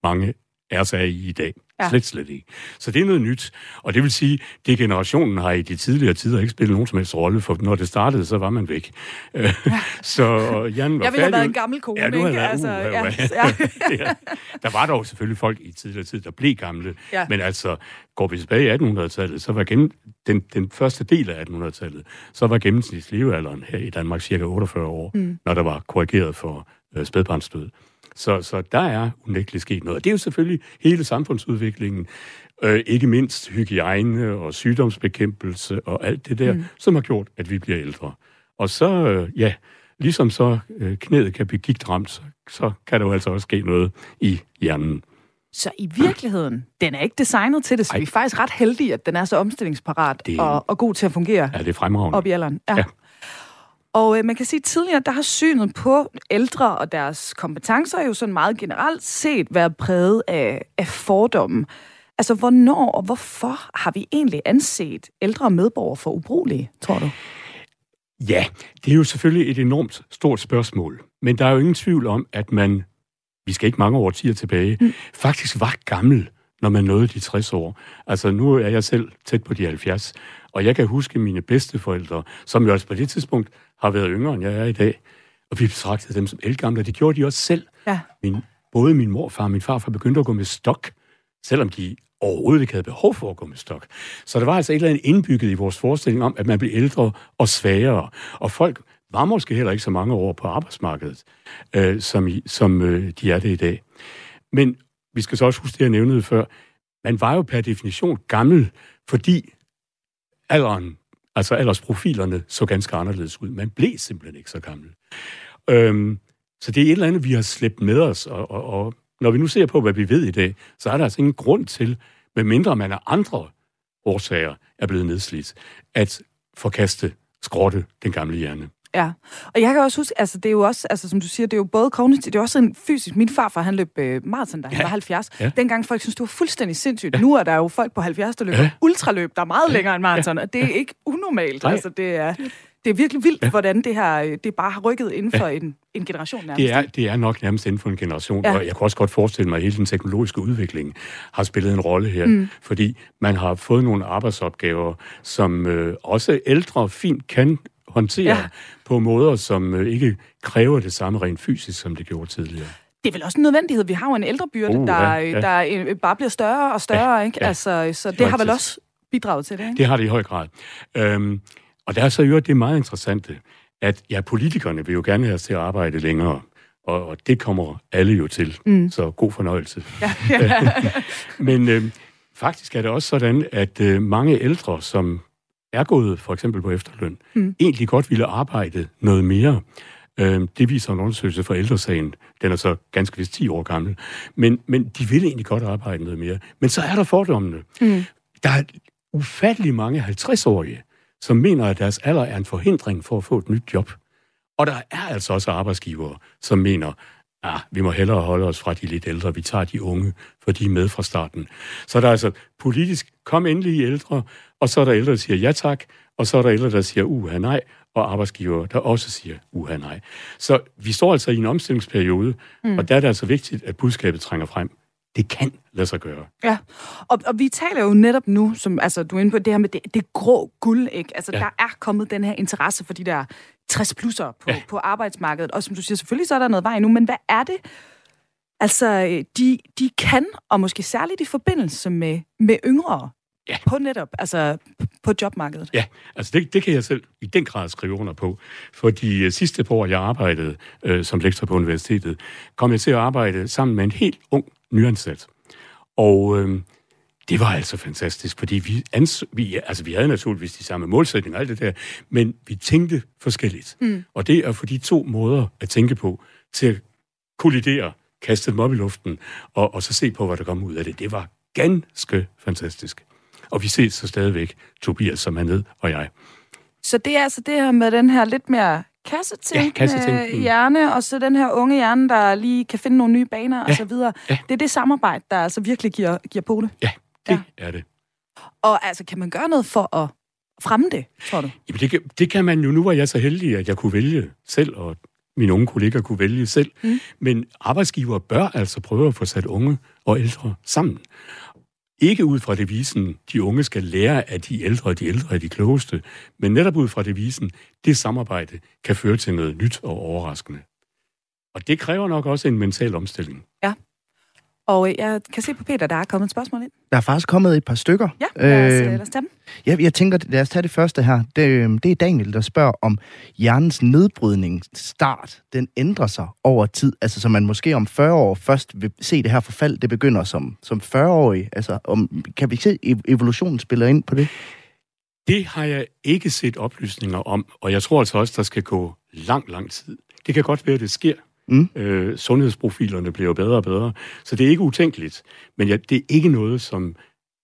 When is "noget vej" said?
236.49-236.79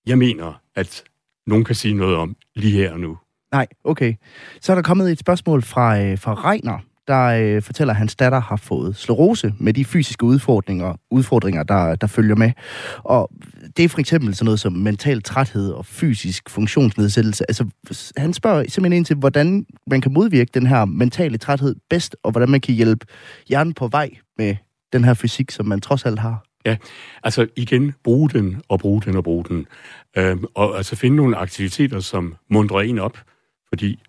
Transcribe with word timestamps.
jeg 0.06 0.18
mener, 0.18 0.60
at 0.74 1.04
nogen 1.46 1.64
kan 1.64 1.74
sige 1.74 1.94
noget 1.94 2.16
om 2.16 2.36
lige 2.54 2.72
her 2.72 2.92
og 2.92 3.00
nu. 3.00 3.18
Nej, 3.52 3.66
okay. 3.84 4.14
Så 4.60 4.72
er 4.72 4.74
der 4.74 4.82
kommet 4.82 5.12
et 5.12 5.18
spørgsmål 5.18 5.62
fra, 5.62 6.00
øh, 6.00 6.18
fra 6.18 6.50
Reiner, 6.50 6.78
der 7.08 7.24
øh, 7.24 7.62
fortæller, 7.62 7.92
at 7.94 7.98
hans 7.98 8.16
datter 8.16 8.40
har 8.40 8.56
fået 8.56 8.96
sklerose 8.96 9.54
med 9.58 9.74
de 9.74 9.84
fysiske 9.84 10.24
udfordringer, 10.24 10.94
udfordringer 11.10 11.62
der, 11.62 11.94
der 11.94 12.06
følger 12.06 12.34
med. 12.36 12.52
Og 12.98 13.30
det 13.76 13.84
er 13.84 13.88
for 13.88 14.00
eksempel 14.00 14.34
sådan 14.34 14.44
noget 14.44 14.60
som 14.60 14.72
mental 14.72 15.22
træthed 15.22 15.72
og 15.72 15.86
fysisk 15.86 16.50
funktionsnedsættelse. 16.50 17.44
Altså, 17.50 17.66
han 18.16 18.32
spørger 18.32 18.64
simpelthen 18.68 18.92
ind 18.92 19.04
til, 19.04 19.16
hvordan 19.16 19.66
man 19.86 20.00
kan 20.00 20.12
modvirke 20.12 20.50
den 20.54 20.66
her 20.66 20.84
mentale 20.84 21.38
træthed 21.38 21.76
bedst, 21.90 22.16
og 22.22 22.30
hvordan 22.30 22.48
man 22.50 22.60
kan 22.60 22.74
hjælpe 22.74 23.06
hjernen 23.48 23.74
på 23.74 23.88
vej 23.88 24.10
med 24.38 24.56
den 24.92 25.04
her 25.04 25.14
fysik, 25.14 25.50
som 25.50 25.66
man 25.66 25.80
trods 25.80 26.04
alt 26.04 26.18
har. 26.18 26.46
Ja, 26.66 26.76
altså 27.22 27.46
igen, 27.56 27.94
bruge 28.04 28.30
den 28.30 28.62
og 28.68 28.78
bruge 28.78 29.02
den 29.02 29.16
og 29.16 29.24
bruge 29.24 29.44
den. 29.44 29.66
Øhm, 30.16 30.44
og 30.54 30.76
altså 30.76 30.96
finde 30.96 31.16
nogle 31.16 31.36
aktiviteter, 31.36 32.00
som 32.00 32.36
mundrer 32.50 32.80
en 32.80 32.98
op, 32.98 33.18
fordi 33.68 34.02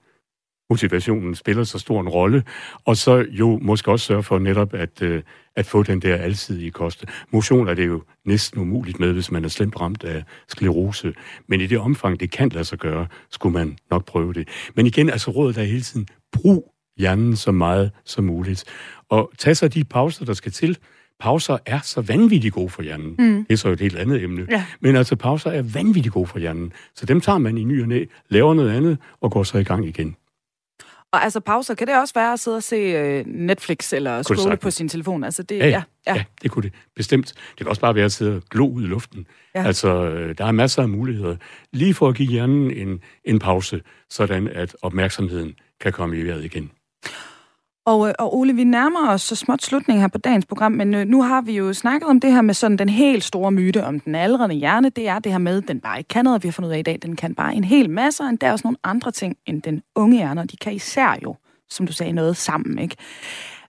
motivationen 0.69 1.35
spiller 1.35 1.63
så 1.63 1.79
stor 1.79 2.01
en 2.01 2.09
rolle, 2.09 2.43
og 2.85 2.97
så 2.97 3.25
jo 3.29 3.59
måske 3.61 3.91
også 3.91 4.05
sørge 4.05 4.23
for 4.23 4.39
netop 4.39 4.73
at, 4.73 5.01
øh, 5.01 5.21
at 5.55 5.65
få 5.65 5.83
den 5.83 6.01
der 6.01 6.15
alsidige 6.15 6.71
kost. 6.71 7.05
Motion 7.31 7.67
er 7.67 7.73
det 7.73 7.87
jo 7.87 8.03
næsten 8.25 8.61
umuligt 8.61 8.99
med, 8.99 9.13
hvis 9.13 9.31
man 9.31 9.45
er 9.45 9.49
slemt 9.49 9.81
ramt 9.81 10.03
af 10.03 10.23
sklerose, 10.47 11.13
men 11.47 11.61
i 11.61 11.67
det 11.67 11.79
omfang, 11.79 12.19
det 12.19 12.31
kan 12.31 12.49
lade 12.49 12.65
sig 12.65 12.77
gøre, 12.77 13.07
skulle 13.29 13.53
man 13.53 13.77
nok 13.91 14.05
prøve 14.05 14.33
det. 14.33 14.47
Men 14.75 14.85
igen, 14.85 15.09
altså 15.09 15.31
rådet 15.31 15.57
er 15.57 15.63
hele 15.63 15.81
tiden, 15.81 16.07
brug 16.31 16.73
hjernen 16.97 17.35
så 17.35 17.51
meget 17.51 17.91
som 18.05 18.23
muligt, 18.23 18.63
og 19.09 19.31
tag 19.37 19.57
så 19.57 19.67
de 19.67 19.83
pauser, 19.83 20.25
der 20.25 20.33
skal 20.33 20.51
til. 20.51 20.77
Pauser 21.19 21.57
er 21.65 21.79
så 21.79 22.01
vanvittigt 22.01 22.53
gode 22.53 22.69
for 22.69 22.81
hjernen. 22.81 23.15
Mm. 23.19 23.45
Det 23.45 23.53
er 23.53 23.57
så 23.57 23.69
et 23.69 23.79
helt 23.79 23.95
andet 23.95 24.23
emne. 24.23 24.47
Ja. 24.51 24.65
Men 24.79 24.95
altså, 24.95 25.15
pauser 25.15 25.51
er 25.51 25.61
vanvittigt 25.61 26.13
gode 26.13 26.27
for 26.27 26.39
hjernen. 26.39 26.73
Så 26.95 27.05
dem 27.05 27.21
tager 27.21 27.37
man 27.37 27.57
i 27.57 27.63
ny 27.63 27.81
og 27.81 27.87
næ, 27.87 28.05
laver 28.29 28.53
noget 28.53 28.71
andet 28.71 28.97
og 29.21 29.31
går 29.31 29.43
så 29.43 29.57
i 29.57 29.63
gang 29.63 29.87
igen. 29.87 30.15
Og 31.11 31.23
altså 31.23 31.39
pauser, 31.39 31.75
kan 31.75 31.87
det 31.87 31.99
også 31.99 32.13
være 32.13 32.33
at 32.33 32.39
sidde 32.39 32.57
og 32.57 32.63
se 32.63 32.75
øh, 32.75 33.25
Netflix 33.25 33.93
eller 33.93 34.21
scrolle 34.21 34.57
på 34.57 34.71
sin 34.71 34.89
telefon? 34.89 35.23
Altså 35.23 35.43
det, 35.43 35.59
Ja, 35.59 35.67
ja, 35.67 35.83
ja, 36.07 36.15
ja. 36.15 36.23
det 36.41 36.51
kunne 36.51 36.63
det. 36.63 36.73
Bestemt. 36.95 37.27
Det 37.27 37.57
kan 37.57 37.67
også 37.67 37.81
bare 37.81 37.95
være 37.95 38.05
at 38.05 38.11
sidde 38.11 38.35
og 38.35 38.41
glo 38.51 38.67
ud 38.69 38.83
i 38.83 38.85
luften. 38.87 39.27
Ja. 39.55 39.61
Ja. 39.61 39.67
Altså, 39.67 39.87
øh, 39.87 40.37
der 40.37 40.45
er 40.45 40.51
masser 40.51 40.81
af 40.81 40.89
muligheder. 40.89 41.35
Lige 41.73 41.93
for 41.93 42.09
at 42.09 42.15
give 42.15 42.29
hjernen 42.29 42.71
en, 42.71 43.01
en 43.25 43.39
pause, 43.39 43.81
sådan 44.09 44.47
at 44.47 44.75
opmærksomheden 44.81 45.55
kan 45.81 45.93
komme 45.93 46.17
i 46.17 46.23
vejret 46.23 46.45
igen. 46.45 46.71
Og, 47.87 48.07
øh, 48.07 48.13
og 48.19 48.37
Ole, 48.37 48.53
vi 48.55 48.63
nærmer 48.63 49.09
os 49.09 49.21
så 49.21 49.35
småt 49.35 49.61
slutningen 49.63 50.01
her 50.01 50.07
på 50.07 50.17
dagens 50.17 50.45
program, 50.45 50.71
men 50.71 50.93
øh, 50.95 51.05
nu 51.05 51.21
har 51.21 51.41
vi 51.41 51.51
jo 51.57 51.73
snakket 51.73 52.09
om 52.09 52.19
det 52.19 52.31
her 52.31 52.41
med 52.41 52.53
sådan 52.53 52.77
den 52.77 52.89
helt 52.89 53.23
store 53.23 53.51
myte 53.51 53.83
om 53.85 53.99
den 53.99 54.15
aldrende 54.15 54.55
hjerne. 54.55 54.89
Det 54.89 55.07
er 55.07 55.19
det 55.19 55.31
her 55.31 55.39
med, 55.39 55.57
at 55.63 55.67
den 55.67 55.79
bare 55.79 55.97
ikke 55.97 56.07
kan 56.07 56.25
noget, 56.25 56.43
vi 56.43 56.47
har 56.47 56.51
fundet 56.51 56.69
ud 56.69 56.73
af 56.75 56.79
i 56.79 56.81
dag. 56.81 56.99
Den 57.01 57.15
kan 57.15 57.35
bare 57.35 57.55
en 57.55 57.63
hel 57.63 57.89
masse, 57.89 58.23
og 58.23 58.29
der 58.41 58.47
er 58.47 58.51
også 58.51 58.67
nogle 58.67 58.77
andre 58.83 59.11
ting 59.11 59.35
end 59.45 59.61
den 59.61 59.81
unge 59.95 60.17
hjerne, 60.17 60.41
og 60.41 60.51
de 60.51 60.57
kan 60.57 60.73
især 60.73 61.15
jo, 61.23 61.35
som 61.69 61.87
du 61.87 61.93
sagde, 61.93 62.11
noget 62.11 62.37
sammen, 62.37 62.79
ikke? 62.79 62.95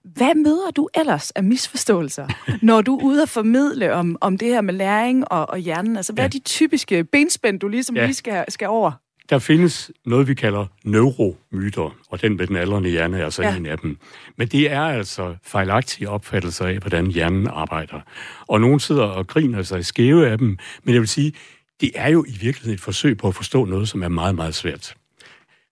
Hvad 0.03 0.35
møder 0.35 0.71
du 0.75 0.89
ellers 0.95 1.31
af 1.31 1.43
misforståelser, 1.43 2.27
når 2.61 2.81
du 2.81 2.97
er 2.97 3.03
ude 3.03 3.21
at 3.21 3.29
formidle 3.29 3.93
om, 3.93 4.17
om 4.21 4.37
det 4.37 4.47
her 4.47 4.61
med 4.61 4.73
læring 4.73 5.31
og, 5.31 5.49
og 5.49 5.57
hjernen? 5.57 5.97
Altså, 5.97 6.13
hvad 6.13 6.23
er 6.23 6.25
Ja. 6.33 6.37
de 6.37 6.39
typiske 6.39 7.03
benspænd, 7.03 7.59
du 7.59 7.67
ligesom 7.67 7.95
Ja. 7.95 8.05
lige 8.05 8.15
skal, 8.15 8.45
skal 8.49 8.67
over? 8.67 8.91
Der 9.29 9.39
findes 9.39 9.91
noget, 10.05 10.27
vi 10.27 10.33
kalder 10.33 10.65
neuromyter, 10.83 11.95
og 12.09 12.21
den 12.21 12.37
med 12.37 12.47
den 12.47 12.55
aldrende 12.55 12.89
hjerne 12.89 13.19
er 13.19 13.25
altså 13.25 13.41
Ja. 13.43 13.55
en 13.57 13.65
af 13.65 13.77
dem. 13.79 13.97
Men 14.37 14.47
det 14.47 14.71
er 14.71 14.81
altså 14.81 15.35
fejlagtige 15.43 16.09
opfattelser 16.09 16.65
af, 16.65 16.77
hvordan 16.77 17.07
hjernen 17.07 17.47
arbejder. 17.47 17.99
Og 18.47 18.61
nogen 18.61 18.79
sidder 18.79 19.03
og 19.03 19.27
griner 19.27 19.61
sig 19.63 19.85
skæve 19.85 20.27
af 20.29 20.37
dem, 20.37 20.57
men 20.83 20.93
jeg 20.93 21.01
vil 21.01 21.09
sige, 21.09 21.33
det 21.81 21.91
er 21.95 22.09
jo 22.09 22.25
i 22.27 22.31
virkeligheden 22.41 22.73
et 22.73 22.81
forsøg 22.81 23.17
på 23.17 23.27
at 23.27 23.35
forstå 23.35 23.65
noget, 23.65 23.89
som 23.89 24.03
er 24.03 24.07
meget, 24.07 24.35
meget 24.35 24.55
svært. 24.55 24.95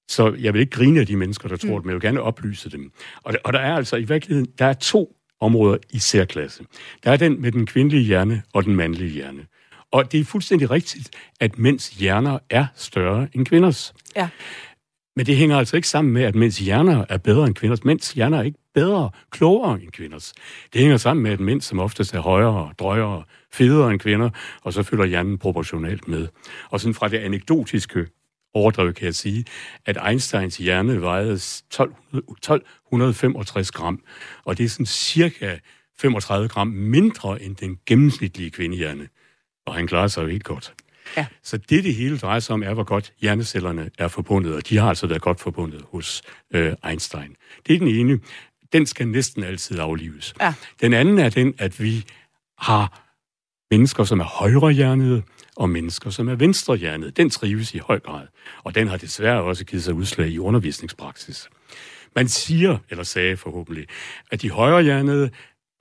Så 0.09 0.33
jeg 0.39 0.53
vil 0.53 0.59
ikke 0.59 0.71
grine 0.71 0.99
af 0.99 1.07
de 1.07 1.15
mennesker, 1.15 1.49
der 1.49 1.57
tror 1.57 1.75
det, 1.75 1.85
men 1.85 1.89
jeg 1.89 1.93
vil 1.93 2.01
gerne 2.01 2.21
oplyse 2.21 2.69
dem. 2.69 2.91
Og, 3.23 3.33
der- 3.33 3.39
og 3.43 3.53
der 3.53 3.59
er 3.59 3.75
altså 3.75 3.95
i 3.95 4.03
virkeligheden, 4.03 4.47
der 4.59 4.65
er 4.65 4.73
to 4.73 5.15
områder 5.39 5.77
i 5.89 5.99
særklasse. 5.99 6.63
Der 7.03 7.11
er 7.11 7.17
den 7.17 7.41
med 7.41 7.51
den 7.51 7.65
kvindelige 7.65 8.03
hjerne 8.03 8.41
og 8.53 8.63
den 8.65 8.75
mandlige 8.75 9.09
hjerne. 9.09 9.45
Og 9.91 10.11
det 10.11 10.19
er 10.19 10.23
fuldstændig 10.23 10.71
rigtigt, 10.71 11.09
at 11.39 11.57
mænds 11.57 11.89
hjerner 11.89 12.39
er 12.49 12.65
større 12.75 13.27
end 13.33 13.45
kvinders. 13.45 13.93
Ja. 14.15 14.29
Men 15.15 15.25
det 15.25 15.35
hænger 15.35 15.57
altså 15.57 15.75
ikke 15.75 15.87
sammen 15.87 16.13
med, 16.13 16.23
at 16.23 16.35
mænds 16.35 16.59
hjerner 16.59 17.05
er 17.09 17.17
bedre 17.17 17.47
end 17.47 17.55
kvinders. 17.55 17.83
Mænds 17.83 18.13
hjerner 18.13 18.37
er 18.37 18.43
ikke 18.43 18.59
bedre, 18.73 19.09
klogere 19.31 19.81
end 19.81 19.91
kvinders. 19.91 20.33
Det 20.73 20.81
hænger 20.81 20.97
sammen 20.97 21.23
med, 21.23 21.31
at 21.31 21.39
mænd 21.39 21.61
som 21.61 21.79
oftest 21.79 22.13
er 22.13 22.19
højere, 22.19 22.73
drøjere, 22.79 23.23
federe 23.53 23.91
end 23.91 23.99
kvinder, 23.99 24.29
og 24.61 24.73
så 24.73 24.83
følger 24.83 25.05
hjernen 25.05 25.37
proportionalt 25.37 26.07
med. 26.07 26.27
Og 26.69 26.79
sådan 26.79 26.93
fra 26.93 27.07
det 27.07 27.17
anekdotiske 27.17 28.07
overdrev 28.53 28.93
kan 28.93 29.05
jeg 29.05 29.15
sige, 29.15 29.45
at 29.85 29.97
Einsteins 30.07 30.57
hjerne 30.57 31.01
vejede 31.01 31.33
1200 31.33 32.25
1265 32.29 33.71
gram, 33.71 34.03
og 34.45 34.57
det 34.57 34.63
er 34.63 34.69
sådan 34.69 34.85
cirka 34.85 35.57
35 35.99 36.47
gram 36.49 36.67
mindre 36.67 37.41
end 37.41 37.55
den 37.55 37.77
gennemsnitlige 37.85 38.49
kvindehjerne. 38.49 39.07
Og 39.67 39.75
han 39.75 39.87
klarer 39.87 40.07
sig 40.07 40.23
jo 40.23 40.27
helt 40.27 40.43
godt. 40.43 40.73
Ja. 41.17 41.25
Så 41.43 41.57
det, 41.57 41.83
det 41.83 41.95
hele 41.95 42.17
drejer 42.17 42.39
sig 42.39 42.53
om, 42.53 42.63
er, 42.63 42.73
hvor 42.73 42.83
godt 42.83 43.13
hjernecellerne 43.21 43.89
er 43.97 44.07
forbundet, 44.07 44.55
og 44.55 44.69
de 44.69 44.77
har 44.77 44.89
altså 44.89 45.07
været 45.07 45.21
godt 45.21 45.39
forbundet 45.39 45.85
hos 45.91 46.21
øh, 46.53 46.73
Einstein. 46.89 47.35
Det 47.67 47.75
er 47.75 47.79
den 47.79 47.87
ene. 47.87 48.19
Den 48.73 48.85
skal 48.85 49.07
næsten 49.07 49.43
altid 49.43 49.79
aflives. 49.79 50.35
Ja. 50.41 50.53
Den 50.81 50.93
anden 50.93 51.19
er 51.19 51.29
den, 51.29 51.53
at 51.57 51.83
vi 51.83 52.05
har 52.59 53.03
mennesker, 53.71 54.03
som 54.03 54.19
er 54.19 54.23
højrehjernede, 54.23 55.23
og 55.55 55.69
mennesker, 55.69 56.09
som 56.09 56.27
er 56.29 56.35
venstrehjernede. 56.35 57.11
Den 57.11 57.29
trives 57.29 57.73
i 57.73 57.77
høj 57.77 57.99
grad, 57.99 58.27
og 58.63 58.75
den 58.75 58.87
har 58.87 58.97
desværre 58.97 59.43
også 59.43 59.65
givet 59.65 59.83
sig 59.83 59.93
udslag 59.93 60.27
i 60.27 60.39
undervisningspraksis. 60.39 61.49
Man 62.15 62.27
siger, 62.27 62.77
eller 62.89 63.03
sagde 63.03 63.37
forhåbentlig, 63.37 63.87
at 64.31 64.41
de 64.41 64.49
højrehjernede 64.49 65.29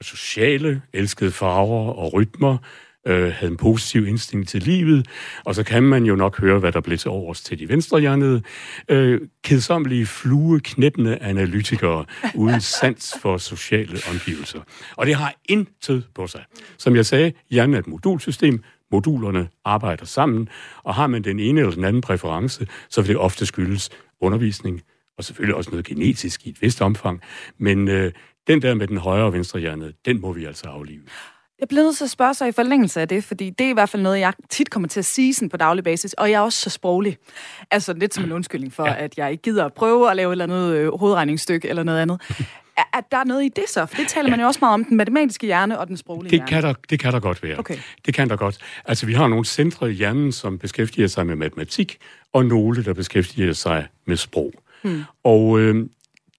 sociale, 0.01 0.83
elskede 0.93 1.33
farver 1.33 1.93
og 1.93 2.13
rytmer, 2.13 2.59
øh, 3.07 3.33
havde 3.33 3.51
en 3.51 3.57
positiv 3.57 4.07
instinkt 4.07 4.49
til 4.49 4.63
livet, 4.63 5.07
og 5.45 5.55
så 5.55 5.63
kan 5.63 5.83
man 5.83 6.05
jo 6.05 6.17
nok 6.17 6.41
høre, 6.41 6.59
hvad 6.59 6.73
der 6.73 6.81
blev 6.81 6.99
til 6.99 7.11
overs 7.11 7.41
til 7.41 7.59
de 7.59 7.69
venstrehjernede, 7.69 8.43
øh, 8.89 9.21
kedsommelige 9.45 10.07
flueknæppende 10.07 11.19
analytikere 11.19 12.05
uden 12.35 12.61
sans 12.81 13.15
for 13.23 13.39
sociale 13.39 13.99
omgivelser. 14.11 14.61
Og 14.97 15.07
det 15.07 15.15
har 15.15 15.35
intet 15.49 16.07
på 16.15 16.27
sig. 16.27 16.45
Som 16.79 16.97
jeg 16.97 17.07
sagde, 17.07 17.33
hjernen 17.51 17.75
er 17.75 17.79
et 17.79 17.87
modulsystem, 17.87 18.63
modulerne 18.93 19.49
arbejder 19.65 20.05
sammen, 20.05 20.49
og 20.83 20.95
har 20.95 21.07
man 21.07 21.25
den 21.25 21.41
ene 21.41 21.61
eller 21.61 21.75
den 21.75 21.85
anden 21.85 22.03
præference, 22.03 22.67
så 22.91 23.03
vil 23.03 23.09
det 23.09 23.17
ofte 23.17 23.47
skyldes 23.47 23.91
undervisning, 24.21 24.83
og 25.19 25.25
selvfølgelig 25.25 25.57
også 25.57 25.71
noget 25.71 25.87
genetisk 25.87 26.47
i 26.47 26.51
et 26.51 26.63
vist 26.63 26.83
omfang, 26.83 27.21
men 27.59 27.89
øh, 27.89 28.13
den 28.47 28.63
der 28.63 28.75
med 28.75 28.87
den 28.87 28.97
højre 28.97 29.25
og 29.25 29.33
venstre 29.33 29.61
hjerne, 29.61 29.93
den 30.05 30.21
må 30.21 30.33
vi 30.33 30.45
altså 30.45 30.69
aflive. 30.69 31.03
Jeg 31.61 31.69
bliver 31.69 31.83
nødt 31.83 31.97
til 31.97 32.05
at 32.05 32.11
spørge 32.11 32.35
sig 32.35 32.49
i 32.49 32.53
forlængelse 32.53 33.01
af 33.01 33.09
det, 33.09 33.25
fordi 33.25 33.51
det 33.51 33.67
er 33.67 33.71
i 33.71 33.73
hvert 33.73 33.89
fald 33.89 34.03
noget, 34.03 34.21
jeg 34.21 34.33
tit 34.51 34.71
kommer 34.71 34.89
til 34.89 35.01
at 35.01 35.05
sige 35.05 35.35
sådan 35.35 35.49
på 35.49 35.57
daglig 35.57 35.85
basis, 35.85 36.13
og 36.13 36.31
jeg 36.31 36.37
er 36.37 36.41
også 36.41 36.61
så 36.61 36.71
sproglig. 36.71 37.19
Altså 37.71 37.93
lidt 37.93 38.15
som 38.15 38.25
en 38.25 38.33
undskyldning 38.39 38.73
for, 38.73 38.87
ja. 38.87 38.95
At 39.05 39.19
jeg 39.19 39.31
ikke 39.31 39.43
gider 39.43 39.65
at 39.65 39.73
prøve 39.73 40.11
at 40.11 40.17
lave 40.17 40.29
et 40.29 40.33
eller 40.33 40.45
andet 40.45 40.75
øh, 40.75 40.99
hovedregningsstykke 40.99 41.69
eller 41.69 41.83
noget 41.83 41.99
andet. 42.01 42.21
At 42.93 43.05
der 43.13 43.17
er 43.17 43.25
noget 43.25 43.45
i 43.45 43.49
det 43.49 43.65
så? 43.69 43.87
For 43.87 43.97
det 43.97 44.09
taler 44.09 44.31
man 44.31 44.41
jo 44.41 44.47
også 44.47 44.59
meget 44.63 44.75
om, 44.75 44.85
den 44.85 44.97
matematiske 44.97 45.47
hjerne 45.47 45.79
og 45.79 45.89
den 45.89 45.97
sproglige 45.97 46.31
Det 46.31 46.39
hjerne. 46.39 46.51
kan, 46.51 46.63
der, 46.63 46.75
det 46.91 47.01
kan 47.01 47.13
der 47.13 47.21
godt 47.21 47.43
være. 47.43 47.59
Okay. 47.59 47.77
Det 48.07 48.15
kan 48.15 48.29
der 48.29 48.37
godt. 48.37 48.59
Altså, 48.85 49.07
vi 49.07 49.13
har 49.13 49.29
nogle 49.29 49.45
centre 49.45 49.91
i 49.91 49.95
hjernen, 49.95 50.33
som 50.33 50.59
beskæftiger 50.59 51.09
sig 51.09 51.27
med 51.27 51.37
matematik, 51.37 51.99
og 52.33 52.47
nogle, 52.47 52.85
der 52.85 52.95
beskæftiger 52.95 53.53
sig 53.53 53.87
med 54.07 54.17
sprog. 54.17 54.53
Hmm. 54.83 55.03
Og 55.25 55.61
øh, 55.61 55.87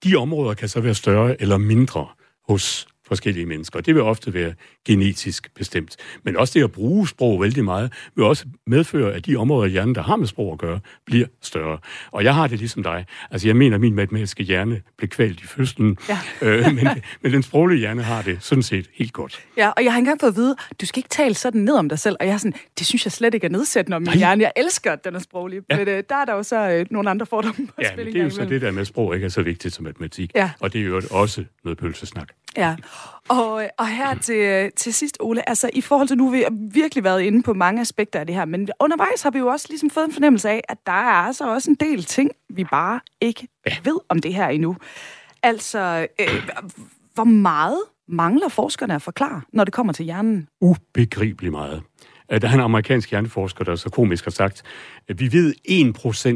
de 0.04 0.16
områder 0.16 0.54
kan 0.54 0.70
så 0.70 0.80
være 0.82 0.94
større 0.96 1.42
eller 1.42 1.58
mindre 1.58 2.08
hos 2.50 2.88
forskellige 3.08 3.46
mennesker. 3.46 3.82
Det 3.82 3.96
vil 3.96 4.04
ofte 4.04 4.34
være 4.34 4.54
genetisk 4.86 5.54
bestemt. 5.56 5.96
Men 6.24 6.38
også 6.38 6.60
det 6.60 6.64
at 6.64 6.72
bruge 6.72 7.08
sprog 7.08 7.42
vældig 7.42 7.64
meget, 7.64 7.94
vil 8.16 8.26
også 8.26 8.46
medføre, 8.68 9.14
at 9.14 9.26
de 9.26 9.36
områder 9.36 9.68
i 9.68 9.72
hjernen, 9.72 9.96
der 9.96 10.02
har 10.02 10.16
med 10.16 10.28
sprog 10.28 10.54
at 10.54 10.60
gøre, 10.60 10.80
bliver 11.06 11.28
større. 11.42 11.78
Og 12.12 12.24
jeg 12.24 12.36
har 12.36 12.48
det 12.48 12.60
ligesom 12.60 12.84
dig. 12.84 13.06
Altså, 13.32 13.48
jeg 13.48 13.56
mener, 13.56 13.76
at 13.76 13.82
min 13.82 13.96
matematiske 13.96 14.44
hjerne 14.44 14.82
blev 14.98 15.10
kvalt 15.10 15.42
i 15.42 15.48
fødslen, 15.48 15.98
ja. 16.10 16.20
øh, 16.42 16.76
men, 16.76 16.88
men 17.22 17.34
den 17.34 17.44
sproglige 17.44 17.80
hjerne 17.80 18.04
har 18.04 18.22
det 18.22 18.38
sådan 18.42 18.64
set 18.64 18.90
helt 18.94 19.14
godt. 19.14 19.46
Ja, 19.58 19.70
og 19.70 19.84
jeg 19.84 19.94
har 19.94 20.00
engang 20.00 20.20
fået 20.20 20.32
at 20.32 20.36
vide, 20.36 20.56
du 20.82 20.86
skal 20.86 21.00
ikke 21.00 21.10
tale 21.10 21.34
sådan 21.34 21.62
ned 21.62 21.74
om 21.74 21.90
dig 21.90 22.00
selv, 22.00 22.16
og 22.20 22.26
jeg 22.28 22.34
er 22.34 22.38
sådan, 22.38 22.54
det 22.80 22.88
synes 22.88 23.06
jeg 23.06 23.12
slet 23.12 23.34
ikke 23.34 23.46
er 23.46 23.52
nedsættende 23.52 23.96
om 23.96 24.02
min 24.02 24.08
Nej. 24.08 24.18
hjerne. 24.18 24.44
Jeg 24.44 24.52
elsker, 24.56 24.92
at 24.92 25.04
den 25.04 25.16
er 25.16 25.20
sproglig, 25.20 25.62
ja. 25.70 25.78
men 25.78 25.88
øh, 25.88 26.04
der 26.10 26.16
er 26.16 26.26
der 26.26 26.34
jo 26.34 26.44
så 26.44 26.70
øh, 26.70 26.86
nogle 26.92 27.10
andre 27.10 27.26
fordomme 27.26 27.68
på 27.68 27.74
Ja, 27.82 27.96
men 27.96 28.06
det 28.06 28.16
er 28.16 28.24
jo 28.24 28.30
så 28.30 28.46
det 28.46 28.62
der 28.62 28.72
med, 28.72 28.82
at 28.82 28.88
sprog 28.88 29.16
ikke 29.16 29.26
er 29.26 29.30
så 29.30 29.42
vigtigt 29.42 29.74
som 29.74 29.84
matematik. 29.86 30.32
Ja. 30.36 30.52
Og 30.60 30.74
det 30.74 30.82
er 30.82 30.86
jo 30.86 31.02
også 31.12 31.44
noget 31.64 31.78
pølsesnak. 31.78 32.28
Ja, 32.58 32.76
og, 33.30 33.70
og 33.78 33.88
her 33.88 34.16
til, 34.16 34.72
til 34.76 34.94
sidst, 34.94 35.18
Ole, 35.20 35.50
altså 35.50 35.70
i 35.74 35.82
forhold 35.82 36.08
til 36.08 36.18
nu, 36.18 36.30
vi 36.30 36.42
har 36.42 36.72
virkelig 36.72 37.04
været 37.04 37.22
inde 37.22 37.44
på 37.44 37.54
mange 37.54 37.82
aspekter 37.82 38.20
af 38.20 38.26
det 38.26 38.36
her, 38.36 38.46
men 38.46 38.70
undervejs 38.80 39.22
har 39.22 39.32
vi 39.32 39.40
jo 39.40 39.48
også 39.48 39.66
ligesom 39.70 39.90
fået 39.90 40.06
en 40.06 40.14
fornemmelse 40.14 40.50
af, 40.50 40.62
at 40.70 40.78
der 40.86 40.92
er 40.92 41.26
altså 41.28 41.54
også 41.54 41.72
en 41.72 41.76
del 41.76 42.04
ting, 42.04 42.32
vi 42.50 42.64
bare 42.64 43.00
ikke 43.22 43.48
ja. 43.68 43.76
ved 43.84 44.00
om 44.10 44.20
det 44.20 44.34
her 44.34 44.48
endnu. 44.48 44.78
Altså, 45.44 46.08
øh, 46.20 46.50
hvor 47.14 47.24
meget 47.24 47.80
mangler 48.08 48.48
forskerne 48.48 48.96
at 48.96 49.02
forklare, 49.02 49.42
når 49.54 49.64
det 49.64 49.74
kommer 49.74 49.94
til 49.94 50.06
hjernen? 50.06 50.48
Ubegribeligt 50.62 51.52
meget. 51.52 51.84
Der 52.30 52.50
er 52.50 52.54
en 52.54 52.60
amerikansk 52.60 53.10
hjerneforsker, 53.10 53.64
der 53.64 53.76
så 53.76 53.90
komisk 53.90 54.24
har 54.24 54.32
sagt, 54.32 54.64
at 55.08 55.20
vi 55.20 55.32
ved 55.32 55.54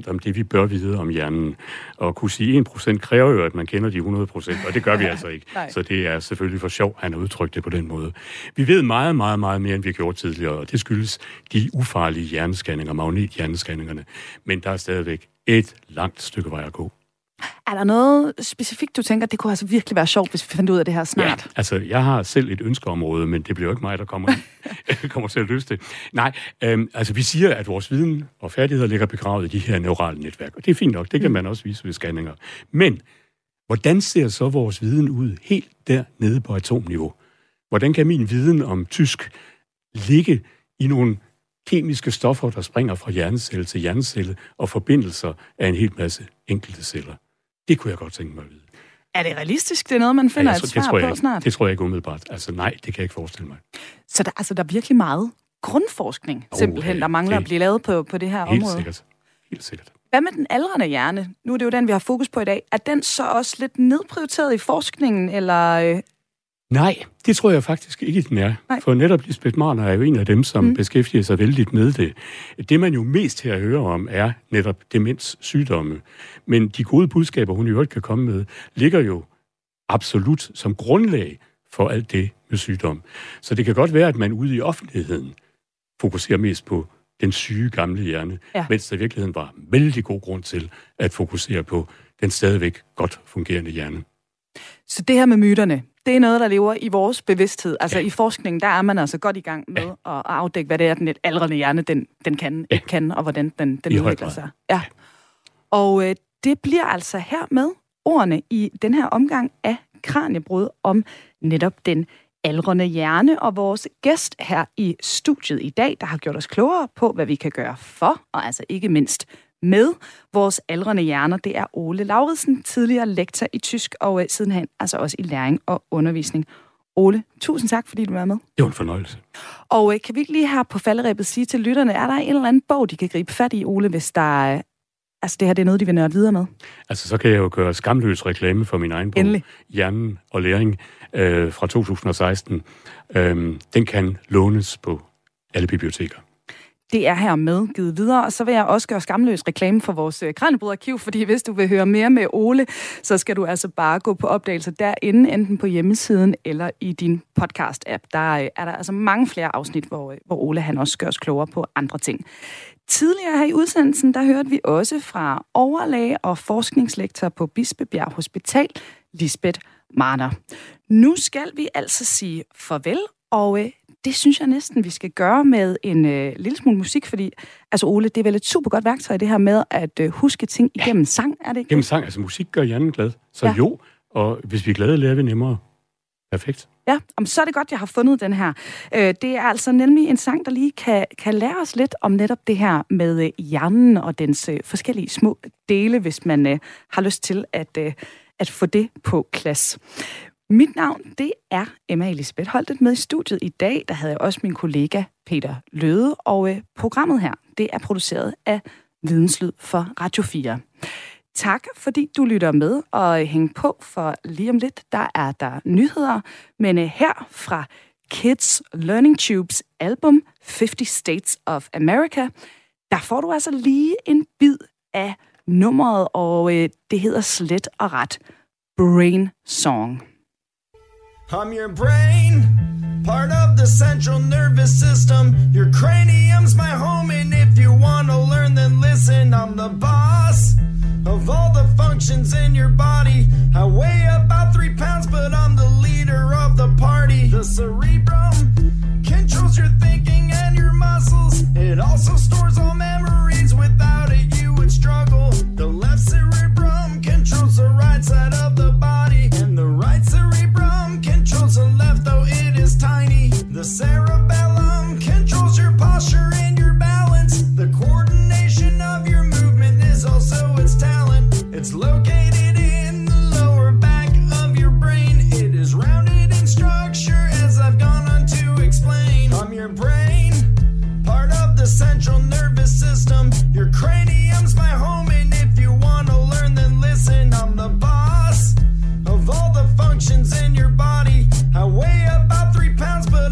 1% 0.05 0.09
om 0.09 0.19
det, 0.19 0.35
vi 0.35 0.43
bør 0.43 0.65
vide 0.65 0.99
om 0.99 1.09
hjernen. 1.09 1.55
Og 1.97 2.15
kunne 2.15 2.31
sige 2.31 2.63
1% 2.69 2.97
kræver 2.97 3.31
jo, 3.31 3.45
at 3.45 3.55
man 3.55 3.65
kender 3.65 3.89
de 3.89 3.97
100%, 3.97 4.67
og 4.67 4.73
det 4.73 4.83
gør 4.83 4.97
vi 4.97 5.05
altså 5.13 5.27
ikke. 5.27 5.45
Så 5.69 5.81
det 5.81 6.07
er 6.07 6.19
selvfølgelig 6.19 6.61
for 6.61 6.67
sjov, 6.67 6.95
han 6.99 7.13
har 7.13 7.19
udtrykt 7.19 7.55
det 7.55 7.63
på 7.63 7.69
den 7.69 7.87
måde. 7.87 8.13
Vi 8.55 8.67
ved 8.67 8.81
meget, 8.81 9.15
meget, 9.15 9.39
meget 9.39 9.61
mere, 9.61 9.75
end 9.75 9.83
vi 9.83 9.89
har 9.89 9.93
gjort 9.93 10.15
tidligere, 10.15 10.53
og 10.53 10.71
det 10.71 10.79
skyldes 10.79 11.19
de 11.53 11.69
ufarlige 11.73 12.25
hjerneskanninger, 12.25 12.93
magnethjernescanningerne. 12.93 14.05
Men 14.45 14.59
der 14.59 14.69
er 14.69 14.77
stadigvæk 14.77 15.27
et 15.47 15.75
langt 15.89 16.21
stykke 16.21 16.51
vej 16.51 16.63
at 16.65 16.73
gå. 16.73 16.91
Er 17.71 17.75
der 17.75 17.83
noget 17.83 18.33
specifikt, 18.41 18.97
du 18.97 19.01
tænker, 19.01 19.27
det 19.27 19.39
kunne 19.39 19.51
altså 19.51 19.65
virkelig 19.65 19.95
være 19.95 20.07
sjovt, 20.07 20.29
hvis 20.29 20.49
vi 20.49 20.55
fandt 20.55 20.69
ud 20.69 20.77
af 20.77 20.85
det 20.85 20.93
her 20.93 21.03
snart? 21.03 21.45
Ja, 21.45 21.51
altså, 21.55 21.75
jeg 21.75 22.03
har 22.03 22.23
selv 22.23 22.51
et 22.51 22.61
ønskeområde, 22.61 23.27
men 23.27 23.41
det 23.41 23.55
bliver 23.55 23.67
jo 23.67 23.71
ikke 23.71 23.81
mig, 23.81 23.97
der 23.97 24.05
kommer, 24.05 24.31
kommer 25.13 25.27
til 25.27 25.39
at 25.39 25.47
løse 25.47 25.67
det. 25.67 25.81
Nej, 26.13 26.31
øhm, 26.63 26.89
altså 26.93 27.13
vi 27.13 27.21
siger, 27.21 27.55
at 27.55 27.67
vores 27.67 27.91
viden 27.91 28.29
og 28.39 28.51
færdigheder 28.51 28.87
ligger 28.87 29.05
begravet 29.05 29.45
i 29.45 29.47
de 29.47 29.59
her 29.59 29.79
neurale 29.79 30.19
netværk, 30.19 30.55
og 30.55 30.65
det 30.65 30.71
er 30.71 30.75
fint 30.75 30.91
nok, 30.91 31.11
det 31.11 31.21
kan 31.21 31.29
mm. 31.29 31.33
man 31.33 31.45
også 31.45 31.63
vise 31.63 31.83
ved 31.83 31.93
scanninger. 31.93 32.33
Men, 32.71 33.01
hvordan 33.67 34.01
ser 34.01 34.27
så 34.27 34.49
vores 34.49 34.81
viden 34.81 35.09
ud 35.09 35.37
helt 35.41 35.69
dernede 35.87 36.41
på 36.41 36.55
atomniveau? 36.55 37.13
Hvordan 37.69 37.93
kan 37.93 38.07
min 38.07 38.29
viden 38.29 38.61
om 38.61 38.85
tysk 38.85 39.31
ligge 39.93 40.41
i 40.79 40.87
nogle 40.87 41.17
kemiske 41.67 42.11
stoffer, 42.11 42.49
der 42.49 42.61
springer 42.61 42.95
fra 42.95 43.11
hjernecelle 43.11 43.65
til 43.65 43.81
hjernecelle, 43.81 44.35
og 44.57 44.69
forbindelser 44.69 45.33
af 45.57 45.67
en 45.67 45.75
hel 45.75 45.91
masse 45.97 46.27
enkelte 46.47 46.83
celler? 46.83 47.15
Det 47.67 47.79
kunne 47.79 47.91
jeg 47.91 47.97
godt 47.97 48.13
tænke 48.13 48.35
mig 48.35 48.43
at 48.43 48.49
vide. 48.49 48.61
Er 49.13 49.23
det 49.23 49.35
realistisk? 49.35 49.89
Det 49.89 49.95
er 49.95 49.99
noget, 49.99 50.15
man 50.15 50.29
finder 50.29 50.51
ja, 50.51 50.57
et 50.57 50.69
svar 50.69 50.87
på 50.89 50.97
ikke, 50.97 51.15
snart? 51.15 51.43
Det 51.43 51.53
tror 51.53 51.65
jeg 51.65 51.71
ikke 51.71 51.83
umiddelbart. 51.83 52.23
Altså 52.29 52.51
nej, 52.51 52.69
det 52.69 52.83
kan 52.83 52.93
jeg 52.97 53.03
ikke 53.03 53.13
forestille 53.13 53.47
mig. 53.47 53.57
Så 54.07 54.23
der, 54.23 54.31
altså, 54.37 54.53
der 54.53 54.63
er 54.63 54.67
virkelig 54.67 54.97
meget 54.97 55.31
grundforskning, 55.61 56.47
oh, 56.51 56.57
simpelthen, 56.57 57.01
der 57.01 57.07
mangler 57.07 57.35
det, 57.35 57.43
at 57.43 57.43
blive 57.43 57.59
lavet 57.59 57.81
på, 57.81 58.03
på 58.03 58.17
det 58.17 58.29
her 58.29 58.45
helt 58.45 58.63
område? 58.63 58.75
Sikkert. 58.75 59.03
Helt 59.49 59.63
sikkert. 59.63 59.91
Hvad 60.09 60.21
med 60.21 60.31
den 60.31 60.47
aldrende 60.49 60.85
hjerne? 60.85 61.33
Nu 61.45 61.53
er 61.53 61.57
det 61.57 61.65
jo 61.65 61.69
den, 61.69 61.87
vi 61.87 61.91
har 61.91 61.99
fokus 61.99 62.29
på 62.29 62.39
i 62.39 62.45
dag. 62.45 62.63
Er 62.71 62.77
den 62.77 63.03
så 63.03 63.23
også 63.23 63.55
lidt 63.59 63.79
nedprioriteret 63.79 64.53
i 64.53 64.57
forskningen, 64.57 65.29
eller 65.29 65.71
øh, 65.71 66.01
Nej, 66.71 67.03
det 67.25 67.35
tror 67.35 67.51
jeg 67.51 67.63
faktisk 67.63 68.03
ikke, 68.03 68.21
den 68.21 68.37
er. 68.37 68.53
Nej. 68.69 68.79
For 68.81 68.93
netop 68.93 69.21
Lisbeth 69.25 69.57
Marner 69.57 69.83
er 69.83 69.93
jo 69.93 70.01
en 70.01 70.19
af 70.19 70.25
dem, 70.25 70.43
som 70.43 70.63
mm. 70.63 70.73
beskæftiger 70.73 71.23
sig 71.23 71.39
vældig 71.39 71.67
med 71.73 71.91
det. 71.91 72.13
Det, 72.69 72.79
man 72.79 72.93
jo 72.93 73.03
mest 73.03 73.41
her 73.41 73.59
hører 73.59 73.81
om, 73.81 74.07
er 74.11 74.31
netop 74.49 74.83
demenssygdomme. 74.93 76.01
Men 76.45 76.67
de 76.67 76.83
gode 76.83 77.07
budskaber, 77.07 77.53
hun 77.53 77.67
i 77.67 77.69
øvrigt 77.69 77.91
kan 77.91 78.01
komme 78.01 78.31
med, 78.31 78.45
ligger 78.75 78.99
jo 78.99 79.23
absolut 79.89 80.51
som 80.53 80.75
grundlag 80.75 81.39
for 81.71 81.87
alt 81.87 82.11
det 82.11 82.29
med 82.49 82.57
sygdom. 82.57 83.01
Så 83.41 83.55
det 83.55 83.65
kan 83.65 83.75
godt 83.75 83.93
være, 83.93 84.07
at 84.07 84.15
man 84.15 84.31
ude 84.31 84.55
i 84.55 84.61
offentligheden 84.61 85.33
fokuserer 86.01 86.37
mest 86.37 86.65
på 86.65 86.87
den 87.21 87.31
syge 87.31 87.69
gamle 87.69 88.01
hjerne, 88.01 88.39
ja. 88.55 88.65
mens 88.69 88.89
der 88.89 88.95
i 88.95 88.99
virkeligheden 88.99 89.35
var 89.35 89.53
vældig 89.57 90.03
god 90.03 90.21
grund 90.21 90.43
til 90.43 90.71
at 90.99 91.13
fokusere 91.13 91.63
på 91.63 91.87
den 92.21 92.29
stadigvæk 92.29 92.81
godt 92.95 93.21
fungerende 93.25 93.71
hjerne. 93.71 94.03
Så 94.87 95.01
det 95.01 95.15
her 95.15 95.25
med 95.25 95.37
myterne, 95.37 95.83
det 96.05 96.15
er 96.15 96.19
noget, 96.19 96.41
der 96.41 96.47
lever 96.47 96.75
i 96.81 96.87
vores 96.87 97.21
bevidsthed. 97.21 97.77
Altså 97.79 97.99
ja. 97.99 98.05
i 98.05 98.09
forskningen, 98.09 98.59
der 98.59 98.67
er 98.67 98.81
man 98.81 98.97
altså 98.97 99.17
godt 99.17 99.37
i 99.37 99.41
gang 99.41 99.63
med 99.67 99.83
ja. 99.83 100.17
at 100.17 100.21
afdække, 100.25 100.67
hvad 100.67 100.77
det 100.77 100.87
er, 100.87 100.93
den 100.93 101.05
lidt 101.05 101.19
aldrende 101.23 101.55
hjerne, 101.55 101.81
den, 101.81 102.07
den 102.25 102.37
kan, 102.37 102.65
ja. 102.71 102.75
ikke 102.75 102.87
kan, 102.87 103.11
og 103.11 103.23
hvordan 103.23 103.53
den, 103.59 103.75
den 103.75 103.99
udvikler 103.99 104.29
sig. 104.29 104.49
Ja. 104.69 104.81
Og 105.71 106.09
øh, 106.09 106.15
det 106.43 106.59
bliver 106.59 106.85
altså 106.85 107.17
her 107.17 107.47
med 107.51 107.69
ordene 108.05 108.41
i 108.49 108.71
den 108.81 108.93
her 108.93 109.05
omgang 109.05 109.51
af 109.63 109.75
Kranjebrud 110.03 110.67
om 110.83 111.05
netop 111.41 111.85
den 111.85 112.05
aldrende 112.43 112.85
hjerne, 112.85 113.41
og 113.41 113.55
vores 113.55 113.87
gæst 114.01 114.35
her 114.39 114.65
i 114.77 114.95
studiet 115.01 115.59
i 115.63 115.69
dag, 115.69 115.97
der 116.01 116.07
har 116.07 116.17
gjort 116.17 116.35
os 116.35 116.47
klogere 116.47 116.87
på, 116.95 117.11
hvad 117.11 117.25
vi 117.25 117.35
kan 117.35 117.51
gøre 117.51 117.77
for, 117.77 118.21
og 118.33 118.45
altså 118.45 118.63
ikke 118.69 118.89
mindst 118.89 119.25
med 119.61 119.93
vores 120.33 120.61
aldrende 120.69 121.03
hjerner. 121.03 121.37
Det 121.37 121.57
er 121.57 121.65
Ole 121.73 122.03
Lauridsen, 122.03 122.63
tidligere 122.63 123.05
lektor 123.05 123.47
i 123.53 123.59
tysk 123.59 123.95
og 124.01 124.21
øh, 124.21 124.29
sidenhen 124.29 124.67
altså 124.79 124.97
også 124.97 125.15
i 125.19 125.23
læring 125.23 125.59
og 125.65 125.83
undervisning. 125.91 126.45
Ole, 126.95 127.23
tusind 127.41 127.69
tak, 127.69 127.87
fordi 127.87 128.05
du 128.05 128.13
var 128.13 128.25
med. 128.25 128.35
Det 128.35 128.63
var 128.63 128.67
en 128.67 128.73
fornøjelse. 128.73 129.17
Og 129.69 129.93
øh, 129.93 129.99
kan 130.01 130.15
vi 130.15 130.19
ikke 130.19 130.31
lige 130.31 130.47
her 130.47 130.63
på 130.63 130.79
falderæbet 130.79 131.25
sige 131.25 131.45
til 131.45 131.59
lytterne, 131.59 131.93
er 131.93 132.07
der 132.07 132.13
en 132.13 132.29
eller 132.29 132.47
anden 132.47 132.63
bog, 132.67 132.91
de 132.91 132.97
kan 132.97 133.07
gribe 133.07 133.33
fat 133.33 133.53
i, 133.53 133.65
Ole, 133.65 133.89
hvis 133.89 134.11
der 134.11 134.55
øh, 134.55 134.61
Altså, 135.23 135.37
det 135.39 135.47
her 135.47 135.53
det 135.53 135.61
er 135.61 135.65
noget, 135.65 135.79
de 135.79 135.85
vil 135.85 135.95
nørde 135.95 136.13
videre 136.13 136.31
med. 136.31 136.45
Altså, 136.89 137.07
så 137.07 137.17
kan 137.17 137.31
jeg 137.31 137.37
jo 137.37 137.49
gøre 137.51 137.73
skamløs 137.73 138.25
reklame 138.25 138.65
for 138.65 138.77
min 138.77 138.91
egen 138.91 139.11
bog. 139.11 139.19
Endelig. 139.19 139.43
Hjernen 139.69 140.19
og 140.31 140.41
læring 140.41 140.77
øh, 141.13 141.53
fra 141.53 141.67
2016. 141.67 142.61
Øh, 143.15 143.59
den 143.73 143.85
kan 143.85 144.17
lånes 144.29 144.77
på 144.77 145.01
alle 145.53 145.67
biblioteker 145.67 146.17
det 146.91 147.07
er 147.07 147.13
her 147.13 147.35
med 147.35 147.67
givet 147.67 147.97
videre. 147.97 148.25
Og 148.25 148.33
så 148.33 148.43
vil 148.43 148.53
jeg 148.53 148.65
også 148.65 148.87
gøre 148.87 149.01
skamløs 149.01 149.47
reklame 149.47 149.81
for 149.81 149.93
vores 149.93 150.23
øh, 150.23 150.33
Kranjebrud-arkiv, 150.33 150.99
fordi 150.99 151.23
hvis 151.29 151.43
du 151.43 151.53
vil 151.53 151.69
høre 151.69 151.85
mere 151.85 152.09
med 152.09 152.27
Ole, 152.33 152.65
så 153.03 153.17
skal 153.17 153.35
du 153.35 153.45
altså 153.45 153.67
bare 153.67 153.99
gå 153.99 154.13
på 154.13 154.27
opdagelser 154.27 154.71
derinde, 154.71 155.31
enten 155.31 155.57
på 155.57 155.65
hjemmesiden 155.65 156.35
eller 156.45 156.69
i 156.79 156.93
din 156.93 157.21
podcast-app. 157.41 158.03
Der 158.13 158.31
øh, 158.31 158.47
er 158.55 158.65
der 158.65 158.71
altså 158.71 158.91
mange 158.91 159.27
flere 159.27 159.55
afsnit, 159.55 159.85
hvor, 159.85 160.11
øh, 160.11 160.17
hvor 160.25 160.35
Ole 160.35 160.61
han 160.61 160.77
også 160.77 160.97
gør 160.97 161.07
os 161.07 161.17
klogere 161.17 161.47
på 161.47 161.65
andre 161.75 161.97
ting. 161.97 162.25
Tidligere 162.87 163.37
her 163.37 163.45
i 163.45 163.53
udsendelsen, 163.53 164.13
der 164.13 164.23
hørte 164.23 164.49
vi 164.49 164.59
også 164.63 164.99
fra 164.99 165.45
overlæge 165.53 166.17
og 166.17 166.37
forskningslektor 166.37 167.29
på 167.29 167.47
Bispebjerg 167.47 168.13
Hospital, 168.13 168.67
Lisbeth 169.13 169.59
Marner. 169.97 170.29
Nu 170.89 171.15
skal 171.17 171.51
vi 171.55 171.67
altså 171.73 172.05
sige 172.05 172.43
farvel, 172.55 172.99
og 173.31 173.59
øh, 173.59 173.71
det 174.05 174.15
synes 174.15 174.39
jeg 174.39 174.47
næsten, 174.47 174.83
vi 174.83 174.89
skal 174.89 175.09
gøre 175.09 175.45
med 175.45 175.77
en 175.83 176.05
øh, 176.05 176.33
lille 176.35 176.57
smule 176.57 176.77
musik, 176.77 177.05
fordi, 177.05 177.31
altså 177.71 177.85
Ole, 177.85 178.09
det 178.09 178.17
er 178.17 178.23
vel 178.23 178.35
et 178.35 178.45
super 178.45 178.69
godt 178.69 178.85
værktøj, 178.85 179.17
det 179.17 179.27
her 179.27 179.37
med 179.37 179.63
at 179.69 179.99
øh, 179.99 180.09
huske 180.09 180.45
ting 180.45 180.71
igennem 180.75 181.01
ja. 181.01 181.05
sang, 181.05 181.37
er 181.41 181.53
det 181.53 181.59
ikke? 181.59 181.69
Gennem 181.69 181.83
sang, 181.83 182.03
altså 182.03 182.19
musik 182.19 182.47
gør 182.51 182.63
hjernen 182.63 182.91
glad. 182.91 183.11
Så 183.33 183.45
ja. 183.45 183.53
jo, 183.53 183.79
og 184.11 184.39
hvis 184.43 184.65
vi 184.65 184.71
er 184.71 184.75
glade, 184.75 184.97
lærer 184.97 185.15
vi 185.15 185.23
nemmere. 185.23 185.57
Perfekt. 186.31 186.69
Ja, 186.87 186.99
om 187.17 187.25
så 187.25 187.41
er 187.41 187.45
det 187.45 187.53
godt, 187.53 187.71
jeg 187.71 187.79
har 187.79 187.85
fundet 187.85 188.21
den 188.21 188.33
her. 188.33 188.53
Øh, 188.95 189.13
det 189.21 189.35
er 189.35 189.41
altså 189.41 189.71
nemlig 189.71 190.09
en 190.09 190.17
sang, 190.17 190.45
der 190.45 190.51
lige 190.51 190.71
kan, 190.71 191.05
kan 191.17 191.33
lære 191.33 191.55
os 191.61 191.75
lidt 191.75 191.95
om 192.01 192.11
netop 192.11 192.47
det 192.47 192.57
her 192.57 192.83
med 192.89 193.23
øh, 193.23 193.31
hjernen 193.37 193.97
og 193.97 194.19
dens 194.19 194.49
øh, 194.49 194.59
forskellige 194.63 195.09
små 195.09 195.37
dele, 195.69 195.99
hvis 195.99 196.25
man 196.25 196.47
øh, 196.47 196.59
har 196.91 197.01
lyst 197.01 197.23
til 197.23 197.45
at, 197.53 197.77
øh, 197.77 197.93
at 198.39 198.49
få 198.49 198.65
det 198.65 198.89
på 199.03 199.27
klasse. 199.31 199.79
Mit 200.51 200.75
navn, 200.75 201.01
det 201.17 201.33
er 201.51 201.65
Emma 201.89 202.09
Elisabeth 202.09 202.49
Holtet 202.49 202.81
med 202.81 202.91
i 202.91 202.95
studiet 202.95 203.39
i 203.41 203.49
dag. 203.49 203.85
Der 203.87 203.93
havde 203.93 204.11
jeg 204.11 204.21
også 204.21 204.39
min 204.43 204.53
kollega 204.53 205.03
Peter 205.25 205.55
Løde, 205.71 206.15
og 206.15 206.49
øh, 206.49 206.61
programmet 206.75 207.21
her, 207.21 207.33
det 207.57 207.69
er 207.73 207.79
produceret 207.79 208.33
af 208.45 208.61
Videnslyd 209.03 209.51
for 209.59 209.87
Radio 210.01 210.23
4. 210.23 210.59
Tak, 211.35 211.63
fordi 211.75 212.09
du 212.17 212.25
lytter 212.25 212.51
med 212.51 212.83
og 212.91 213.21
øh, 213.21 213.27
hæng 213.27 213.55
på, 213.55 213.77
for 213.81 214.15
lige 214.25 214.49
om 214.49 214.57
lidt, 214.57 214.83
der 214.91 215.07
er 215.15 215.31
der 215.31 215.59
nyheder. 215.65 216.21
Men 216.59 216.77
øh, 216.77 216.85
her 216.85 217.27
fra 217.29 217.65
Kids 218.09 218.61
Learning 218.73 219.19
Tubes 219.19 219.63
album 219.79 220.21
50 220.41 220.87
States 220.87 221.39
of 221.45 221.69
America, 221.73 222.27
der 222.91 222.99
får 222.99 223.21
du 223.21 223.31
altså 223.31 223.51
lige 223.51 223.95
en 224.05 224.25
bid 224.39 224.57
af 224.93 225.15
nummeret, 225.47 226.07
og 226.13 226.55
øh, 226.55 226.69
det 226.91 226.99
hedder 226.99 227.21
slet 227.21 227.67
og 227.79 227.93
ret 227.93 228.19
Brain 228.77 229.29
Song. 229.45 230.10
I'm 231.33 231.53
your 231.53 231.69
brain, 231.69 233.01
part 233.05 233.31
of 233.31 233.55
the 233.55 233.65
central 233.65 234.19
nervous 234.19 234.77
system. 234.77 235.33
Your 235.53 235.71
cranium's 235.71 236.55
my 236.55 236.67
home, 236.67 237.09
and 237.09 237.33
if 237.33 237.57
you 237.57 237.71
want 237.73 238.09
to 238.09 238.17
learn, 238.19 238.53
then 238.53 238.81
listen. 238.81 239.33
I'm 239.33 239.55
the 239.55 239.69
boss 239.69 240.55
of 241.05 241.29
all 241.29 241.53
the 241.53 241.73
functions 241.77 242.33
in 242.33 242.53
your 242.53 242.67
body. 242.67 243.27
I 243.55 243.63
weigh 243.63 244.07
about 244.11 244.53
three 244.53 244.73
pounds, 244.75 245.07
but 245.07 245.33
I'm 245.33 245.55
the 245.55 245.69
leader 245.69 246.33
of 246.33 246.57
the 246.57 246.75
party. 246.77 247.27
The 247.27 247.45
cerebrum 247.45 249.03
controls 249.07 249.57
your 249.57 249.69
thinking 249.79 250.31
and 250.33 250.57
your 250.57 250.73
muscles, 250.73 251.43
it 251.55 251.79
also 251.79 252.17
stores 252.17 252.57
all 252.57 252.75
memories. 252.75 253.55
Without 253.55 254.11
it, 254.11 254.37
you 254.37 254.53
would 254.55 254.71
struggle. 254.71 255.31
The 255.55 255.67
left 255.67 256.01
cerebrum 256.01 257.01
controls 257.01 257.55
the 257.55 257.69
right 257.69 258.03
side 258.03 258.33
of 258.33 258.57
the 258.57 258.73
body, 258.73 259.29
and 259.35 259.57
the 259.57 259.65
right 259.65 260.03
cerebrum 260.03 260.70
tiny. 262.81 263.29
The 263.51 263.63
cerebellum 263.63 264.99
controls 264.99 265.55
your 265.55 265.71
posture 265.73 266.31
and 266.33 266.57
your 266.57 266.73
balance. 266.73 267.43
The 267.53 267.67
coordination 267.79 268.81
of 268.81 269.07
your 269.07 269.21
movement 269.21 269.83
is 269.83 270.03
also 270.03 270.55
its 270.57 270.73
talent. 270.73 271.43
It's 271.53 271.73
located 271.73 272.57
in 272.57 273.05
the 273.05 273.21
lower 273.39 273.71
back 273.71 274.09
of 274.41 274.57
your 274.57 274.71
brain. 274.71 275.19
It 275.31 275.53
is 275.53 275.75
rounded 275.75 276.31
in 276.35 276.47
structure, 276.47 277.29
as 277.43 277.59
I've 277.59 277.77
gone 277.77 278.09
on 278.09 278.25
to 278.27 278.63
explain. 278.63 279.29
From 279.29 279.53
your 279.53 279.69
brain, 279.69 280.33
part 281.03 281.31
of 281.33 281.55
the 281.55 281.67
central 281.67 282.17
nervous 282.17 282.71
system. 282.79 283.29
Your 283.53 283.71
cranium's 283.71 284.55
my 284.55 284.73
home, 284.83 285.09
and 285.11 285.31
if 285.35 285.59
you 285.59 285.71
want 285.71 286.07
to 286.07 286.17
learn, 286.19 286.55
then 286.55 286.81
listen. 286.81 287.31
I'm 287.31 287.55
the 287.55 287.69
boss 287.69 288.55
of 289.05 289.29
all 289.29 289.53
the 289.53 289.67
functions 289.77 290.35
in 290.41 290.55
your 290.55 290.69
body. 290.69 291.27
I 291.53 291.65
weigh 291.65 292.07
about 292.09 292.53
three 292.53 292.73
pounds, 292.73 293.07
but 293.09 293.30